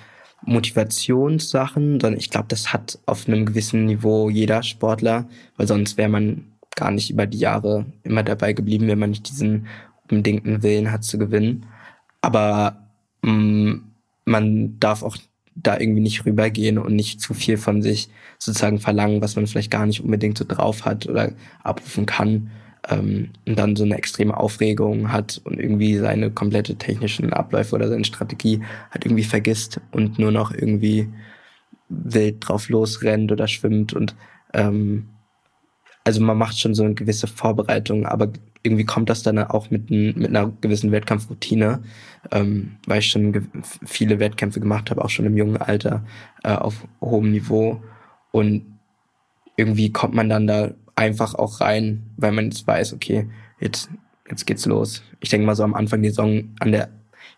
Motivationssachen, 0.45 2.01
sondern 2.01 2.19
ich 2.19 2.31
glaube, 2.31 2.49
das 2.49 2.73
hat 2.73 2.99
auf 3.07 3.29
einem 3.29 3.47
gewissen 3.47 3.85
Niveau 3.85 4.31
jeder 4.31 4.63
Sportler, 4.63 5.29
weil 5.57 5.69
sonst 5.69 5.99
wäre 5.99 6.09
man 6.09 6.53
gar 6.75 6.91
nicht 6.91 7.11
über 7.11 7.27
die 7.27 7.39
Jahre 7.39 7.87
immer 8.03 8.23
dabei 8.23 8.55
geblieben, 8.55 8.89
wenn 8.89 8.99
man 8.99 9.11
nicht 9.11 9.29
diesen 9.29 9.67
unbedingten 10.11 10.63
Willen 10.63 10.91
hat 10.91 11.05
zu 11.05 11.19
gewinnen. 11.19 11.67
Aber 12.23 12.89
mh, 13.23 13.33
mm, 13.33 13.85
man 14.25 14.79
darf 14.79 15.03
auch 15.03 15.17
da 15.55 15.79
irgendwie 15.79 16.01
nicht 16.01 16.25
rübergehen 16.25 16.79
und 16.79 16.95
nicht 16.95 17.21
zu 17.21 17.35
viel 17.35 17.57
von 17.57 17.83
sich 17.83 18.09
sozusagen 18.39 18.79
verlangen, 18.79 19.21
was 19.21 19.37
man 19.37 19.47
vielleicht 19.47 19.71
gar 19.71 19.87
nicht 19.87 20.03
unbedingt 20.03 20.39
so 20.39 20.45
drauf 20.47 20.85
hat 20.85 21.07
oder 21.07 21.33
abrufen 21.63 22.07
kann. 22.07 22.51
Ähm, 22.89 23.31
und 23.47 23.59
dann 23.59 23.77
so 23.77 23.85
eine 23.85 23.97
extreme 23.97 24.37
Aufregung 24.37 25.13
hat 25.13 25.41
und 25.45 25.61
irgendwie 25.61 25.97
seine 25.99 26.31
komplette 26.31 26.77
technischen 26.77 27.33
Abläufe 27.33 27.75
oder 27.77 27.89
seine 27.89 28.05
Strategie 28.05 28.63
halt 28.91 29.05
irgendwie 29.05 29.25
vergisst 29.25 29.81
und 29.93 30.19
nur 30.19 30.33
noch 30.33 30.53
irgendwie 30.53 31.09
wild 31.89 32.37
drauf 32.41 32.69
losrennt 32.69 33.31
oder 33.31 33.47
schwimmt 33.47 33.93
und 33.93 34.17
ähm, 34.55 35.09
also 36.05 36.21
man 36.21 36.37
macht 36.37 36.59
schon 36.59 36.75
so 36.75 36.83
eine 36.83 36.95
gewisse 36.95 37.27
Vorbereitung, 37.27 38.07
aber 38.07 38.33
irgendwie 38.63 38.85
kommt 38.85 39.11
das 39.11 39.23
dann 39.23 39.39
auch 39.39 39.71
mit, 39.71 39.91
mit 39.91 40.29
einer 40.29 40.53
gewissen 40.61 40.93
Wettkampfroutine, 40.93 41.83
ähm, 42.31 42.77
weil 42.87 43.01
ich 43.01 43.09
schon 43.09 43.49
viele 43.85 44.19
Wettkämpfe 44.21 44.61
gemacht 44.61 44.91
habe, 44.91 45.05
auch 45.05 45.11
schon 45.11 45.27
im 45.27 45.37
jungen 45.37 45.57
Alter 45.57 46.05
äh, 46.45 46.55
auf 46.55 46.87
hohem 47.01 47.31
Niveau. 47.33 47.83
Und 48.31 48.79
irgendwie 49.57 49.91
kommt 49.91 50.15
man 50.15 50.29
dann 50.29 50.47
da 50.47 50.73
einfach 50.95 51.35
auch 51.35 51.61
rein, 51.61 52.03
weil 52.17 52.33
man 52.33 52.47
jetzt 52.47 52.67
weiß, 52.67 52.93
okay, 52.93 53.29
jetzt, 53.61 53.91
jetzt 54.29 54.47
geht's 54.47 54.67
los. 54.67 55.03
Ich 55.21 55.29
denke 55.29 55.47
mal 55.47 55.57
so 55.57 55.65
am 55.65 55.75
Anfang 55.75 56.03
der 56.03 56.13
Saison, 56.13 56.55
an 56.61 56.73
der, 56.73 56.89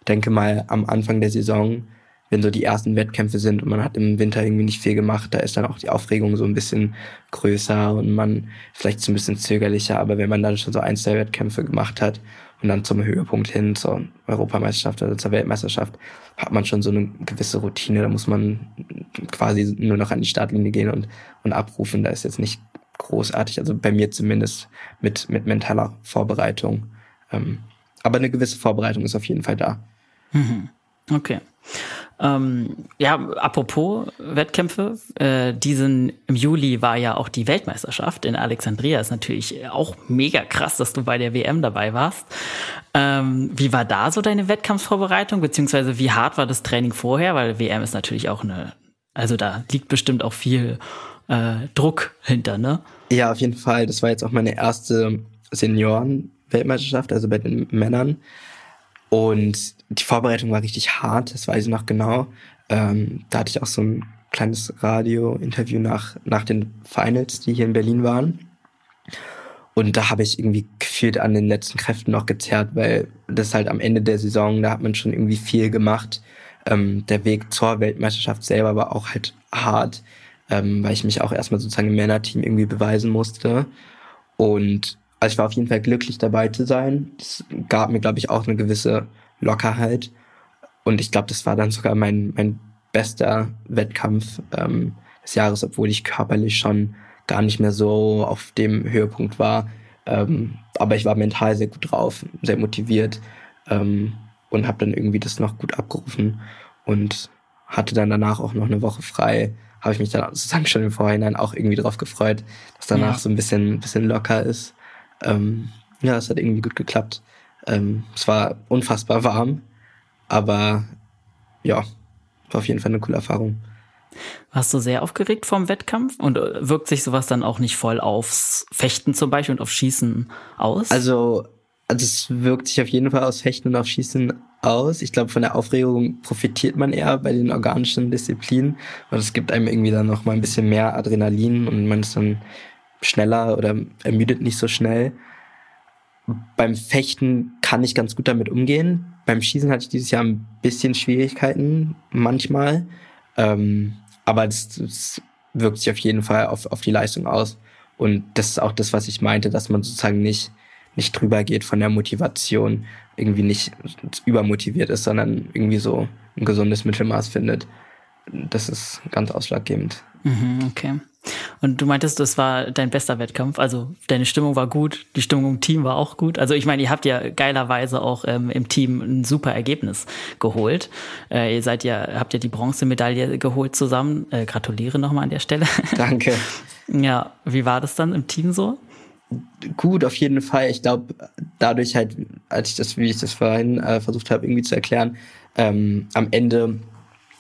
Ich 0.00 0.04
denke 0.04 0.30
mal, 0.30 0.64
am 0.68 0.84
Anfang 0.84 1.20
der 1.20 1.30
Saison, 1.30 1.84
wenn 2.30 2.42
so 2.42 2.50
die 2.50 2.64
ersten 2.64 2.96
Wettkämpfe 2.96 3.38
sind 3.38 3.62
und 3.62 3.68
man 3.68 3.84
hat 3.84 3.96
im 3.96 4.18
Winter 4.18 4.42
irgendwie 4.42 4.64
nicht 4.64 4.80
viel 4.80 4.94
gemacht, 4.94 5.32
da 5.32 5.38
ist 5.38 5.56
dann 5.56 5.66
auch 5.66 5.78
die 5.78 5.90
Aufregung 5.90 6.36
so 6.36 6.44
ein 6.44 6.54
bisschen 6.54 6.94
größer 7.30 7.94
und 7.94 8.10
man 8.10 8.48
vielleicht 8.72 9.00
so 9.00 9.12
ein 9.12 9.14
bisschen 9.14 9.36
zögerlicher. 9.36 9.98
Aber 9.98 10.18
wenn 10.18 10.30
man 10.30 10.42
dann 10.42 10.56
schon 10.56 10.72
so 10.72 10.80
ein, 10.80 10.96
zwei 10.96 11.14
Wettkämpfe 11.14 11.64
gemacht 11.64 12.00
hat 12.00 12.20
und 12.62 12.68
dann 12.68 12.82
zum 12.82 13.04
Höhepunkt 13.04 13.48
hin, 13.48 13.76
zur 13.76 14.02
Europameisterschaft 14.26 15.02
oder 15.02 15.18
zur 15.18 15.30
Weltmeisterschaft, 15.30 15.98
hat 16.36 16.50
man 16.50 16.64
schon 16.64 16.82
so 16.82 16.90
eine 16.90 17.08
gewisse 17.26 17.58
Routine. 17.58 18.02
Da 18.02 18.08
muss 18.08 18.26
man 18.26 18.66
quasi 19.30 19.76
nur 19.78 19.96
noch 19.96 20.10
an 20.10 20.20
die 20.20 20.28
Startlinie 20.28 20.72
gehen 20.72 20.90
und, 20.90 21.08
und 21.44 21.52
abrufen. 21.52 22.02
Da 22.02 22.10
ist 22.10 22.24
jetzt 22.24 22.38
nicht 22.38 22.60
großartig, 22.98 23.60
also 23.60 23.76
bei 23.76 23.92
mir 23.92 24.10
zumindest 24.10 24.68
mit, 25.00 25.28
mit 25.28 25.46
mentaler 25.46 25.96
Vorbereitung. 26.02 26.86
Ähm, 27.30 27.58
aber 28.02 28.18
eine 28.18 28.30
gewisse 28.30 28.58
Vorbereitung 28.58 29.04
ist 29.04 29.14
auf 29.14 29.24
jeden 29.26 29.42
Fall 29.42 29.56
da. 29.56 29.82
Mhm. 30.32 30.68
Okay. 31.10 31.40
Ähm, 32.20 32.76
ja, 32.98 33.16
apropos 33.16 34.06
Wettkämpfe, 34.18 34.96
äh, 35.16 35.52
diesen 35.52 36.12
im 36.26 36.36
Juli 36.36 36.80
war 36.80 36.96
ja 36.96 37.16
auch 37.16 37.28
die 37.28 37.48
Weltmeisterschaft 37.48 38.24
in 38.24 38.36
Alexandria. 38.36 39.00
Ist 39.00 39.10
natürlich 39.10 39.68
auch 39.68 39.96
mega 40.08 40.44
krass, 40.44 40.76
dass 40.76 40.92
du 40.92 41.02
bei 41.02 41.18
der 41.18 41.34
WM 41.34 41.60
dabei 41.60 41.92
warst. 41.92 42.26
Ähm, 42.94 43.50
wie 43.54 43.72
war 43.72 43.84
da 43.84 44.12
so 44.12 44.22
deine 44.22 44.48
Wettkampfvorbereitung, 44.48 45.40
beziehungsweise 45.40 45.98
wie 45.98 46.12
hart 46.12 46.38
war 46.38 46.46
das 46.46 46.62
Training 46.62 46.92
vorher? 46.92 47.34
Weil 47.34 47.58
WM 47.58 47.82
ist 47.82 47.94
natürlich 47.94 48.28
auch 48.28 48.44
eine, 48.44 48.72
also 49.12 49.36
da 49.36 49.64
liegt 49.72 49.88
bestimmt 49.88 50.22
auch 50.22 50.32
viel 50.32 50.78
äh, 51.28 51.54
Druck 51.74 52.14
hinter, 52.22 52.58
ne? 52.58 52.80
Ja, 53.10 53.32
auf 53.32 53.38
jeden 53.38 53.56
Fall. 53.56 53.86
Das 53.86 54.02
war 54.02 54.10
jetzt 54.10 54.22
auch 54.22 54.30
meine 54.30 54.56
erste 54.56 55.20
Senioren-Weltmeisterschaft, 55.50 57.12
also 57.12 57.28
bei 57.28 57.38
den 57.38 57.66
Männern. 57.70 58.18
Und 59.14 59.76
die 59.90 60.02
Vorbereitung 60.02 60.50
war 60.50 60.60
richtig 60.60 61.00
hart, 61.00 61.32
das 61.32 61.46
weiß 61.46 61.66
ich 61.66 61.70
noch 61.70 61.86
genau. 61.86 62.26
Ähm, 62.68 63.24
da 63.30 63.38
hatte 63.38 63.50
ich 63.50 63.62
auch 63.62 63.66
so 63.68 63.80
ein 63.80 64.04
kleines 64.32 64.74
Radio-Interview 64.80 65.78
nach, 65.78 66.16
nach 66.24 66.42
den 66.42 66.74
Finals, 66.82 67.38
die 67.38 67.54
hier 67.54 67.66
in 67.66 67.74
Berlin 67.74 68.02
waren. 68.02 68.40
Und 69.74 69.96
da 69.96 70.10
habe 70.10 70.24
ich 70.24 70.40
irgendwie 70.40 70.66
gefühlt 70.80 71.16
an 71.18 71.32
den 71.32 71.46
letzten 71.46 71.78
Kräften 71.78 72.10
noch 72.10 72.26
gezerrt, 72.26 72.70
weil 72.74 73.06
das 73.28 73.54
halt 73.54 73.68
am 73.68 73.78
Ende 73.78 74.02
der 74.02 74.18
Saison, 74.18 74.60
da 74.62 74.72
hat 74.72 74.82
man 74.82 74.96
schon 74.96 75.12
irgendwie 75.12 75.36
viel 75.36 75.70
gemacht. 75.70 76.20
Ähm, 76.66 77.06
der 77.06 77.24
Weg 77.24 77.52
zur 77.52 77.78
Weltmeisterschaft 77.78 78.42
selber 78.42 78.74
war 78.74 78.96
auch 78.96 79.10
halt 79.10 79.32
hart, 79.52 80.02
ähm, 80.50 80.82
weil 80.82 80.92
ich 80.92 81.04
mich 81.04 81.20
auch 81.20 81.30
erstmal 81.30 81.60
sozusagen 81.60 81.86
im 81.86 81.94
Männerteam 81.94 82.42
irgendwie 82.42 82.66
beweisen 82.66 83.12
musste. 83.12 83.66
Und 84.36 84.98
also 85.20 85.32
ich 85.32 85.38
war 85.38 85.46
auf 85.46 85.52
jeden 85.52 85.68
Fall 85.68 85.80
glücklich 85.80 86.18
dabei 86.18 86.48
zu 86.48 86.66
sein. 86.66 87.12
Das 87.18 87.44
gab 87.68 87.90
mir, 87.90 88.00
glaube 88.00 88.18
ich, 88.18 88.30
auch 88.30 88.46
eine 88.46 88.56
gewisse 88.56 89.06
Lockerheit. 89.40 90.10
Und 90.84 91.00
ich 91.00 91.10
glaube, 91.10 91.28
das 91.28 91.46
war 91.46 91.56
dann 91.56 91.70
sogar 91.70 91.94
mein, 91.94 92.32
mein 92.36 92.60
bester 92.92 93.48
Wettkampf 93.68 94.40
ähm, 94.56 94.94
des 95.22 95.34
Jahres, 95.34 95.64
obwohl 95.64 95.88
ich 95.88 96.04
körperlich 96.04 96.58
schon 96.58 96.94
gar 97.26 97.42
nicht 97.42 97.58
mehr 97.58 97.72
so 97.72 98.24
auf 98.24 98.52
dem 98.52 98.90
Höhepunkt 98.90 99.38
war. 99.38 99.68
Ähm, 100.06 100.58
aber 100.78 100.96
ich 100.96 101.04
war 101.04 101.14
mental 101.14 101.56
sehr 101.56 101.68
gut 101.68 101.90
drauf, 101.90 102.24
sehr 102.42 102.58
motiviert 102.58 103.20
ähm, 103.68 104.12
und 104.50 104.66
habe 104.66 104.78
dann 104.78 104.92
irgendwie 104.92 105.20
das 105.20 105.40
noch 105.40 105.58
gut 105.58 105.78
abgerufen 105.78 106.40
und 106.84 107.30
hatte 107.66 107.94
dann 107.94 108.10
danach 108.10 108.40
auch 108.40 108.52
noch 108.54 108.66
eine 108.66 108.82
Woche 108.82 109.02
frei. 109.02 109.54
Habe 109.80 109.94
ich 109.94 110.00
mich 110.00 110.10
dann 110.10 110.34
sozusagen 110.34 110.66
schon 110.66 110.82
im 110.82 110.90
Vorhinein 110.90 111.36
auch 111.36 111.54
irgendwie 111.54 111.76
drauf 111.76 111.96
gefreut, 111.96 112.44
dass 112.76 112.86
danach 112.86 113.14
ja. 113.14 113.18
so 113.18 113.28
ein 113.28 113.36
bisschen, 113.36 113.80
bisschen 113.80 114.06
locker 114.06 114.42
ist. 114.42 114.73
Ähm, 115.22 115.68
ja, 116.02 116.16
es 116.16 116.28
hat 116.30 116.38
irgendwie 116.38 116.62
gut 116.62 116.76
geklappt. 116.76 117.22
Ähm, 117.66 118.04
es 118.14 118.28
war 118.28 118.56
unfassbar 118.68 119.24
warm, 119.24 119.62
aber 120.28 120.84
ja, 121.62 121.84
war 122.50 122.58
auf 122.58 122.68
jeden 122.68 122.80
Fall 122.80 122.90
eine 122.90 123.00
coole 123.00 123.16
Erfahrung. 123.16 123.56
Warst 124.52 124.72
du 124.72 124.78
sehr 124.78 125.02
aufgeregt 125.02 125.46
vom 125.46 125.68
Wettkampf 125.68 126.18
und 126.20 126.38
äh, 126.38 126.68
wirkt 126.68 126.88
sich 126.88 127.02
sowas 127.02 127.26
dann 127.26 127.42
auch 127.42 127.58
nicht 127.58 127.76
voll 127.76 128.00
aufs 128.00 128.66
Fechten 128.70 129.14
zum 129.14 129.30
Beispiel 129.30 129.54
und 129.54 129.60
auf 129.60 129.70
Schießen 129.70 130.30
aus? 130.56 130.90
Also, 130.90 131.44
also 131.88 132.04
es 132.04 132.26
wirkt 132.30 132.68
sich 132.68 132.80
auf 132.80 132.88
jeden 132.88 133.10
Fall 133.10 133.24
aufs 133.24 133.40
Fechten 133.40 133.68
und 133.68 133.76
auf 133.76 133.86
Schießen 133.86 134.32
aus. 134.62 135.02
Ich 135.02 135.12
glaube, 135.12 135.30
von 135.30 135.42
der 135.42 135.56
Aufregung 135.56 136.20
profitiert 136.22 136.76
man 136.76 136.92
eher 136.92 137.18
bei 137.18 137.32
den 137.32 137.50
organischen 137.50 138.10
Disziplinen, 138.10 138.76
weil 139.10 139.18
es 139.18 139.32
gibt 139.32 139.50
einem 139.50 139.66
irgendwie 139.66 139.90
dann 139.90 140.06
noch 140.06 140.24
mal 140.24 140.32
ein 140.32 140.40
bisschen 140.40 140.68
mehr 140.68 140.96
Adrenalin 140.96 141.66
und 141.68 141.86
man 141.86 142.00
ist 142.00 142.16
dann 142.16 142.40
schneller 143.04 143.56
oder 143.56 143.76
ermüdet 144.02 144.40
nicht 144.40 144.58
so 144.58 144.68
schnell. 144.68 145.12
Beim 146.56 146.74
Fechten 146.74 147.52
kann 147.60 147.84
ich 147.84 147.94
ganz 147.94 148.16
gut 148.16 148.28
damit 148.28 148.48
umgehen. 148.48 149.04
Beim 149.26 149.42
Schießen 149.42 149.70
hatte 149.70 149.84
ich 149.84 149.88
dieses 149.88 150.10
Jahr 150.10 150.24
ein 150.24 150.46
bisschen 150.62 150.94
Schwierigkeiten 150.94 151.96
manchmal. 152.10 152.86
Ähm, 153.36 153.94
aber 154.24 154.46
es 154.46 155.20
wirkt 155.52 155.78
sich 155.78 155.90
auf 155.90 155.98
jeden 155.98 156.22
Fall 156.22 156.46
auf, 156.46 156.66
auf 156.66 156.80
die 156.80 156.90
Leistung 156.90 157.26
aus. 157.26 157.58
Und 157.96 158.24
das 158.34 158.48
ist 158.48 158.60
auch 158.60 158.72
das, 158.72 158.92
was 158.92 159.06
ich 159.06 159.20
meinte, 159.20 159.50
dass 159.50 159.68
man 159.68 159.82
sozusagen 159.82 160.20
nicht, 160.20 160.50
nicht 160.96 161.12
drüber 161.12 161.44
geht 161.44 161.64
von 161.64 161.80
der 161.80 161.90
Motivation, 161.90 162.86
irgendwie 163.16 163.42
nicht 163.42 163.70
übermotiviert 164.24 164.90
ist, 164.90 165.04
sondern 165.04 165.48
irgendwie 165.52 165.78
so 165.78 166.08
ein 166.36 166.44
gesundes 166.44 166.84
Mittelmaß 166.84 167.28
findet. 167.28 167.66
Das 168.32 168.68
ist 168.68 169.00
ganz 169.10 169.30
ausschlaggebend. 169.30 170.02
Mhm, 170.24 170.58
okay. 170.70 170.94
Und 171.60 171.80
du 171.80 171.86
meintest, 171.86 172.20
das 172.20 172.36
war 172.36 172.70
dein 172.70 172.90
bester 172.90 173.18
Wettkampf. 173.18 173.58
Also 173.58 173.94
deine 174.06 174.26
Stimmung 174.26 174.56
war 174.56 174.66
gut, 174.66 175.06
die 175.16 175.22
Stimmung 175.22 175.54
im 175.54 175.60
Team 175.60 175.84
war 175.84 175.96
auch 175.96 176.16
gut. 176.16 176.38
Also 176.38 176.54
ich 176.54 176.66
meine, 176.66 176.82
ihr 176.82 176.90
habt 176.90 177.04
ja 177.04 177.30
geilerweise 177.30 178.02
auch 178.02 178.24
ähm, 178.26 178.50
im 178.50 178.68
Team 178.68 179.00
ein 179.00 179.24
super 179.24 179.52
Ergebnis 179.52 180.06
geholt. 180.38 180.90
Äh, 181.30 181.54
ihr 181.54 181.62
seid 181.62 181.84
ja, 181.84 182.06
habt 182.18 182.32
ja 182.32 182.38
die 182.38 182.48
Bronzemedaille 182.48 183.38
geholt 183.38 183.76
zusammen. 183.76 184.26
Äh, 184.30 184.44
gratuliere 184.46 184.98
nochmal 184.98 185.24
an 185.24 185.30
der 185.30 185.38
Stelle. 185.38 185.66
Danke. 185.96 186.34
ja, 186.88 187.32
wie 187.44 187.64
war 187.64 187.80
das 187.80 187.94
dann 187.94 188.12
im 188.12 188.26
Team 188.26 188.52
so? 188.52 188.78
Gut, 189.76 190.04
auf 190.04 190.14
jeden 190.16 190.42
Fall. 190.42 190.70
Ich 190.70 190.82
glaube, 190.82 191.14
dadurch 191.58 191.96
halt, 191.96 192.16
als 192.48 192.70
ich 192.70 192.76
das, 192.76 192.96
wie 192.96 193.10
ich 193.10 193.18
das 193.18 193.32
vorhin 193.32 193.78
äh, 193.78 194.00
versucht 194.00 194.30
habe, 194.30 194.46
irgendwie 194.46 194.62
zu 194.62 194.74
erklären, 194.74 195.16
ähm, 195.56 196.08
am 196.14 196.28
Ende 196.30 196.78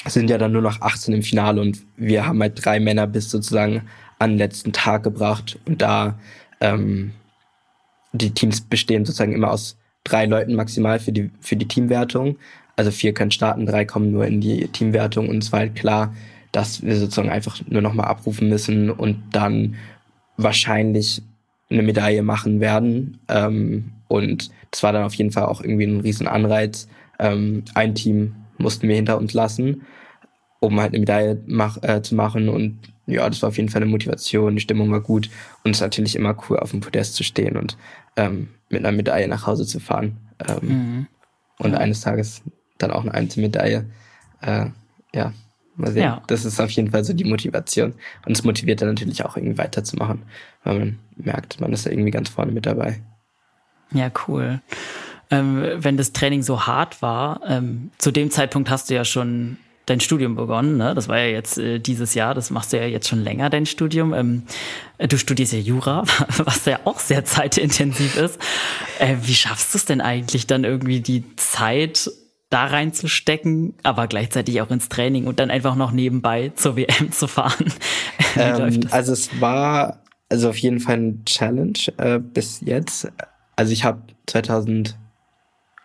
sind 0.06 0.28
ja 0.30 0.38
dann 0.38 0.52
nur 0.52 0.62
noch 0.62 0.80
18 0.80 1.14
im 1.14 1.22
Finale 1.22 1.60
und 1.60 1.78
wir 1.96 2.26
haben 2.26 2.40
halt 2.40 2.64
drei 2.64 2.80
Männer 2.80 3.06
bis 3.06 3.30
sozusagen 3.30 3.82
an 4.18 4.32
den 4.32 4.38
letzten 4.38 4.72
Tag 4.72 5.02
gebracht 5.02 5.58
und 5.66 5.82
da 5.82 6.18
ähm, 6.60 7.12
die 8.12 8.30
Teams 8.30 8.60
bestehen 8.60 9.04
sozusagen 9.04 9.32
immer 9.32 9.50
aus 9.50 9.76
drei 10.04 10.26
Leuten 10.26 10.54
maximal 10.54 10.98
für 11.00 11.12
die 11.12 11.30
für 11.40 11.56
die 11.56 11.68
Teamwertung. 11.68 12.36
Also 12.76 12.90
vier 12.90 13.14
können 13.14 13.30
starten, 13.30 13.66
drei 13.66 13.84
kommen 13.84 14.10
nur 14.10 14.26
in 14.26 14.40
die 14.40 14.68
Teamwertung 14.68 15.28
und 15.28 15.42
es 15.42 15.52
war 15.52 15.60
halt 15.60 15.74
klar, 15.74 16.14
dass 16.52 16.82
wir 16.82 16.96
sozusagen 16.96 17.30
einfach 17.30 17.60
nur 17.68 17.82
noch 17.82 17.94
mal 17.94 18.04
abrufen 18.04 18.48
müssen 18.48 18.90
und 18.90 19.22
dann 19.32 19.76
wahrscheinlich 20.36 21.22
eine 21.70 21.82
Medaille 21.82 22.22
machen 22.22 22.60
werden. 22.60 23.18
Ähm, 23.28 23.92
und 24.08 24.50
das 24.70 24.82
war 24.82 24.92
dann 24.92 25.04
auf 25.04 25.14
jeden 25.14 25.30
Fall 25.30 25.46
auch 25.46 25.60
irgendwie 25.60 25.84
ein 25.84 26.00
riesen 26.00 26.28
Anreiz. 26.28 26.88
Ähm, 27.18 27.64
ein 27.74 27.94
Team 27.94 28.34
mussten 28.58 28.88
wir 28.88 28.96
hinter 28.96 29.18
uns 29.18 29.32
lassen, 29.32 29.82
um 30.60 30.80
halt 30.80 30.92
eine 30.92 31.00
Medaille 31.00 31.42
mach, 31.46 31.82
äh, 31.82 32.02
zu 32.02 32.14
machen. 32.14 32.48
Und 32.48 32.78
ja, 33.06 33.28
das 33.28 33.42
war 33.42 33.48
auf 33.50 33.56
jeden 33.56 33.68
Fall 33.68 33.82
eine 33.82 33.90
Motivation, 33.90 34.54
die 34.54 34.62
Stimmung 34.62 34.90
war 34.90 35.00
gut 35.00 35.28
und 35.62 35.72
es 35.72 35.78
ist 35.78 35.82
natürlich 35.82 36.16
immer 36.16 36.36
cool, 36.48 36.58
auf 36.58 36.70
dem 36.70 36.80
Podest 36.80 37.14
zu 37.14 37.22
stehen 37.22 37.56
und 37.56 37.76
ähm, 38.16 38.48
mit 38.70 38.84
einer 38.84 38.96
Medaille 38.96 39.28
nach 39.28 39.46
Hause 39.46 39.66
zu 39.66 39.78
fahren. 39.78 40.16
Ähm, 40.46 40.68
mhm. 40.68 41.06
Und 41.58 41.72
ja. 41.72 41.78
eines 41.78 42.00
Tages 42.00 42.42
dann 42.78 42.90
auch 42.90 43.02
eine 43.02 43.14
Einzelmedaille. 43.14 43.86
Äh, 44.40 44.66
ja, 45.14 45.32
mal 45.76 45.92
sehen. 45.92 46.02
Ja. 46.02 46.22
Das 46.26 46.44
ist 46.44 46.60
auf 46.60 46.70
jeden 46.70 46.90
Fall 46.90 47.04
so 47.04 47.12
die 47.12 47.24
Motivation. 47.24 47.94
Und 48.26 48.32
es 48.32 48.42
motiviert 48.42 48.80
dann 48.80 48.88
natürlich 48.88 49.24
auch 49.24 49.36
irgendwie 49.36 49.58
weiterzumachen, 49.58 50.22
weil 50.64 50.78
man 50.78 50.98
merkt, 51.16 51.60
man 51.60 51.72
ist 51.72 51.86
da 51.86 51.90
irgendwie 51.90 52.10
ganz 52.10 52.28
vorne 52.28 52.52
mit 52.52 52.66
dabei. 52.66 53.00
Ja, 53.92 54.10
cool 54.26 54.60
ähm, 55.30 55.64
wenn 55.76 55.96
das 55.96 56.12
Training 56.12 56.42
so 56.42 56.66
hart 56.66 57.02
war, 57.02 57.40
ähm, 57.46 57.90
zu 57.98 58.10
dem 58.10 58.30
Zeitpunkt 58.30 58.70
hast 58.70 58.90
du 58.90 58.94
ja 58.94 59.04
schon 59.04 59.58
dein 59.86 60.00
Studium 60.00 60.34
begonnen, 60.34 60.76
ne? 60.76 60.94
Das 60.94 61.08
war 61.08 61.18
ja 61.18 61.26
jetzt 61.26 61.58
äh, 61.58 61.78
dieses 61.78 62.14
Jahr, 62.14 62.34
das 62.34 62.50
machst 62.50 62.72
du 62.72 62.78
ja 62.78 62.86
jetzt 62.86 63.08
schon 63.08 63.22
länger, 63.22 63.50
dein 63.50 63.66
Studium. 63.66 64.14
Ähm, 64.14 64.44
du 64.98 65.18
studierst 65.18 65.52
ja 65.52 65.58
Jura, 65.58 66.04
was 66.38 66.64
ja 66.64 66.80
auch 66.84 66.98
sehr 66.98 67.24
zeitintensiv 67.24 68.16
ist. 68.16 68.38
Äh, 68.98 69.16
wie 69.22 69.34
schaffst 69.34 69.74
du 69.74 69.78
es 69.78 69.84
denn 69.84 70.00
eigentlich 70.00 70.46
dann 70.46 70.64
irgendwie 70.64 71.00
die 71.00 71.24
Zeit 71.36 72.10
da 72.48 72.66
reinzustecken, 72.66 73.74
aber 73.82 74.06
gleichzeitig 74.06 74.60
auch 74.62 74.70
ins 74.70 74.88
Training 74.88 75.26
und 75.26 75.38
dann 75.40 75.50
einfach 75.50 75.74
noch 75.74 75.92
nebenbei 75.92 76.52
zur 76.54 76.76
WM 76.76 77.12
zu 77.12 77.26
fahren? 77.26 77.66
Ähm, 78.36 78.80
also 78.90 79.12
es 79.12 79.40
war 79.40 80.02
also 80.28 80.48
auf 80.48 80.58
jeden 80.58 80.80
Fall 80.80 80.96
ein 80.96 81.24
Challenge 81.24 81.78
äh, 81.98 82.18
bis 82.18 82.60
jetzt. 82.62 83.06
Also 83.54 83.72
ich 83.72 83.84
habe 83.84 84.02
2000 84.26 84.96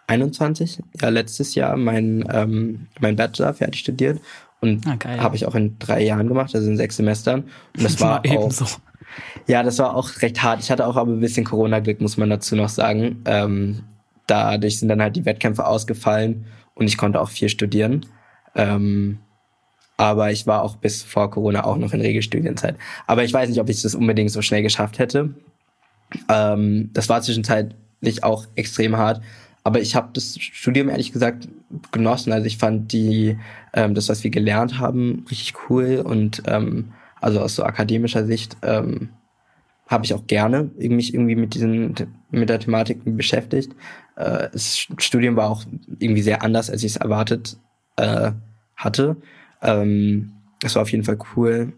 21, 0.10 0.80
ja, 1.00 1.10
letztes 1.10 1.56
Jahr 1.56 1.78
mein, 1.78 2.28
ähm, 2.32 2.88
mein 3.00 3.16
Bachelor 3.16 3.54
fertig 3.54 3.82
studiert 3.82 4.20
und 4.60 4.86
ah, 4.88 4.98
habe 5.20 5.36
ich 5.36 5.46
auch 5.46 5.56
in 5.56 5.78
drei 5.78 6.04
Jahren 6.04 6.28
gemacht, 6.28 6.54
also 6.56 6.68
in 6.68 6.78
sechs 6.78 6.98
Semestern. 6.98 7.44
Und 7.76 7.84
das 7.84 8.02
war 8.02 8.24
auch, 8.26 8.52
so. 8.52 8.66
ja, 9.48 9.64
das 9.64 9.78
war 9.80 9.96
auch 9.96 10.22
recht 10.22 10.42
hart. 10.42 10.62
Ich 10.62 10.72
hatte 10.72 10.88
auch 10.88 10.96
aber 10.96 11.12
ein 11.12 11.20
bisschen 11.20 11.46
Corona-Glück, 11.46 12.02
muss 12.02 12.18
man 12.18 12.30
dazu 12.30 12.56
noch 12.56 12.70
sagen. 12.70 13.22
Ähm, 13.26 13.84
dadurch 14.26 14.80
sind 14.80 14.90
dann 14.90 15.02
halt 15.02 15.16
die 15.16 15.26
Wettkämpfe 15.26 15.66
ausgefallen 15.66 16.46
und 16.74 16.88
ich 16.88 16.98
konnte 16.98 17.22
auch 17.22 17.30
viel 17.30 17.50
studieren. 17.50 18.06
Ähm, 18.56 19.20
aber 19.96 20.32
ich 20.32 20.48
war 20.48 20.64
auch 20.64 20.78
bis 20.78 21.04
vor 21.04 21.30
Corona 21.30 21.66
auch 21.66 21.78
noch 21.78 21.94
in 21.94 22.02
Regelstudienzeit. 22.02 22.78
Aber 23.06 23.24
ich 23.24 23.34
weiß 23.34 23.50
nicht, 23.50 23.60
ob 23.60 23.70
ich 23.70 23.82
das 23.82 23.96
unbedingt 23.96 24.32
so 24.32 24.42
schnell 24.42 24.64
geschafft 24.64 24.98
hätte. 24.98 25.36
Ähm, 26.30 26.90
das 26.94 27.10
war 27.10 27.22
zwischenzeitlich 27.22 28.24
auch 28.24 28.46
extrem 28.56 28.98
hart. 28.98 29.22
Aber 29.70 29.82
ich 29.82 29.94
habe 29.94 30.10
das 30.14 30.36
Studium 30.40 30.90
ehrlich 30.90 31.12
gesagt 31.12 31.48
genossen. 31.92 32.34
Also 32.34 32.48
ich 32.48 32.58
fand 32.58 32.92
die, 32.92 33.38
ähm, 33.74 33.94
das, 33.94 34.10
was 34.10 34.24
wir 34.24 34.32
gelernt 34.32 34.80
haben, 34.80 35.28
richtig 35.30 35.54
cool. 35.70 36.02
Und 36.04 36.42
ähm, 36.48 36.92
also 37.22 37.40
aus 37.40 37.54
so 37.54 37.64
akademischer 37.64 38.26
Sicht 38.26 38.58
ähm, 38.64 39.10
habe 39.86 40.06
ich 40.06 40.16
auch 40.16 40.26
gerne 40.26 40.72
mich 40.80 41.14
irgendwie 41.14 41.36
mit 41.36 41.54
diesen 41.54 41.94
mit 42.32 42.50
der 42.50 42.60
Thematik 42.60 43.02
beschäftigt. 43.06 43.74
Äh, 44.16 44.50
das 44.52 44.88
Studium 44.98 45.36
war 45.36 45.52
auch 45.52 45.66
irgendwie 46.00 46.24
sehr 46.24 46.42
anders, 46.42 46.72
als 46.72 46.82
ich 46.82 46.94
es 46.94 46.98
erwartet 46.98 47.56
äh, 47.98 48.32
hatte. 48.76 49.18
Ähm, 49.62 50.32
das 50.62 50.74
war 50.74 50.82
auf 50.82 50.92
jeden 50.92 51.04
Fall 51.04 51.20
cool. 51.36 51.74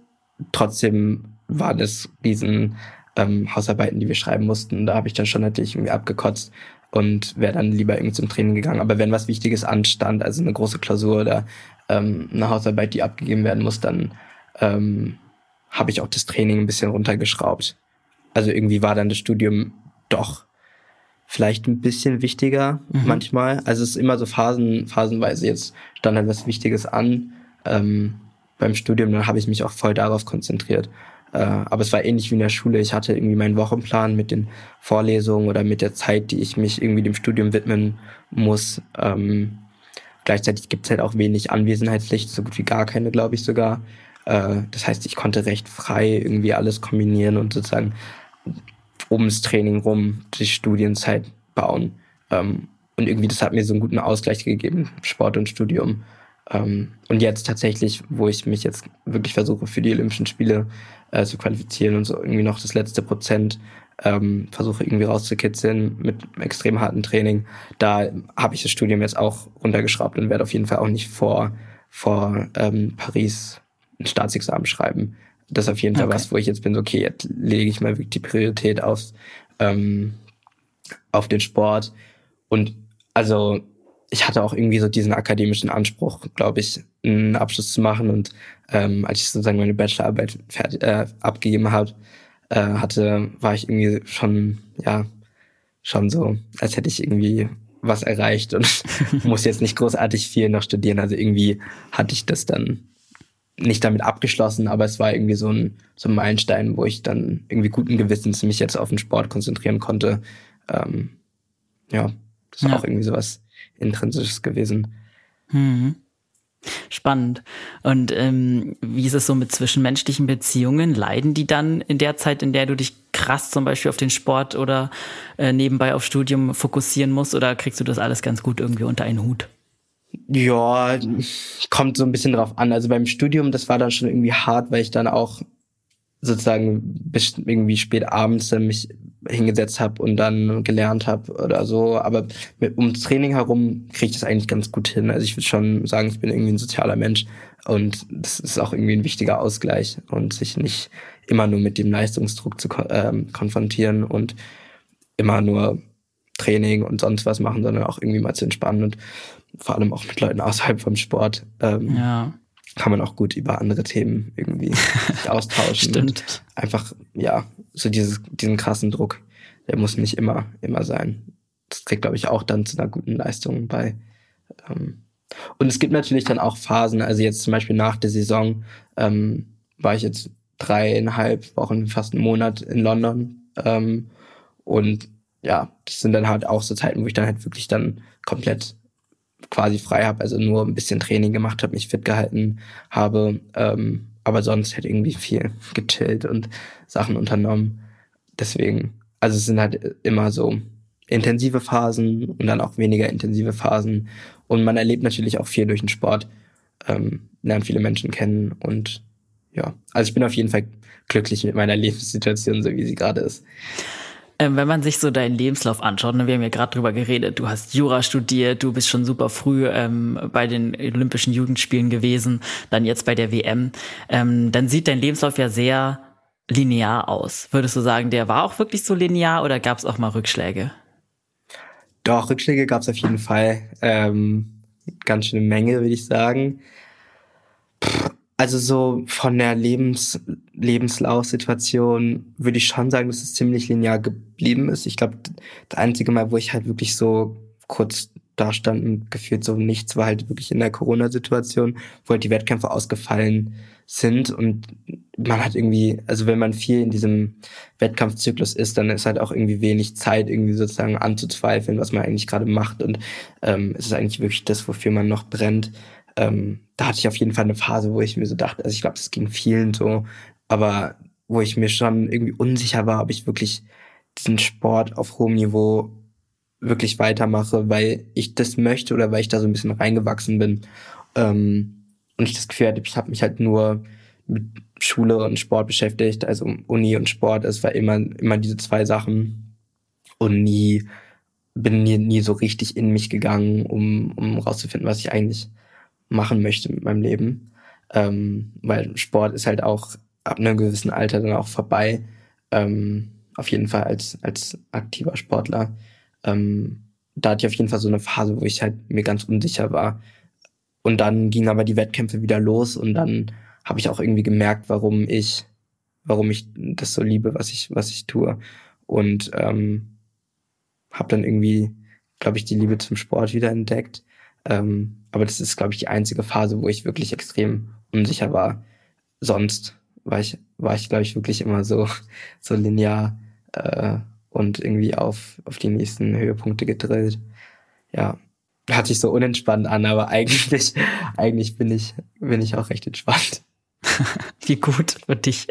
Trotzdem 0.54 1.26
waren 1.50 1.82
es 1.82 2.08
diesen 2.24 2.78
ähm, 3.18 3.54
Hausarbeiten, 3.54 4.00
die 4.00 4.08
wir 4.08 4.16
schreiben 4.16 4.46
mussten. 4.46 4.86
Da 4.86 4.96
habe 4.96 5.10
ich 5.10 5.14
dann 5.14 5.26
schon 5.26 5.42
natürlich 5.42 5.76
irgendwie 5.76 5.92
abgekotzt 5.92 6.54
und 6.92 7.38
wäre 7.38 7.54
dann 7.54 7.72
lieber 7.72 7.96
irgendwie 7.96 8.14
zum 8.14 8.30
Training 8.30 8.56
gegangen. 8.56 8.82
Aber 8.82 8.98
wenn 8.98 9.12
was 9.12 9.28
Wichtiges 9.28 9.64
anstand, 9.64 10.24
also 10.24 10.42
eine 10.42 10.54
große 10.54 10.80
Klausur 10.80 11.22
oder 11.22 11.46
ähm, 11.90 12.30
eine 12.34 12.50
Hausarbeit, 12.50 12.94
die 12.94 13.02
abgegeben 13.02 13.44
werden 13.44 13.64
muss, 13.64 13.80
dann 13.80 14.12
ähm, 14.60 15.18
habe 15.70 15.90
ich 15.90 16.02
auch 16.02 16.08
das 16.08 16.26
Training 16.26 16.60
ein 16.60 16.66
bisschen 16.66 16.92
runtergeschraubt. 16.92 17.78
Also 18.34 18.52
irgendwie 18.52 18.82
war 18.82 18.94
dann 18.94 19.10
das 19.10 19.18
Studium 19.18 19.74
doch 20.10 20.46
vielleicht 21.26 21.68
ein 21.68 21.80
bisschen 21.80 22.22
wichtiger 22.22 22.82
mhm. 22.90 23.04
manchmal. 23.06 23.62
Also 23.64 23.84
es 23.84 23.92
ist 23.92 23.96
immer 23.96 24.18
so 24.18 24.26
Phasen, 24.26 24.88
phasenweise 24.88 25.48
jetzt 25.48 25.74
stand 25.94 26.18
halt 26.18 26.28
was 26.28 26.46
Wichtiges 26.46 26.86
an 26.86 27.34
ähm, 27.64 28.16
beim 28.58 28.76
Studium, 28.76 29.12
dann 29.12 29.28
habe 29.28 29.40
ich 29.40 29.48
mich 29.48 29.64
auch 29.64 29.72
voll 29.72 29.94
darauf 29.94 30.26
konzentriert. 30.26 30.90
Äh, 31.34 31.40
aber 31.40 31.82
es 31.82 31.94
war 31.94 32.04
ähnlich 32.04 32.30
wie 32.30 32.36
in 32.36 32.40
der 32.40 32.50
Schule. 32.50 32.80
Ich 32.80 32.94
hatte 32.94 33.14
irgendwie 33.14 33.36
meinen 33.36 33.56
Wochenplan 33.56 34.16
mit 34.16 34.32
den 34.32 34.48
Vorlesungen 34.80 35.48
oder 35.48 35.64
mit 35.64 35.82
der 35.82 35.94
Zeit, 35.94 36.32
die 36.32 36.42
ich 36.42 36.58
mich 36.58 36.82
irgendwie 36.82 37.04
dem 37.04 37.14
Studium 37.14 37.54
widmen 37.54 38.00
muss. 38.30 38.82
Ähm, 38.98 39.60
gleichzeitig 40.26 40.70
gibt 40.70 40.86
es 40.86 40.90
halt 40.90 41.02
auch 41.02 41.16
wenig 41.16 41.52
Anwesenheitspflicht, 41.52 42.30
so 42.30 42.44
gut 42.44 42.58
wie 42.58 42.64
gar 42.64 42.86
keine, 42.86 43.12
glaube 43.12 43.36
ich 43.36 43.44
sogar. 43.44 43.82
Äh, 44.26 44.64
das 44.72 44.88
heißt, 44.88 45.06
ich 45.06 45.16
konnte 45.16 45.46
recht 45.46 45.70
frei 45.70 46.18
irgendwie 46.18 46.54
alles 46.54 46.82
kombinieren 46.82 47.38
und 47.38 47.54
sozusagen 47.54 47.94
ums 49.10 49.42
Training 49.42 49.82
rum 49.82 50.26
die 50.34 50.46
Studienzeit 50.46 51.32
bauen. 51.56 51.94
Ähm, 52.30 52.68
und 52.98 53.08
irgendwie, 53.08 53.28
das 53.28 53.42
hat 53.42 53.54
mir 53.54 53.64
so 53.64 53.74
einen 53.74 53.82
guten 53.82 54.00
Ausgleich 54.00 54.44
gegeben, 54.44 54.90
Sport 55.02 55.38
und 55.38 55.50
Studium. 55.50 56.04
Ähm, 56.52 56.94
und 57.10 57.22
jetzt 57.22 57.48
tatsächlich, 57.48 58.04
wo 58.10 58.28
ich 58.28 58.46
mich 58.46 58.64
jetzt 58.64 58.86
wirklich 59.06 59.34
versuche, 59.34 59.68
für 59.68 59.82
die 59.82 59.92
Olympischen 59.92 60.26
Spiele 60.26 60.68
äh, 61.12 61.26
zu 61.26 61.38
qualifizieren 61.38 61.96
und 61.96 62.06
so 62.06 62.18
irgendwie 62.18 62.44
noch 62.44 62.60
das 62.60 62.74
letzte 62.74 63.02
Prozent 63.02 63.60
ähm, 64.04 64.48
versuche 64.52 64.84
irgendwie 64.84 65.04
rauszukitzeln 65.06 65.98
mit 66.00 66.16
extrem 66.40 66.80
harten 66.80 67.04
Training, 67.04 67.46
da 67.78 68.10
habe 68.36 68.56
ich 68.56 68.64
das 68.64 68.72
Studium 68.72 69.02
jetzt 69.02 69.18
auch 69.18 69.48
runtergeschraubt 69.64 70.18
und 70.18 70.30
werde 70.30 70.44
auf 70.44 70.54
jeden 70.54 70.66
Fall 70.66 70.80
auch 70.80 70.88
nicht 70.88 71.10
vor, 71.10 71.52
vor 71.90 72.48
ähm, 72.56 72.96
Paris 72.98 73.62
ein 74.00 74.08
Staatsexamen 74.08 74.66
schreiben. 74.66 75.18
Das 75.50 75.66
ist 75.66 75.72
auf 75.72 75.82
jeden 75.82 75.96
Fall 75.96 76.06
okay. 76.06 76.16
was, 76.16 76.32
wo 76.32 76.38
ich 76.38 76.46
jetzt 76.46 76.64
bin, 76.64 76.78
okay, 76.78 77.02
jetzt 77.02 77.30
lege 77.30 77.70
ich 77.70 77.82
mal 77.82 77.92
wirklich 77.92 78.10
die 78.10 78.20
Priorität 78.20 78.82
aufs, 78.82 79.14
ähm, 79.60 80.14
auf 81.12 81.28
den 81.28 81.42
Sport. 81.42 81.94
Und 82.50 82.74
also 83.14 83.60
ich 84.12 84.28
hatte 84.28 84.44
auch 84.44 84.54
irgendwie 84.54 84.80
so 84.80 84.90
diesen 84.90 85.14
akademischen 85.14 85.70
Anspruch, 85.70 86.20
glaube 86.36 86.60
ich, 86.60 86.82
einen 87.04 87.38
Abschluss 87.38 87.72
zu 87.72 87.82
machen. 87.82 88.10
Und 88.10 88.32
ähm, 88.70 89.06
als 89.06 89.22
ich 89.22 89.30
sozusagen 89.30 89.58
meine 89.58 89.74
Bachelorarbeit 89.74 90.38
fertig, 90.50 90.84
äh, 90.84 91.06
abgegeben 91.22 91.72
habe, 91.72 91.94
äh, 92.50 92.60
hatte, 92.60 93.32
war 93.40 93.56
ich 93.56 93.70
irgendwie 93.70 94.02
schon, 94.06 94.60
ja, 94.84 95.06
schon 95.82 96.10
so, 96.10 96.38
als 96.60 96.76
hätte 96.76 96.90
ich 96.90 97.02
irgendwie 97.02 97.50
was 97.82 98.04
erreicht 98.04 98.54
und 98.54 98.84
muss 99.24 99.46
jetzt 99.46 99.62
nicht 99.62 99.78
großartig 99.78 100.28
viel 100.28 100.50
noch 100.50 100.62
studieren. 100.62 101.00
Also 101.00 101.16
irgendwie 101.16 101.62
hatte 101.94 102.14
ich 102.14 102.26
das 102.26 102.46
dann 102.46 102.90
nicht 103.58 103.84
damit 103.84 104.02
abgeschlossen, 104.02 104.68
aber 104.68 104.84
es 104.84 105.00
war 105.00 105.14
irgendwie 105.14 105.36
so 105.36 105.50
ein, 105.50 105.78
so 105.96 106.10
ein 106.10 106.16
Meilenstein, 106.16 106.76
wo 106.76 106.84
ich 106.84 107.02
dann 107.02 107.46
irgendwie 107.48 107.70
guten 107.70 107.98
Gewissens 107.98 108.44
mich 108.44 108.60
jetzt 108.60 108.78
auf 108.78 108.90
den 108.90 108.98
Sport 108.98 109.30
konzentrieren 109.30 109.80
konnte. 109.80 110.22
Ähm, 110.70 111.12
ja, 111.92 112.12
das 112.52 112.64
war 112.64 112.72
ja. 112.72 112.78
auch 112.78 112.84
irgendwie 112.84 113.04
sowas 113.04 113.42
Intrinsisches 113.78 114.42
gewesen. 114.42 114.94
Mhm. 115.52 115.96
Spannend. 116.90 117.44
Und 117.82 118.12
ähm, 118.12 118.76
wie 118.82 119.08
ist 119.08 119.16
es 119.16 119.26
so 119.26 119.34
mit 119.34 119.52
zwischenmenschlichen 119.52 120.28
Beziehungen? 120.28 120.94
Leiden 120.94 121.34
die 121.34 121.48
dann 121.48 121.82
in 121.82 121.98
der 121.98 122.18
Zeit, 122.18 122.44
in 122.44 122.54
der 122.54 122.68
du 122.68 122.76
dich 122.76 122.94
krass 123.12 123.50
zum 123.50 123.66
Beispiel 123.66 123.90
auf 123.90 123.98
den 123.98 124.12
Sport 124.12 124.56
oder 124.56 124.92
äh, 125.38 125.54
nebenbei 125.54 125.96
auf 125.96 126.06
Studium 126.06 126.54
fokussieren 126.54 127.12
musst? 127.12 127.34
Oder 127.34 127.56
kriegst 127.56 127.80
du 127.80 127.84
das 127.84 127.98
alles 127.98 128.22
ganz 128.22 128.44
gut 128.44 128.60
irgendwie 128.60 128.84
unter 128.84 129.06
einen 129.06 129.24
Hut? 129.24 129.48
Ja, 130.28 131.00
kommt 131.70 131.98
so 131.98 132.04
ein 132.04 132.12
bisschen 132.12 132.34
drauf 132.34 132.58
an. 132.58 132.72
Also 132.72 132.90
beim 132.90 133.08
Studium, 133.08 133.52
das 133.52 133.68
war 133.68 133.80
dann 133.80 133.92
schon 133.92 134.10
irgendwie 134.10 134.34
hart, 134.34 134.70
weil 134.70 134.82
ich 134.82 134.92
dann 134.92 135.08
auch 135.08 135.42
sozusagen 136.22 136.82
bis 136.84 137.38
irgendwie 137.38 137.78
spät 137.78 138.08
abends 138.08 138.50
dann 138.50 138.68
mich 138.68 138.90
hingesetzt 139.30 139.80
habe 139.80 140.02
und 140.02 140.18
dann 140.18 140.64
gelernt 140.64 141.08
habe 141.08 141.32
oder 141.34 141.66
so. 141.66 142.00
Aber 142.00 142.26
mit, 142.60 142.78
ums 142.78 143.02
Training 143.02 143.34
herum 143.34 143.88
kriege 143.94 144.12
ich 144.12 144.20
das 144.20 144.24
eigentlich 144.24 144.48
ganz 144.48 144.72
gut 144.72 144.88
hin. 144.88 145.12
Also 145.12 145.24
ich 145.24 145.36
würde 145.36 145.48
schon 145.48 145.86
sagen, 145.86 146.08
ich 146.10 146.20
bin 146.20 146.30
irgendwie 146.30 146.52
ein 146.52 146.58
sozialer 146.58 146.96
Mensch 146.96 147.26
und 147.66 148.06
das 148.10 148.40
ist 148.40 148.60
auch 148.60 148.74
irgendwie 148.74 148.94
ein 148.94 149.04
wichtiger 149.04 149.40
Ausgleich 149.40 149.98
und 150.10 150.34
sich 150.34 150.58
nicht 150.58 150.90
immer 151.28 151.48
nur 151.48 151.60
mit 151.60 151.78
dem 151.78 151.92
Leistungsdruck 151.92 152.60
zu 152.60 152.70
ähm, 152.90 153.32
konfrontieren 153.32 154.04
und 154.04 154.36
immer 155.18 155.42
nur 155.42 155.80
Training 156.38 156.84
und 156.84 157.00
sonst 157.00 157.26
was 157.26 157.40
machen, 157.40 157.62
sondern 157.62 157.84
auch 157.84 158.00
irgendwie 158.02 158.20
mal 158.20 158.34
zu 158.34 158.46
entspannen 158.46 158.84
und 158.84 158.98
vor 159.58 159.76
allem 159.76 159.94
auch 159.94 160.06
mit 160.06 160.20
Leuten 160.20 160.42
außerhalb 160.42 160.82
vom 160.82 160.96
Sport. 160.96 161.46
Ähm, 161.60 161.96
ja 161.96 162.34
kann 162.76 162.92
man 162.92 163.02
auch 163.02 163.16
gut 163.16 163.36
über 163.36 163.60
andere 163.60 163.84
Themen 163.84 164.34
irgendwie 164.36 164.74
austauschen. 165.28 165.90
Stimmt. 165.90 166.44
einfach, 166.56 166.94
ja, 167.14 167.46
so 167.74 167.90
dieses, 167.90 168.22
diesen 168.32 168.58
krassen 168.58 168.92
Druck, 168.92 169.22
der 169.68 169.78
muss 169.78 169.98
nicht 169.98 170.18
immer, 170.18 170.46
immer 170.62 170.84
sein. 170.84 171.22
Das 171.70 171.84
trägt, 171.84 172.02
glaube 172.02 172.16
ich, 172.16 172.28
auch 172.28 172.44
dann 172.44 172.66
zu 172.66 172.78
einer 172.78 172.88
guten 172.88 173.16
Leistung 173.16 173.68
bei. 173.68 173.96
Ähm, 174.70 175.04
und 175.58 175.68
es 175.68 175.80
gibt 175.80 175.94
natürlich 175.94 176.26
dann 176.26 176.40
auch 176.40 176.58
Phasen, 176.58 177.02
also 177.02 177.22
jetzt 177.22 177.42
zum 177.42 177.52
Beispiel 177.52 177.76
nach 177.76 177.96
der 177.96 178.10
Saison 178.10 178.64
ähm, 178.98 179.48
war 179.78 179.96
ich 179.96 180.02
jetzt 180.02 180.30
dreieinhalb 180.58 181.56
Wochen, 181.58 181.88
fast 181.88 182.14
einen 182.14 182.24
Monat 182.24 182.62
in 182.62 182.80
London. 182.80 183.50
Ähm, 183.64 184.10
und 184.64 185.10
ja, 185.42 185.72
das 185.86 186.00
sind 186.00 186.14
dann 186.14 186.28
halt 186.28 186.46
auch 186.46 186.62
so 186.62 186.76
Zeiten, 186.76 187.02
wo 187.02 187.08
ich 187.08 187.14
dann 187.14 187.26
halt 187.26 187.44
wirklich 187.44 187.68
dann 187.68 188.02
komplett 188.26 188.76
quasi 189.50 189.80
frei 189.80 190.06
habe, 190.06 190.22
also 190.22 190.38
nur 190.38 190.66
ein 190.66 190.76
bisschen 190.76 191.00
Training 191.00 191.34
gemacht 191.34 191.64
habe, 191.64 191.74
mich 191.74 191.88
fit 191.88 192.06
gehalten 192.06 192.60
habe, 192.90 193.40
ähm, 193.56 194.08
aber 194.24 194.44
sonst 194.44 194.78
hätte 194.78 194.88
irgendwie 194.88 195.14
viel 195.14 195.52
gechillt 195.74 196.26
und 196.26 196.50
Sachen 196.88 197.16
unternommen. 197.16 197.80
Deswegen, 198.40 198.94
also 199.20 199.38
es 199.38 199.46
sind 199.46 199.60
halt 199.60 199.96
immer 200.04 200.32
so 200.32 200.60
intensive 201.08 201.60
Phasen 201.60 202.26
und 202.26 202.48
dann 202.48 202.62
auch 202.62 202.78
weniger 202.78 203.10
intensive 203.10 203.54
Phasen. 203.54 204.08
Und 204.48 204.64
man 204.64 204.78
erlebt 204.78 205.04
natürlich 205.04 205.40
auch 205.40 205.48
viel 205.48 205.66
durch 205.66 205.82
den 205.82 205.90
Sport, 205.90 206.28
ähm, 206.88 207.30
lernt 207.44 207.66
viele 207.66 207.80
Menschen 207.80 208.12
kennen 208.12 208.54
und 208.60 209.04
ja, 209.54 209.74
also 209.92 210.08
ich 210.08 210.14
bin 210.14 210.24
auf 210.24 210.34
jeden 210.34 210.50
Fall 210.50 210.64
glücklich 211.08 211.44
mit 211.44 211.56
meiner 211.56 211.76
Lebenssituation, 211.78 212.64
so 212.64 212.72
wie 212.72 212.86
sie 212.86 212.96
gerade 212.96 213.22
ist. 213.22 213.44
Ähm, 214.42 214.56
wenn 214.56 214.68
man 214.68 214.82
sich 214.82 214.98
so 214.98 215.12
deinen 215.12 215.38
Lebenslauf 215.38 215.84
anschaut, 215.84 216.16
ne, 216.16 216.26
wir 216.26 216.34
haben 216.34 216.42
ja 216.42 216.50
gerade 216.50 216.74
drüber 216.74 216.94
geredet, 216.94 217.38
du 217.38 217.48
hast 217.48 217.76
Jura 217.76 218.02
studiert, 218.02 218.64
du 218.64 218.74
bist 218.74 218.90
schon 218.90 219.06
super 219.06 219.30
früh 219.30 219.68
ähm, 219.68 220.20
bei 220.34 220.48
den 220.48 220.76
Olympischen 220.76 221.32
Jugendspielen 221.32 221.92
gewesen, 221.92 222.42
dann 222.72 222.84
jetzt 222.84 223.06
bei 223.06 223.14
der 223.14 223.32
WM, 223.32 223.72
ähm, 224.10 224.52
dann 224.52 224.68
sieht 224.68 224.88
dein 224.88 224.98
Lebenslauf 224.98 225.38
ja 225.38 225.48
sehr 225.48 226.00
linear 226.50 227.08
aus. 227.08 227.50
Würdest 227.52 227.76
du 227.76 227.82
sagen, 227.82 228.10
der 228.10 228.28
war 228.28 228.44
auch 228.44 228.58
wirklich 228.58 228.84
so 228.84 228.96
linear 228.96 229.44
oder 229.44 229.60
gab 229.60 229.78
es 229.78 229.86
auch 229.86 230.00
mal 230.00 230.08
Rückschläge? 230.10 230.72
Doch, 232.04 232.32
Rückschläge 232.32 232.66
gab 232.66 232.82
es 232.82 232.90
auf 232.90 232.98
jeden 232.98 233.20
Fall. 233.20 233.62
Ähm, 233.84 234.64
ganz 235.06 235.28
schöne 235.28 235.44
Menge, 235.44 235.74
würde 235.74 235.94
ich 235.94 236.08
sagen. 236.08 236.62
Also 238.42 238.58
so 238.58 239.04
von 239.06 239.38
der 239.38 239.54
Lebens 239.54 240.20
Lebenslaufsituation 240.54 242.34
würde 242.40 242.58
ich 242.58 242.66
schon 242.66 242.90
sagen, 242.90 243.08
dass 243.08 243.22
es 243.22 243.36
ziemlich 243.36 243.70
linear 243.70 244.00
geblieben 244.00 244.68
ist. 244.70 244.88
Ich 244.88 244.98
glaube, 244.98 245.20
das 245.70 245.78
einzige 245.78 246.12
Mal, 246.12 246.32
wo 246.32 246.38
ich 246.38 246.52
halt 246.52 246.66
wirklich 246.66 246.96
so 246.96 247.38
kurz 247.68 248.10
da 248.38 248.52
stand 248.52 248.84
und 248.84 249.12
gefühlt 249.12 249.44
so 249.44 249.56
nichts, 249.56 249.96
war 249.96 250.08
halt 250.08 250.28
wirklich 250.28 250.52
in 250.52 250.58
der 250.58 250.72
Corona-Situation, 250.72 251.78
wo 252.04 252.14
halt 252.14 252.24
die 252.24 252.32
Wettkämpfe 252.32 252.72
ausgefallen 252.72 253.54
sind 253.86 254.32
und 254.32 254.66
man 255.18 255.46
hat 255.46 255.54
irgendwie, 255.54 256.00
also 256.08 256.26
wenn 256.26 256.40
man 256.40 256.54
viel 256.54 256.82
in 256.82 256.90
diesem 256.90 257.36
Wettkampfzyklus 257.78 258.54
ist, 258.54 258.78
dann 258.78 258.90
ist 258.90 259.06
halt 259.06 259.20
auch 259.20 259.32
irgendwie 259.32 259.62
wenig 259.62 259.96
Zeit, 259.98 260.30
irgendwie 260.30 260.54
sozusagen 260.54 260.98
anzuzweifeln, 260.98 261.78
was 261.78 261.92
man 261.92 262.04
eigentlich 262.04 262.26
gerade 262.26 262.46
macht 262.48 262.82
und 262.82 262.98
ähm, 263.44 263.76
es 263.78 263.86
ist 263.86 263.94
eigentlich 263.94 264.20
wirklich 264.20 264.46
das, 264.46 264.68
wofür 264.68 264.92
man 264.92 265.08
noch 265.08 265.26
brennt. 265.26 265.72
Ähm, 266.18 266.62
da 266.78 266.88
hatte 266.88 267.00
ich 267.00 267.08
auf 267.08 267.16
jeden 267.16 267.34
Fall 267.34 267.46
eine 267.46 267.56
Phase, 267.56 267.94
wo 267.94 268.02
ich 268.02 268.18
mir 268.18 268.26
so 268.26 268.36
dachte, 268.36 268.64
also 268.64 268.74
ich 268.74 268.82
glaube, 268.82 268.96
das 268.96 269.12
ging 269.12 269.28
vielen 269.30 269.74
so, 269.74 270.06
aber 270.48 270.96
wo 271.28 271.42
ich 271.42 271.58
mir 271.58 271.70
schon 271.70 272.10
irgendwie 272.10 272.34
unsicher 272.34 272.86
war, 272.86 273.02
ob 273.02 273.10
ich 273.12 273.28
wirklich 273.28 273.64
diesen 274.18 274.38
Sport 274.38 274.98
auf 274.98 275.20
hohem 275.20 275.36
Niveau 275.36 275.92
wirklich 276.60 277.00
weitermache, 277.00 277.70
weil 277.70 278.06
ich 278.14 278.36
das 278.36 278.58
möchte 278.58 278.94
oder 278.94 279.12
weil 279.12 279.22
ich 279.22 279.30
da 279.30 279.40
so 279.40 279.48
ein 279.48 279.54
bisschen 279.54 279.72
reingewachsen 279.72 280.40
bin. 280.40 280.62
Ähm, 281.16 281.86
und 282.18 282.28
ich 282.28 282.36
das 282.36 282.48
Gefühl 282.48 282.68
hatte, 282.68 282.82
ich 282.86 282.98
habe 282.98 283.10
mich 283.10 283.22
halt 283.22 283.40
nur 283.40 283.84
mit 284.28 284.44
Schule 284.80 285.18
und 285.24 285.40
Sport 285.40 285.68
beschäftigt, 285.68 286.26
also 286.26 286.46
Uni 286.68 286.96
und 286.96 287.10
Sport, 287.10 287.46
es 287.46 287.64
war 287.64 287.74
immer, 287.74 287.96
immer 287.96 288.38
diese 288.38 288.58
zwei 288.58 288.86
Sachen 288.86 289.58
und 290.18 290.44
nie, 290.44 290.88
bin 291.56 291.84
nie, 291.84 291.98
nie 291.98 292.22
so 292.22 292.34
richtig 292.34 292.78
in 292.78 292.92
mich 292.92 293.10
gegangen, 293.10 293.66
um, 293.66 294.12
um 294.16 294.38
rauszufinden, 294.38 294.88
was 294.88 295.00
ich 295.00 295.12
eigentlich 295.12 295.50
machen 296.12 296.42
möchte 296.42 296.72
mit 296.72 296.84
meinem 296.84 297.02
Leben. 297.02 297.52
Ähm, 297.94 298.54
weil 298.62 298.96
Sport 298.98 299.34
ist 299.34 299.48
halt 299.48 299.64
auch 299.64 299.96
ab 300.24 300.40
einem 300.40 300.58
gewissen 300.58 300.92
Alter 300.92 301.20
dann 301.20 301.34
auch 301.34 301.48
vorbei. 301.48 302.04
Ähm, 302.52 303.10
auf 303.36 303.50
jeden 303.50 303.68
Fall 303.68 303.84
als, 303.84 304.18
als 304.22 304.58
aktiver 304.72 305.18
Sportler. 305.18 305.72
Ähm, 306.24 306.84
da 307.16 307.32
hatte 307.32 307.46
ich 307.46 307.54
auf 307.54 307.58
jeden 307.58 307.70
Fall 307.70 307.80
so 307.80 307.88
eine 307.88 308.00
Phase, 308.00 308.40
wo 308.40 308.46
ich 308.46 308.62
halt 308.62 308.90
mir 308.90 309.04
ganz 309.04 309.24
unsicher 309.24 309.72
war, 309.72 310.02
und 310.84 310.98
dann 310.98 311.30
gingen 311.30 311.50
aber 311.50 311.64
die 311.64 311.76
Wettkämpfe 311.76 312.22
wieder 312.22 312.40
los 312.40 312.76
und 312.78 312.94
dann 312.94 313.32
habe 313.64 313.80
ich 313.80 313.90
auch 313.90 314.00
irgendwie 314.00 314.24
gemerkt, 314.24 314.70
warum 314.70 315.08
ich, 315.08 315.46
warum 316.04 316.32
ich 316.32 316.48
das 316.56 316.94
so 316.94 317.04
liebe, 317.04 317.36
was 317.36 317.52
ich, 317.52 317.70
was 317.72 317.90
ich 317.90 318.08
tue. 318.08 318.40
Und 318.88 319.32
ähm, 319.36 320.00
habe 320.92 321.10
dann 321.10 321.24
irgendwie, 321.24 321.72
glaube 322.20 322.38
ich, 322.38 322.46
die 322.46 322.56
Liebe 322.56 322.78
zum 322.80 322.98
Sport 322.98 323.34
wieder 323.34 323.52
entdeckt. 323.52 324.04
Ähm, 324.46 325.06
aber 325.12 325.26
das 325.26 325.40
ist, 325.40 325.58
glaube 325.58 325.74
ich, 325.74 325.80
die 325.80 325.88
einzige 325.88 326.24
Phase, 326.24 326.62
wo 326.62 326.70
ich 326.70 326.86
wirklich 326.86 327.14
extrem 327.14 327.70
unsicher 327.92 328.34
war. 328.34 328.64
Sonst 329.20 329.76
war 330.04 330.20
ich, 330.20 330.40
war 330.58 330.76
ich, 330.76 330.90
glaube 330.90 331.04
ich, 331.04 331.16
wirklich 331.16 331.42
immer 331.42 331.64
so, 331.64 331.88
so 332.40 332.56
linear 332.56 333.20
äh, 333.54 333.98
und 334.30 334.60
irgendwie 334.60 334.96
auf, 334.96 335.42
auf 335.46 335.58
die 335.58 335.70
nächsten 335.70 336.16
Höhepunkte 336.16 336.66
gedrillt. 336.66 337.20
Ja, 337.94 338.18
hört 338.70 338.88
sich 338.88 339.00
so 339.00 339.12
unentspannt 339.12 339.68
an, 339.68 339.86
aber 339.86 340.08
eigentlich, 340.10 340.74
eigentlich 341.18 341.58
bin 341.58 341.72
ich, 341.72 341.94
bin 342.20 342.42
ich 342.42 342.56
auch 342.56 342.70
recht 342.70 342.88
entspannt. 342.88 343.44
wie 344.46 344.58
gut 344.58 344.98
für 345.06 345.16
dich. 345.16 345.48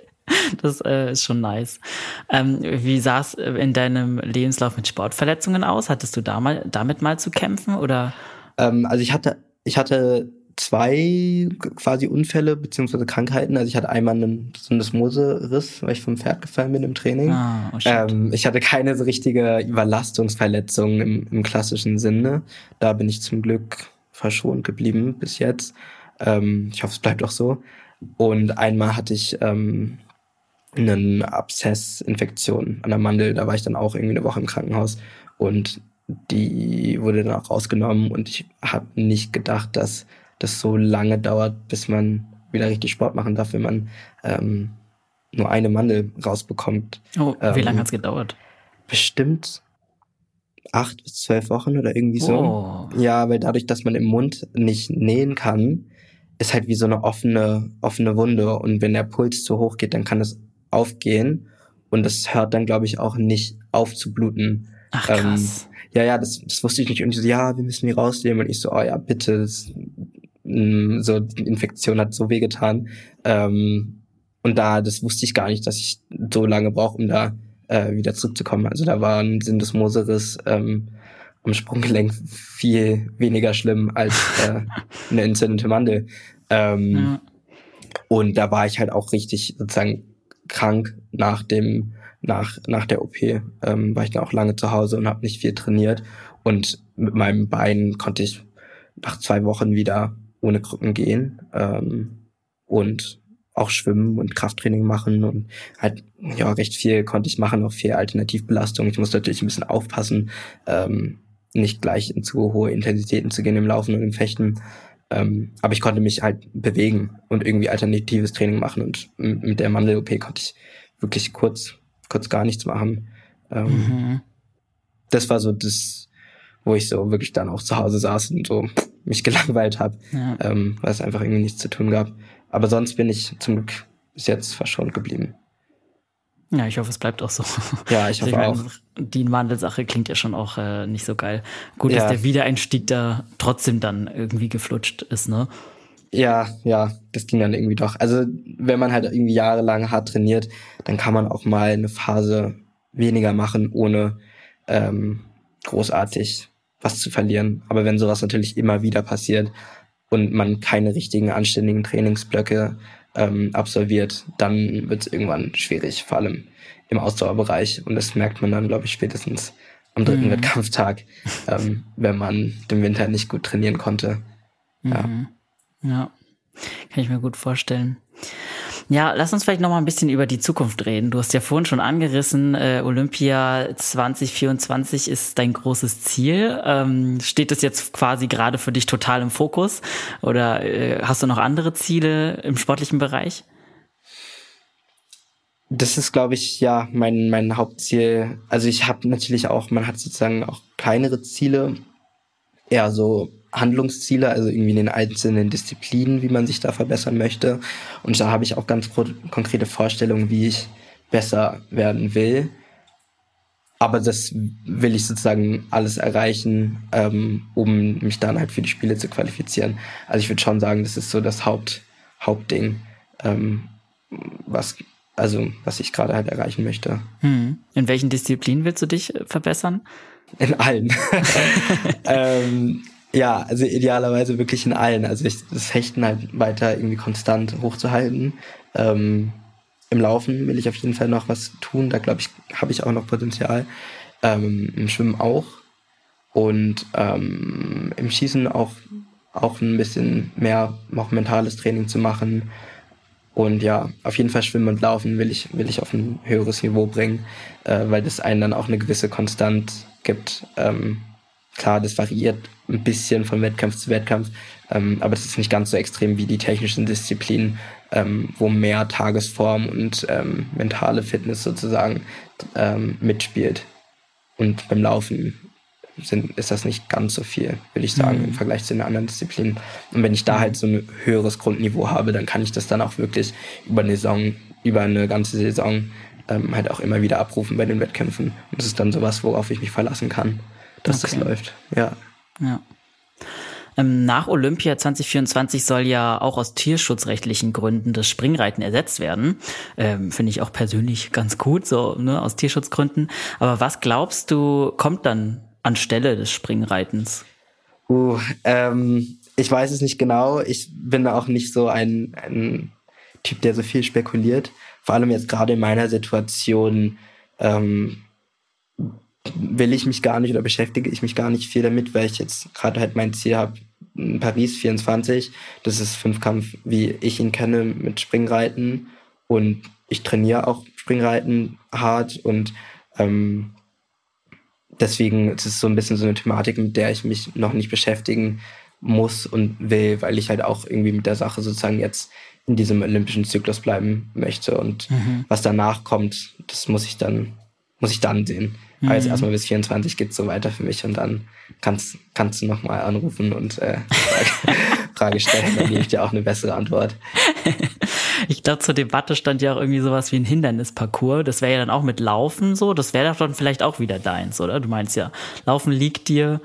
Das 0.62 0.80
äh, 0.80 1.12
ist 1.12 1.24
schon 1.24 1.40
nice. 1.40 1.80
Ähm, 2.28 2.60
wie 2.62 3.00
sah 3.00 3.20
es 3.20 3.34
in 3.34 3.72
deinem 3.72 4.18
Lebenslauf 4.18 4.76
mit 4.76 4.86
Sportverletzungen 4.86 5.64
aus? 5.64 5.90
Hattest 5.90 6.16
du 6.16 6.20
da 6.20 6.38
mal, 6.38 6.64
damit 6.70 7.02
mal 7.02 7.18
zu 7.18 7.30
kämpfen 7.30 7.74
oder? 7.74 8.12
Ähm, 8.60 8.86
also 8.86 9.02
ich 9.02 9.12
hatte, 9.12 9.38
ich 9.64 9.78
hatte 9.78 10.28
zwei 10.56 11.48
quasi 11.76 12.06
Unfälle 12.06 12.54
beziehungsweise 12.54 13.06
Krankheiten. 13.06 13.56
Also 13.56 13.68
ich 13.68 13.76
hatte 13.76 13.88
einmal 13.88 14.14
einen 14.14 14.52
Syndesmose-Riss, 14.56 15.82
weil 15.82 15.92
ich 15.92 16.02
vom 16.02 16.18
Pferd 16.18 16.42
gefallen 16.42 16.72
bin 16.72 16.82
im 16.82 16.94
Training. 16.94 17.30
Ah, 17.30 17.72
oh 17.74 17.78
ähm, 17.84 18.30
ich 18.32 18.46
hatte 18.46 18.60
keine 18.60 18.94
so 18.96 19.04
richtige 19.04 19.60
Überlastungsverletzung 19.60 21.00
im, 21.00 21.26
im, 21.30 21.42
klassischen 21.42 21.98
Sinne. 21.98 22.42
Da 22.78 22.92
bin 22.92 23.08
ich 23.08 23.22
zum 23.22 23.40
Glück 23.40 23.88
verschont 24.12 24.64
geblieben 24.64 25.14
bis 25.18 25.38
jetzt. 25.38 25.74
Ähm, 26.18 26.70
ich 26.72 26.82
hoffe, 26.82 26.92
es 26.92 26.98
bleibt 26.98 27.22
auch 27.22 27.30
so. 27.30 27.62
Und 28.18 28.58
einmal 28.58 28.96
hatte 28.96 29.14
ich 29.14 29.38
ähm, 29.40 29.98
einen 30.76 31.22
Abszessinfektion 31.22 32.80
an 32.82 32.90
der 32.90 32.98
Mandel. 32.98 33.32
Da 33.32 33.46
war 33.46 33.54
ich 33.54 33.62
dann 33.62 33.76
auch 33.76 33.94
irgendwie 33.94 34.16
eine 34.16 34.24
Woche 34.24 34.40
im 34.40 34.46
Krankenhaus. 34.46 34.98
Und 35.38 35.80
die 36.30 37.00
wurde 37.00 37.24
dann 37.24 37.34
auch 37.34 37.50
rausgenommen 37.50 38.10
und 38.10 38.28
ich 38.28 38.46
habe 38.62 38.86
nicht 38.94 39.32
gedacht, 39.32 39.76
dass 39.76 40.06
das 40.38 40.60
so 40.60 40.76
lange 40.76 41.18
dauert, 41.18 41.68
bis 41.68 41.88
man 41.88 42.26
wieder 42.52 42.68
richtig 42.68 42.92
Sport 42.92 43.14
machen 43.14 43.34
darf, 43.34 43.52
wenn 43.52 43.62
man 43.62 43.88
ähm, 44.24 44.70
nur 45.32 45.50
eine 45.50 45.68
Mandel 45.68 46.12
rausbekommt. 46.24 47.00
Oh, 47.18 47.34
wie 47.40 47.46
ähm, 47.60 47.64
lange 47.64 47.80
hat's 47.80 47.90
gedauert? 47.90 48.36
Bestimmt 48.88 49.62
acht 50.72 51.02
bis 51.02 51.14
zwölf 51.22 51.50
Wochen 51.50 51.78
oder 51.78 51.94
irgendwie 51.94 52.20
so. 52.20 52.38
Oh. 52.38 52.88
Ja, 52.96 53.28
weil 53.28 53.38
dadurch, 53.38 53.66
dass 53.66 53.84
man 53.84 53.94
im 53.94 54.04
Mund 54.04 54.48
nicht 54.54 54.90
nähen 54.90 55.34
kann, 55.34 55.86
ist 56.38 56.54
halt 56.54 56.68
wie 56.68 56.74
so 56.74 56.86
eine 56.86 57.04
offene, 57.04 57.70
offene 57.80 58.16
Wunde. 58.16 58.58
Und 58.58 58.80
wenn 58.82 58.92
der 58.92 59.04
Puls 59.04 59.44
zu 59.44 59.58
hoch 59.58 59.76
geht, 59.76 59.94
dann 59.94 60.04
kann 60.04 60.20
es 60.20 60.40
aufgehen. 60.70 61.48
Und 61.90 62.04
das 62.04 62.34
hört 62.34 62.54
dann, 62.54 62.66
glaube 62.66 62.86
ich, 62.86 62.98
auch 62.98 63.16
nicht 63.16 63.58
auf 63.72 63.94
zu 63.94 64.12
bluten. 64.14 64.68
Ach, 64.90 65.06
krass. 65.06 65.68
Ähm, 65.69 65.69
ja, 65.92 66.04
ja, 66.04 66.18
das, 66.18 66.40
das 66.40 66.62
wusste 66.62 66.82
ich 66.82 66.88
nicht. 66.88 67.02
Und 67.02 67.14
die 67.14 67.18
so, 67.18 67.26
ja, 67.26 67.56
wir 67.56 67.64
müssen 67.64 67.86
die 67.86 67.92
rausnehmen. 67.92 68.42
Und 68.42 68.50
ich 68.50 68.60
so, 68.60 68.70
oh 68.72 68.80
ja, 68.80 68.96
bitte, 68.96 69.38
das 69.38 69.72
Mm, 70.50 71.00
so 71.00 71.20
die 71.20 71.44
Infektion 71.44 72.00
hat 72.00 72.14
so 72.14 72.28
wehgetan. 72.28 72.88
Ähm, 73.24 74.02
und 74.42 74.58
da, 74.58 74.80
das 74.80 75.02
wusste 75.02 75.24
ich 75.24 75.34
gar 75.34 75.48
nicht, 75.48 75.66
dass 75.66 75.76
ich 75.76 76.00
so 76.32 76.46
lange 76.46 76.70
brauche, 76.70 76.96
um 76.96 77.08
da 77.08 77.34
äh, 77.68 77.92
wieder 77.92 78.14
zurückzukommen. 78.14 78.66
Also 78.66 78.84
da 78.84 79.00
war 79.00 79.20
ein 79.20 79.40
Syndesmoseriss 79.40 80.38
ähm, 80.46 80.88
am 81.42 81.54
Sprunggelenk 81.54 82.12
viel 82.26 83.12
weniger 83.16 83.54
schlimm 83.54 83.92
als 83.94 84.14
äh, 84.46 84.62
eine 85.10 85.22
entzündete 85.22 85.68
Mandel. 85.68 86.06
Ähm, 86.48 86.96
ja. 86.96 87.22
Und 88.08 88.36
da 88.36 88.50
war 88.50 88.66
ich 88.66 88.78
halt 88.78 88.90
auch 88.90 89.12
richtig 89.12 89.54
sozusagen 89.58 90.04
krank 90.48 90.96
nach 91.12 91.42
dem 91.42 91.92
nach 92.20 92.58
nach 92.66 92.86
der 92.86 93.02
OP. 93.02 93.16
Ähm, 93.22 93.96
war 93.96 94.04
ich 94.04 94.10
dann 94.10 94.22
auch 94.22 94.32
lange 94.32 94.56
zu 94.56 94.70
Hause 94.70 94.96
und 94.96 95.06
habe 95.06 95.20
nicht 95.20 95.40
viel 95.40 95.54
trainiert. 95.54 96.02
Und 96.42 96.82
mit 96.96 97.14
meinem 97.14 97.48
Bein 97.48 97.98
konnte 97.98 98.22
ich 98.22 98.42
nach 98.96 99.18
zwei 99.18 99.44
Wochen 99.44 99.72
wieder 99.72 100.16
ohne 100.40 100.60
Krücken 100.60 100.94
gehen 100.94 101.42
ähm, 101.52 102.28
und 102.66 103.20
auch 103.54 103.70
schwimmen 103.70 104.18
und 104.18 104.34
Krafttraining 104.34 104.82
machen 104.82 105.24
und 105.24 105.50
halt 105.78 106.04
ja 106.18 106.50
recht 106.52 106.74
viel 106.74 107.04
konnte 107.04 107.28
ich 107.28 107.38
machen, 107.38 107.64
auch 107.64 107.72
viel 107.72 107.92
Alternativbelastung. 107.92 108.86
Ich 108.86 108.98
musste 108.98 109.18
natürlich 109.18 109.42
ein 109.42 109.46
bisschen 109.46 109.64
aufpassen, 109.64 110.30
ähm, 110.66 111.18
nicht 111.52 111.82
gleich 111.82 112.10
in 112.10 112.22
zu 112.22 112.52
hohe 112.52 112.70
Intensitäten 112.70 113.30
zu 113.30 113.42
gehen 113.42 113.56
im 113.56 113.66
Laufen 113.66 113.94
und 113.94 114.02
im 114.02 114.12
Fechten. 114.12 114.60
Ähm, 115.10 115.52
aber 115.60 115.72
ich 115.72 115.80
konnte 115.80 116.00
mich 116.00 116.22
halt 116.22 116.48
bewegen 116.52 117.18
und 117.28 117.44
irgendwie 117.44 117.68
alternatives 117.68 118.32
Training 118.32 118.60
machen 118.60 118.82
und 118.82 119.10
mit 119.16 119.58
der 119.58 119.68
Mandel-OP 119.68 120.20
konnte 120.20 120.40
ich 120.40 120.54
wirklich 121.00 121.32
kurz, 121.32 121.74
kurz 122.10 122.28
gar 122.28 122.44
nichts 122.44 122.66
machen. 122.66 123.08
Ähm, 123.50 123.66
mhm. 123.66 124.20
Das 125.08 125.30
war 125.30 125.40
so 125.40 125.52
das, 125.52 126.08
wo 126.64 126.74
ich 126.74 126.90
so 126.90 127.10
wirklich 127.10 127.32
dann 127.32 127.48
auch 127.48 127.62
zu 127.62 127.76
Hause 127.76 127.98
saß 127.98 128.32
und 128.32 128.46
so 128.46 128.68
mich 129.04 129.24
gelangweilt 129.24 129.78
habe, 129.78 129.96
ja. 130.12 130.36
ähm, 130.40 130.76
weil 130.82 130.90
es 130.90 131.00
einfach 131.00 131.22
irgendwie 131.22 131.42
nichts 131.42 131.58
zu 131.58 131.70
tun 131.70 131.90
gab. 131.90 132.12
Aber 132.50 132.66
sonst 132.68 132.96
bin 132.96 133.08
ich 133.08 133.34
zum 133.38 133.56
Glück 133.56 133.86
bis 134.12 134.26
jetzt 134.26 134.54
verschont 134.54 134.92
geblieben. 134.92 135.34
Ja, 136.52 136.66
ich 136.66 136.78
hoffe, 136.78 136.90
es 136.90 136.98
bleibt 136.98 137.22
auch 137.22 137.30
so. 137.30 137.44
Ja, 137.90 138.10
ich 138.10 138.22
hoffe 138.22 138.30
ich 138.30 138.36
auch. 138.36 138.64
Die 138.98 139.24
Mandelsache 139.24 139.84
klingt 139.84 140.08
ja 140.08 140.16
schon 140.16 140.34
auch 140.34 140.58
äh, 140.58 140.86
nicht 140.86 141.04
so 141.04 141.14
geil. 141.14 141.44
Gut, 141.78 141.92
ja. 141.92 141.98
dass 141.98 142.10
der 142.10 142.22
Wiedereinstieg 142.24 142.88
da 142.88 143.24
trotzdem 143.38 143.78
dann 143.78 144.08
irgendwie 144.08 144.48
geflutscht 144.48 145.02
ist, 145.02 145.28
ne? 145.28 145.48
Ja, 146.12 146.48
ja, 146.64 146.92
das 147.12 147.26
ging 147.26 147.38
dann 147.40 147.54
irgendwie 147.54 147.76
doch. 147.76 147.96
Also, 147.98 148.24
wenn 148.58 148.80
man 148.80 148.92
halt 148.92 149.04
irgendwie 149.04 149.34
jahrelang 149.34 149.90
hart 149.90 150.08
trainiert, 150.08 150.48
dann 150.84 150.96
kann 150.96 151.14
man 151.14 151.28
auch 151.28 151.44
mal 151.44 151.70
eine 151.70 151.88
Phase 151.88 152.56
weniger 152.92 153.32
machen, 153.32 153.70
ohne 153.72 154.18
ähm, 154.66 155.20
großartig 155.64 156.48
was 156.80 156.98
zu 156.98 157.10
verlieren. 157.10 157.62
Aber 157.68 157.84
wenn 157.84 157.98
sowas 157.98 158.22
natürlich 158.22 158.56
immer 158.56 158.82
wieder 158.82 159.02
passiert 159.02 159.52
und 160.08 160.32
man 160.32 160.60
keine 160.60 160.94
richtigen 160.94 161.30
anständigen 161.30 161.84
Trainingsblöcke 161.84 162.76
ähm, 163.14 163.50
absolviert, 163.52 164.24
dann 164.38 164.88
wird 164.88 165.02
es 165.02 165.12
irgendwann 165.12 165.54
schwierig, 165.54 166.04
vor 166.04 166.18
allem 166.18 166.44
im 166.88 166.98
Ausdauerbereich. 166.98 167.86
Und 167.86 167.94
das 167.94 168.14
merkt 168.14 168.42
man 168.42 168.50
dann, 168.50 168.68
glaube 168.68 168.86
ich, 168.86 168.92
spätestens 168.92 169.52
am 169.94 170.04
dritten 170.04 170.26
mhm. 170.26 170.30
Wettkampftag, 170.30 171.04
ähm, 171.48 171.84
wenn 171.96 172.16
man 172.16 172.54
den 172.70 172.82
Winter 172.82 173.08
nicht 173.08 173.28
gut 173.28 173.44
trainieren 173.44 173.78
konnte. 173.78 174.22
Ja. 174.82 175.06
Mhm. 175.06 175.28
Ja, 175.82 176.10
kann 176.90 177.02
ich 177.02 177.08
mir 177.08 177.20
gut 177.20 177.36
vorstellen. 177.36 177.96
Ja, 178.88 179.12
lass 179.12 179.32
uns 179.32 179.44
vielleicht 179.44 179.60
noch 179.60 179.68
mal 179.68 179.78
ein 179.78 179.84
bisschen 179.84 180.08
über 180.08 180.26
die 180.26 180.40
Zukunft 180.40 180.84
reden. 180.84 181.12
Du 181.12 181.18
hast 181.18 181.32
ja 181.32 181.40
vorhin 181.40 181.64
schon 181.64 181.78
angerissen, 181.78 182.56
äh, 182.56 182.82
Olympia 182.84 183.68
2024 183.76 185.08
ist 185.08 185.38
dein 185.38 185.52
großes 185.52 186.00
Ziel. 186.02 186.60
Ähm, 186.64 187.20
steht 187.20 187.52
das 187.52 187.62
jetzt 187.62 187.92
quasi 187.92 188.26
gerade 188.26 188.58
für 188.58 188.72
dich 188.72 188.86
total 188.86 189.22
im 189.22 189.30
Fokus? 189.30 189.80
Oder 190.22 190.64
äh, 190.64 191.02
hast 191.04 191.22
du 191.22 191.28
noch 191.28 191.38
andere 191.38 191.72
Ziele 191.72 192.40
im 192.42 192.56
sportlichen 192.56 192.98
Bereich? 192.98 193.44
Das 195.68 195.96
ist, 195.96 196.10
glaube 196.10 196.34
ich, 196.34 196.58
ja 196.58 196.88
mein, 196.90 197.30
mein 197.30 197.56
Hauptziel. 197.56 198.40
Also 198.48 198.66
ich 198.66 198.88
habe 198.88 199.08
natürlich 199.08 199.46
auch, 199.46 199.70
man 199.70 199.86
hat 199.86 200.00
sozusagen 200.00 200.42
auch 200.42 200.62
kleinere 200.76 201.22
Ziele, 201.22 201.76
eher 202.68 202.90
so 202.90 203.30
Handlungsziele, 203.52 204.28
also 204.28 204.48
irgendwie 204.48 204.70
in 204.70 204.76
den 204.76 204.88
einzelnen 204.88 205.50
Disziplinen, 205.50 206.22
wie 206.22 206.28
man 206.28 206.46
sich 206.46 206.60
da 206.60 206.72
verbessern 206.72 207.18
möchte. 207.18 207.60
Und 208.02 208.18
da 208.20 208.30
habe 208.30 208.44
ich 208.44 208.56
auch 208.56 208.66
ganz 208.66 208.90
konkrete 209.30 209.66
Vorstellungen, 209.66 210.30
wie 210.30 210.46
ich 210.46 210.68
besser 211.10 211.60
werden 211.70 212.14
will. 212.14 212.50
Aber 213.78 213.98
das 213.98 214.32
will 214.34 214.94
ich 214.94 215.06
sozusagen 215.06 215.66
alles 215.70 215.96
erreichen, 215.96 216.82
ähm, 216.92 217.44
um 217.54 217.98
mich 217.98 218.18
dann 218.18 218.38
halt 218.38 218.52
für 218.52 218.60
die 218.60 218.68
Spiele 218.68 218.96
zu 218.96 219.08
qualifizieren. 219.08 219.78
Also 220.06 220.22
ich 220.22 220.28
würde 220.28 220.42
schon 220.42 220.60
sagen, 220.60 220.82
das 220.82 220.98
ist 220.98 221.10
so 221.10 221.20
das 221.20 221.46
Haupt, 221.46 221.80
Hauptding, 222.20 222.80
ähm, 223.24 223.70
was, 224.46 224.76
also 225.16 225.50
was 225.64 225.80
ich 225.80 225.94
gerade 225.94 226.14
halt 226.14 226.28
erreichen 226.28 226.62
möchte. 226.62 227.00
Hm. 227.20 227.58
In 227.72 227.88
welchen 227.88 228.10
Disziplinen 228.10 228.64
willst 228.64 228.82
du 228.82 228.86
dich 228.86 229.14
äh, 229.14 229.24
verbessern? 229.24 229.80
In 230.38 230.60
allen. 230.60 230.92
ähm, 232.04 232.82
ja, 233.12 233.42
also 233.48 233.64
idealerweise 233.64 234.38
wirklich 234.38 234.66
in 234.66 234.72
allen. 234.72 235.04
Also 235.04 235.24
ich, 235.24 235.46
das 235.48 235.74
Hechten 235.74 236.04
halt 236.04 236.38
weiter 236.38 236.76
irgendwie 236.76 236.96
konstant 236.96 237.56
hochzuhalten. 237.60 238.34
Ähm, 238.74 239.32
Im 239.90 240.00
Laufen 240.00 240.46
will 240.46 240.58
ich 240.58 240.68
auf 240.68 240.76
jeden 240.76 240.94
Fall 240.94 241.08
noch 241.08 241.28
was 241.28 241.52
tun. 241.60 241.90
Da 241.90 241.98
glaube 241.98 242.20
ich, 242.20 242.28
habe 242.54 242.72
ich 242.72 242.84
auch 242.84 242.92
noch 242.92 243.06
Potenzial. 243.06 243.66
Ähm, 244.22 244.72
Im 244.76 244.88
Schwimmen 244.88 245.20
auch. 245.20 245.44
Und 246.32 246.86
ähm, 246.94 247.92
im 247.96 248.10
Schießen 248.10 248.46
auch, 248.46 248.70
auch 249.32 249.60
ein 249.60 249.76
bisschen 249.76 250.30
mehr 250.36 250.78
auch 250.94 251.10
mentales 251.10 251.56
Training 251.56 251.88
zu 251.88 251.98
machen. 251.98 252.50
Und 253.34 253.62
ja, 253.62 253.90
auf 254.04 254.16
jeden 254.18 254.30
Fall 254.30 254.42
Schwimmen 254.42 254.68
und 254.68 254.80
Laufen 254.80 255.18
will 255.18 255.30
ich, 255.30 255.48
will 255.56 255.68
ich 255.68 255.82
auf 255.82 255.92
ein 255.92 256.20
höheres 256.24 256.62
Niveau 256.62 256.86
bringen, 256.86 257.24
äh, 257.64 257.86
weil 257.88 258.02
das 258.02 258.20
einen 258.20 258.40
dann 258.40 258.52
auch 258.52 258.68
eine 258.68 258.78
gewisse 258.78 259.08
Konstant 259.08 259.72
gibt. 260.04 260.46
Ähm, 260.56 261.00
klar, 261.56 261.80
das 261.80 261.98
variiert 261.98 262.38
ein 262.68 262.82
bisschen 262.84 263.24
von 263.24 263.42
Wettkampf 263.42 263.76
zu 263.76 263.90
Wettkampf, 263.90 264.30
ähm, 264.70 264.98
aber 265.00 265.10
das 265.14 265.24
ist 265.24 265.38
nicht 265.38 265.50
ganz 265.50 265.70
so 265.70 265.76
extrem 265.76 266.16
wie 266.16 266.26
die 266.26 266.38
technischen 266.38 266.86
Disziplinen, 266.86 267.58
ähm, 267.92 268.30
wo 268.38 268.48
mehr 268.48 268.88
Tagesform 268.88 269.66
und 269.66 270.06
ähm, 270.08 270.46
mentale 270.56 271.02
Fitness 271.02 271.42
sozusagen 271.42 272.02
ähm, 272.54 272.96
mitspielt. 273.00 273.64
Und 274.36 274.68
beim 274.68 274.82
Laufen 274.82 275.38
sind, 276.02 276.38
ist 276.38 276.50
das 276.50 276.64
nicht 276.64 276.88
ganz 276.88 277.14
so 277.14 277.22
viel, 277.22 277.58
würde 277.74 277.84
ich 277.84 277.92
sagen, 277.92 278.18
mhm. 278.18 278.24
im 278.26 278.34
Vergleich 278.34 278.64
zu 278.64 278.74
den 278.74 278.82
anderen 278.82 279.06
Disziplinen. 279.06 279.58
Und 279.92 280.02
wenn 280.02 280.14
ich 280.14 280.24
da 280.24 280.40
halt 280.40 280.56
so 280.56 280.66
ein 280.66 280.88
höheres 281.04 281.38
Grundniveau 281.38 281.90
habe, 281.90 282.12
dann 282.12 282.26
kann 282.26 282.42
ich 282.42 282.52
das 282.52 282.66
dann 282.66 282.80
auch 282.80 282.96
wirklich 282.98 283.34
über 283.68 283.82
eine 283.82 283.96
Saison, 283.96 284.34
über 284.64 284.82
eine 284.82 285.08
ganze 285.08 285.36
Saison 285.36 285.90
ähm, 286.28 286.54
halt 286.54 286.70
auch 286.70 286.80
immer 286.80 287.02
wieder 287.02 287.18
abrufen 287.18 287.56
bei 287.56 287.66
den 287.66 287.80
Wettkämpfen. 287.80 288.26
Und 288.50 288.58
das 288.58 288.66
ist 288.66 288.80
dann 288.80 288.92
sowas, 288.92 289.22
worauf 289.24 289.50
ich 289.50 289.60
mich 289.60 289.70
verlassen 289.70 290.08
kann, 290.08 290.40
dass 290.82 291.04
okay. 291.04 291.16
das 291.16 291.24
läuft. 291.24 291.54
Ja. 291.74 291.92
Ja. 292.40 292.60
Ähm, 293.76 294.04
nach 294.04 294.28
Olympia 294.28 294.76
2024 294.76 295.64
soll 295.64 295.82
ja 295.82 296.20
auch 296.20 296.38
aus 296.38 296.54
tierschutzrechtlichen 296.54 297.52
Gründen 297.52 297.92
das 297.92 298.08
Springreiten 298.08 298.62
ersetzt 298.62 299.00
werden. 299.00 299.36
Ähm, 299.76 300.10
Finde 300.10 300.30
ich 300.30 300.40
auch 300.40 300.52
persönlich 300.52 301.12
ganz 301.12 301.38
gut, 301.38 301.66
so 301.66 301.94
ne, 301.94 302.20
aus 302.20 302.36
Tierschutzgründen. 302.36 303.10
Aber 303.38 303.60
was 303.60 303.80
glaubst 303.80 304.30
du, 304.30 304.72
kommt 304.76 305.06
dann 305.06 305.42
anstelle 305.62 306.16
des 306.16 306.30
Springreitens? 306.30 307.24
Uh, 307.88 308.18
ähm, 308.44 309.18
ich 309.36 309.50
weiß 309.50 309.70
es 309.70 309.80
nicht 309.80 309.98
genau. 309.98 310.40
Ich 310.40 310.70
bin 310.72 311.06
auch 311.06 311.26
nicht 311.26 311.52
so 311.52 311.68
ein, 311.68 312.14
ein 312.14 312.72
Typ, 313.22 313.40
der 313.42 313.54
so 313.54 313.62
viel 313.62 313.82
spekuliert 313.82 314.50
vor 314.82 314.94
allem 314.94 315.10
jetzt 315.10 315.28
gerade 315.28 315.52
in 315.52 315.60
meiner 315.60 315.88
Situation 315.88 316.98
ähm, 317.38 317.98
will 319.34 319.72
ich 319.72 319.86
mich 319.86 320.02
gar 320.02 320.20
nicht 320.20 320.30
oder 320.30 320.42
beschäftige 320.42 320.90
ich 320.90 321.02
mich 321.02 321.14
gar 321.14 321.30
nicht 321.30 321.50
viel 321.50 321.62
damit, 321.62 321.94
weil 321.94 322.06
ich 322.06 322.18
jetzt 322.18 322.54
gerade 322.54 322.80
halt 322.80 322.96
mein 322.96 323.12
Ziel 323.12 323.36
habe, 323.36 323.54
Paris 324.20 324.56
24. 324.56 325.30
Das 325.62 325.80
ist 325.80 325.96
Fünfkampf, 325.96 326.56
wie 326.64 326.96
ich 327.00 327.20
ihn 327.20 327.32
kenne, 327.32 327.64
mit 327.64 328.00
Springreiten. 328.00 328.88
Und 329.26 329.62
ich 329.88 330.02
trainiere 330.02 330.46
auch 330.46 330.64
Springreiten 330.76 331.58
hart 331.72 332.18
und 332.18 332.54
ähm, 332.98 333.54
deswegen 334.80 335.32
ist 335.32 335.46
es 335.46 335.60
so 335.60 335.66
ein 335.66 335.74
bisschen 335.74 335.96
so 335.96 336.04
eine 336.04 336.14
Thematik, 336.14 336.58
mit 336.58 336.76
der 336.76 336.90
ich 336.90 337.04
mich 337.04 337.34
noch 337.34 337.52
nicht 337.52 337.70
beschäftigen 337.70 338.40
muss 338.80 339.26
und 339.26 339.56
will, 339.58 340.00
weil 340.00 340.18
ich 340.18 340.30
halt 340.30 340.42
auch 340.42 340.64
irgendwie 340.64 340.92
mit 340.92 341.06
der 341.06 341.16
Sache 341.16 341.42
sozusagen 341.42 341.80
jetzt 341.80 342.10
in 342.46 342.56
diesem 342.56 342.82
olympischen 342.82 343.24
Zyklus 343.24 343.60
bleiben 343.60 344.10
möchte. 344.14 344.56
Und 344.56 344.90
mhm. 344.90 345.26
was 345.28 345.42
danach 345.42 345.84
kommt, 345.84 346.34
das 346.46 346.66
muss 346.68 346.84
ich 346.84 346.96
dann, 346.96 347.34
muss 347.78 347.92
ich 347.92 348.00
dann 348.00 348.26
sehen. 348.26 348.56
Mhm. 348.80 348.88
Aber 348.88 348.96
jetzt 348.96 349.04
mhm. 349.04 349.10
erstmal 349.10 349.30
bis 349.30 349.46
24 349.46 349.96
geht 349.96 350.10
es 350.10 350.16
so 350.16 350.26
weiter 350.26 350.50
für 350.50 350.62
mich 350.62 350.84
und 350.84 350.94
dann 350.94 351.22
kannst, 351.60 351.96
kannst 352.14 352.42
du 352.42 352.46
nochmal 352.46 352.82
anrufen 352.82 353.32
und 353.32 353.58
äh, 353.58 353.78
Frage, 353.90 354.58
Frage 354.94 355.20
stellen, 355.20 355.56
dann 355.56 355.68
gebe 355.68 355.80
ich 355.80 355.88
dir 355.88 356.02
auch 356.02 356.12
eine 356.12 356.22
bessere 356.22 356.54
Antwort. 356.54 356.96
Ich 358.28 358.42
glaube, 358.42 358.60
zur 358.60 358.74
Debatte 358.74 359.16
stand 359.16 359.42
ja 359.42 359.54
auch 359.54 359.56
irgendwie 359.56 359.80
sowas 359.80 360.12
wie 360.12 360.16
ein 360.16 360.24
Hindernisparcours. 360.24 361.24
Das 361.24 361.42
wäre 361.42 361.52
ja 361.52 361.58
dann 361.58 361.70
auch 361.70 361.82
mit 361.82 362.00
Laufen 362.00 362.54
so. 362.54 362.74
Das 362.74 362.92
wäre 362.92 363.10
doch 363.10 363.16
dann 363.16 363.34
vielleicht 363.34 363.62
auch 363.62 363.80
wieder 363.80 363.98
deins, 363.98 364.40
oder? 364.40 364.60
Du 364.60 364.68
meinst 364.68 364.94
ja, 364.94 365.10
Laufen 365.46 365.72
liegt 365.72 366.08
dir. 366.08 366.40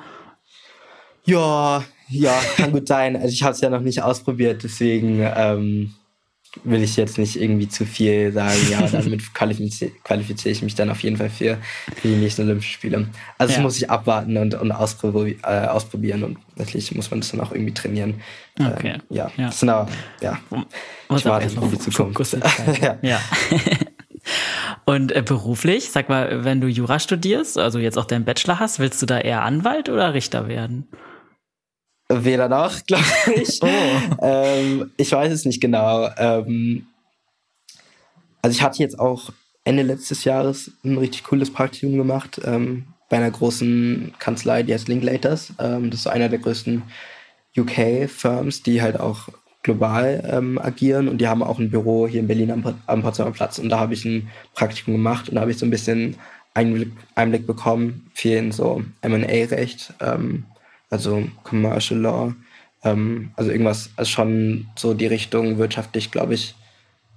Ja, 1.26 1.84
ja, 2.08 2.40
kann 2.56 2.72
gut 2.72 2.88
sein. 2.88 3.16
Also 3.16 3.30
ich 3.30 3.44
habe 3.44 3.54
es 3.54 3.62
ja 3.62 3.70
noch 3.70 3.82
nicht 3.82 4.02
ausprobiert, 4.02 4.64
deswegen 4.64 5.20
ähm, 5.22 5.94
will 6.64 6.82
ich 6.82 6.96
jetzt 6.96 7.18
nicht 7.18 7.40
irgendwie 7.40 7.68
zu 7.68 7.86
viel 7.86 8.32
sagen. 8.32 8.58
Ja, 8.70 8.88
damit 8.88 9.34
qualifiziere 9.34 9.92
qualifiziere 10.04 10.52
ich 10.52 10.62
mich 10.62 10.76
dann 10.76 10.90
auf 10.90 11.02
jeden 11.02 11.18
Fall 11.18 11.30
für, 11.30 11.58
für 11.96 12.08
die 12.08 12.16
nächsten 12.16 12.44
Olympischen 12.44 12.72
Spiele. 12.72 13.08
Also 13.38 13.52
ja. 13.52 13.58
das 13.58 13.64
muss 13.64 13.78
ich 13.78 13.90
abwarten 13.90 14.38
und, 14.38 14.56
und 14.56 14.72
ausprobi 14.72 15.38
äh, 15.44 15.68
ausprobieren 15.68 16.24
und 16.24 16.38
natürlich 16.56 16.94
muss 16.96 17.12
man 17.12 17.20
das 17.22 17.32
dann 17.32 17.42
auch 17.42 17.52
irgendwie 17.52 17.74
trainieren. 17.74 18.16
Okay. 18.60 18.94
Ähm, 18.94 19.02
ja. 19.10 19.32
ja, 19.38 19.48
das 19.48 19.60
sind 19.60 19.70
aber, 19.70 19.90
ja, 20.22 20.38
ich 21.16 21.26
warte 21.26 21.62
auf 21.62 21.72
die 21.72 21.80
Zukunft. 21.80 22.38
ja. 22.82 22.98
ja. 23.02 23.20
Und 24.86 25.12
äh, 25.12 25.24
beruflich, 25.24 25.90
sag 25.92 26.10
mal, 26.10 26.44
wenn 26.44 26.62
du 26.62 26.68
Jura 26.68 27.00
studierst, 27.00 27.58
also 27.58 27.80
jetzt 27.80 27.98
auch 27.98 28.06
deinen 28.06 28.26
Bachelor 28.26 28.60
hast, 28.60 28.80
willst 28.80 29.02
du 29.02 29.06
da 29.06 29.20
eher 29.20 29.42
Anwalt 29.44 29.90
oder 29.90 30.14
Richter 30.14 30.48
werden? 30.48 30.88
Weder 32.10 32.50
noch, 32.50 32.84
glaube 32.88 33.04
ich. 33.36 33.60
Oh. 33.62 33.68
Ähm, 34.22 34.92
ich 34.98 35.12
weiß 35.12 35.34
es 35.34 35.46
nicht 35.46 35.62
genau. 35.62 36.10
Ähm, 36.18 36.88
also 38.42 38.56
ich 38.56 38.62
hatte 38.62 38.80
jetzt 38.80 39.00
auch 39.00 39.32
Ende 39.64 39.82
letztes 39.82 40.24
Jahres 40.24 40.72
ein 40.84 40.98
richtig 40.98 41.24
cooles 41.24 41.52
Praktikum 41.52 41.98
gemacht 41.98 42.40
ähm, 42.46 42.86
bei 43.10 43.18
einer 43.18 43.32
großen 43.32 44.14
Kanzlei, 44.20 44.62
die 44.62 44.74
heißt 44.74 44.88
Linklaters. 44.88 45.54
Ähm, 45.60 45.90
das 45.90 46.02
ist 46.02 46.08
einer 46.08 46.30
der 46.30 46.40
größten 46.40 46.84
UK-Firms, 47.58 48.62
die 48.62 48.82
halt 48.82 49.00
auch 49.00 49.30
global 49.64 50.30
ähm, 50.32 50.60
agieren 50.60 51.08
und 51.08 51.20
die 51.20 51.28
haben 51.28 51.42
auch 51.42 51.58
ein 51.58 51.72
Büro 51.72 52.08
hier 52.08 52.20
in 52.20 52.28
Berlin 52.28 52.52
am, 52.52 52.76
am 52.86 53.02
Potsdamer 53.02 53.32
Platz 53.32 53.58
und 53.58 53.70
da 53.70 53.80
habe 53.80 53.96
ich 53.96 54.06
ein 54.06 54.30
Praktikum 54.54 54.94
gemacht 54.94 55.28
und 55.28 55.36
da 55.36 55.42
habe 55.42 55.50
ich 55.50 55.58
so 55.58 55.66
ein 55.66 55.72
bisschen 55.72 56.18
Einblick, 56.54 56.92
Einblick 57.16 57.48
bekommen, 57.48 58.12
viel 58.14 58.38
in 58.38 58.52
so 58.52 58.84
M&A-Recht. 59.02 59.94
Ähm, 60.00 60.46
also 60.90 61.28
Commercial 61.44 62.00
Law, 62.00 62.36
ähm, 62.84 63.32
also 63.36 63.52
irgendwas, 63.52 63.90
also 63.96 64.10
schon 64.10 64.68
so 64.76 64.94
die 64.94 65.08
Richtung 65.08 65.58
wirtschaftlich, 65.58 66.12
glaube 66.12 66.34
ich, 66.34 66.56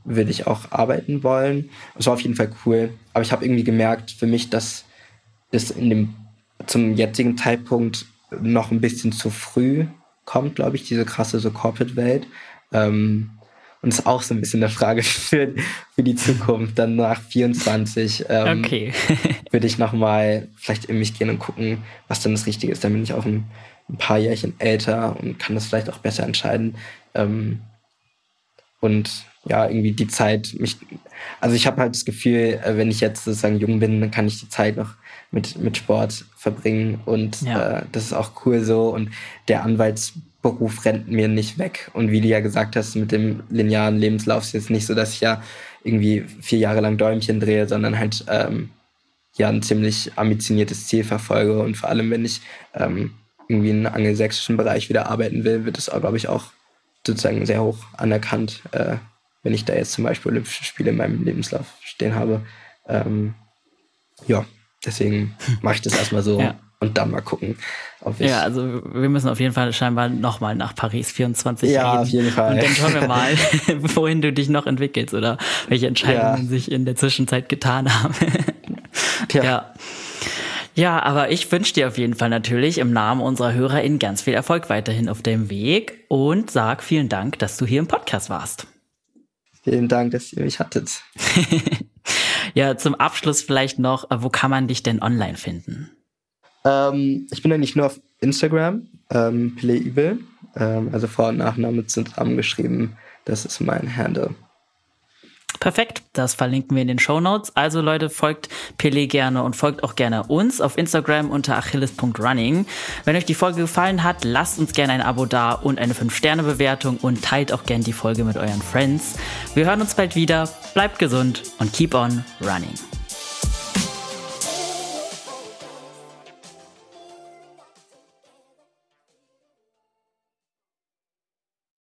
will 0.04 0.28
ich 0.30 0.46
auch 0.46 0.72
arbeiten 0.72 1.22
wollen. 1.22 1.70
Es 1.98 2.06
war 2.06 2.14
auf 2.14 2.20
jeden 2.22 2.34
Fall 2.34 2.50
cool, 2.64 2.90
aber 3.12 3.22
ich 3.22 3.32
habe 3.32 3.44
irgendwie 3.44 3.64
gemerkt 3.64 4.10
für 4.10 4.26
mich, 4.26 4.50
dass 4.50 4.84
es 5.50 5.70
in 5.70 5.90
dem 5.90 6.14
zum 6.66 6.94
jetzigen 6.94 7.36
Zeitpunkt 7.36 8.06
noch 8.40 8.70
ein 8.70 8.80
bisschen 8.80 9.12
zu 9.12 9.30
früh 9.30 9.86
kommt, 10.24 10.56
glaube 10.56 10.76
ich, 10.76 10.84
diese 10.84 11.04
krasse 11.04 11.40
so 11.40 11.50
Corporate-Welt. 11.50 12.26
Ähm, 12.72 13.30
und 13.80 13.90
ist 13.90 14.06
auch 14.06 14.22
so 14.22 14.34
ein 14.34 14.40
bisschen 14.40 14.62
eine 14.62 14.70
Frage 14.70 15.02
für, 15.04 15.54
für 15.94 16.02
die 16.02 16.14
Zukunft. 16.14 16.78
Dann 16.78 16.96
nach 16.96 17.20
24 17.20 18.26
ähm, 18.28 18.64
okay. 18.64 18.92
würde 19.50 19.66
ich 19.66 19.78
nochmal 19.78 20.48
vielleicht 20.56 20.86
in 20.86 20.98
mich 20.98 21.18
gehen 21.18 21.30
und 21.30 21.38
gucken, 21.38 21.78
was 22.08 22.20
dann 22.20 22.32
das 22.32 22.46
Richtige 22.46 22.72
ist. 22.72 22.84
Dann 22.84 22.92
bin 22.92 23.02
ich 23.02 23.12
auch 23.12 23.24
ein, 23.24 23.44
ein 23.88 23.96
paar 23.96 24.18
Jährchen 24.18 24.54
älter 24.58 25.16
und 25.20 25.38
kann 25.38 25.54
das 25.54 25.66
vielleicht 25.66 25.90
auch 25.90 25.98
besser 25.98 26.24
entscheiden. 26.24 26.76
Ähm, 27.14 27.60
und 28.80 29.10
ja, 29.44 29.68
irgendwie 29.68 29.92
die 29.92 30.08
Zeit, 30.08 30.54
mich, 30.58 30.76
also 31.40 31.56
ich 31.56 31.66
habe 31.66 31.80
halt 31.80 31.94
das 31.94 32.04
Gefühl, 32.04 32.60
äh, 32.62 32.76
wenn 32.76 32.90
ich 32.90 33.00
jetzt 33.00 33.24
sozusagen 33.24 33.58
jung 33.58 33.80
bin, 33.80 34.00
dann 34.00 34.10
kann 34.10 34.26
ich 34.26 34.40
die 34.40 34.48
Zeit 34.48 34.76
noch 34.76 34.94
mit, 35.30 35.58
mit 35.58 35.76
Sport 35.76 36.24
verbringen 36.36 37.00
und 37.04 37.42
ja. 37.42 37.78
äh, 37.78 37.82
das 37.92 38.04
ist 38.04 38.12
auch 38.12 38.44
cool 38.44 38.62
so 38.62 38.88
und 38.94 39.10
der 39.48 39.64
Anwalts 39.64 40.14
Beruf 40.53 40.84
rennt 40.84 41.09
mir 41.09 41.28
nicht 41.28 41.59
weg. 41.59 41.90
Und 41.92 42.11
wie 42.11 42.20
du 42.20 42.28
ja 42.28 42.40
gesagt 42.40 42.76
hast, 42.76 42.94
mit 42.94 43.12
dem 43.12 43.42
linearen 43.51 43.99
Lebenslauf 43.99 44.44
ist 44.44 44.53
jetzt 44.53 44.70
nicht 44.70 44.86
so, 44.86 44.94
dass 44.94 45.14
ich 45.14 45.20
ja 45.20 45.42
irgendwie 45.84 46.24
vier 46.40 46.59
Jahre 46.59 46.80
lang 46.80 46.96
Däumchen 46.99 47.40
drehe, 47.40 47.68
sondern 47.68 47.99
halt 47.99 48.24
ähm, 48.28 48.70
ja 49.36 49.49
ein 49.49 49.62
ziemlich 49.62 50.12
ambitioniertes 50.16 50.86
Ziel 50.86 51.05
verfolge. 51.05 51.61
Und 51.61 51.76
vor 51.76 51.88
allem, 51.88 52.11
wenn 52.11 52.24
ich 52.24 52.40
ähm, 52.74 53.12
irgendwie 53.49 53.70
in 53.70 53.86
angelsächsischen 53.86 54.57
Bereich 54.57 54.88
wieder 54.88 55.09
arbeiten 55.09 55.44
will, 55.44 55.64
wird 55.64 55.76
das, 55.76 55.86
glaube 55.86 56.16
ich, 56.16 56.28
auch 56.28 56.46
sozusagen 57.07 57.46
sehr 57.46 57.62
hoch 57.62 57.78
anerkannt, 57.96 58.62
äh, 58.72 58.96
wenn 59.42 59.55
ich 59.55 59.64
da 59.64 59.74
jetzt 59.74 59.92
zum 59.92 60.05
Beispiel 60.05 60.32
Olympische 60.32 60.64
Spiele 60.64 60.90
in 60.90 60.96
meinem 60.96 61.24
Lebenslauf 61.24 61.74
stehen 61.82 62.14
habe. 62.14 62.42
Ähm, 62.86 63.34
ja, 64.26 64.44
deswegen 64.84 65.36
mache 65.62 65.76
ich 65.76 65.82
das 65.82 65.96
erstmal 65.96 66.22
so. 66.22 66.40
Ja 66.40 66.59
und 66.80 66.96
dann 66.96 67.10
mal 67.10 67.20
gucken, 67.20 67.58
ob 68.00 68.20
ich. 68.20 68.28
Ja, 68.28 68.42
also 68.42 68.82
wir 68.84 69.08
müssen 69.08 69.28
auf 69.28 69.40
jeden 69.40 69.52
Fall 69.52 69.72
scheinbar 69.72 70.08
nochmal 70.08 70.54
nach 70.54 70.74
Paris 70.74 71.10
24 71.10 71.70
ja, 71.70 71.90
reden. 71.90 72.02
auf 72.02 72.08
jeden 72.08 72.30
Fall. 72.30 72.54
Und 72.54 72.62
dann 72.62 72.70
schauen 72.70 72.94
wir 72.94 73.08
mal, 73.08 73.32
wohin 73.96 74.22
du 74.22 74.32
dich 74.32 74.48
noch 74.48 74.66
entwickelst 74.66 75.12
oder 75.12 75.38
welche 75.68 75.88
Entscheidungen 75.88 76.44
ja. 76.44 76.48
sich 76.48 76.70
in 76.70 76.84
der 76.84 76.94
Zwischenzeit 76.94 77.48
getan 77.48 77.92
haben. 77.92 78.14
ja. 79.32 79.44
ja. 79.44 79.74
Ja, 80.74 81.02
aber 81.02 81.32
ich 81.32 81.50
wünsche 81.50 81.74
dir 81.74 81.88
auf 81.88 81.98
jeden 81.98 82.14
Fall 82.14 82.28
natürlich 82.28 82.78
im 82.78 82.92
Namen 82.92 83.20
unserer 83.20 83.52
HörerInnen 83.52 83.98
ganz 83.98 84.22
viel 84.22 84.34
Erfolg 84.34 84.70
weiterhin 84.70 85.08
auf 85.08 85.22
dem 85.22 85.50
Weg 85.50 86.04
und 86.06 86.52
sag 86.52 86.84
vielen 86.84 87.08
Dank, 87.08 87.40
dass 87.40 87.56
du 87.56 87.66
hier 87.66 87.80
im 87.80 87.88
Podcast 87.88 88.30
warst. 88.30 88.68
Vielen 89.64 89.88
Dank, 89.88 90.12
dass 90.12 90.32
ihr 90.32 90.44
mich 90.44 90.60
hattet. 90.60 91.02
ja, 92.54 92.76
zum 92.76 92.94
Abschluss 92.94 93.42
vielleicht 93.42 93.80
noch, 93.80 94.06
wo 94.08 94.28
kann 94.28 94.52
man 94.52 94.68
dich 94.68 94.84
denn 94.84 95.02
online 95.02 95.36
finden? 95.36 95.90
Ähm, 96.68 97.26
ich 97.30 97.42
bin 97.42 97.52
eigentlich 97.52 97.76
nur 97.76 97.86
auf 97.86 98.00
Instagram, 98.20 98.86
ähm, 99.10 99.56
Evil. 99.62 100.18
Ähm, 100.56 100.90
also 100.92 101.06
Vor- 101.06 101.28
und 101.28 101.38
Nachname 101.38 101.86
zusammengeschrieben. 101.86 102.96
Das 103.24 103.44
ist 103.44 103.60
mein 103.60 103.96
Handle. 103.96 104.34
Perfekt, 105.60 106.02
das 106.12 106.34
verlinken 106.34 106.76
wir 106.76 106.82
in 106.82 106.88
den 106.88 106.98
Show 107.00 107.20
Notes. 107.20 107.56
Also 107.56 107.80
Leute, 107.80 108.10
folgt 108.10 108.48
Pele 108.76 109.08
gerne 109.08 109.42
und 109.42 109.56
folgt 109.56 109.82
auch 109.82 109.96
gerne 109.96 110.24
uns 110.24 110.60
auf 110.60 110.78
Instagram 110.78 111.30
unter 111.30 111.56
achilles.running. 111.56 112.64
Wenn 113.04 113.16
euch 113.16 113.24
die 113.24 113.34
Folge 113.34 113.62
gefallen 113.62 114.04
hat, 114.04 114.24
lasst 114.24 114.60
uns 114.60 114.72
gerne 114.72 114.92
ein 114.92 115.02
Abo 115.02 115.26
da 115.26 115.52
und 115.52 115.80
eine 115.80 115.94
5-Sterne-Bewertung 115.94 116.98
und 116.98 117.22
teilt 117.22 117.52
auch 117.52 117.64
gerne 117.64 117.82
die 117.82 117.92
Folge 117.92 118.22
mit 118.22 118.36
euren 118.36 118.62
Friends. 118.62 119.16
Wir 119.54 119.66
hören 119.66 119.80
uns 119.80 119.94
bald 119.94 120.14
wieder, 120.14 120.48
bleibt 120.74 121.00
gesund 121.00 121.42
und 121.58 121.72
keep 121.72 121.94
on 121.94 122.24
running. 122.40 122.74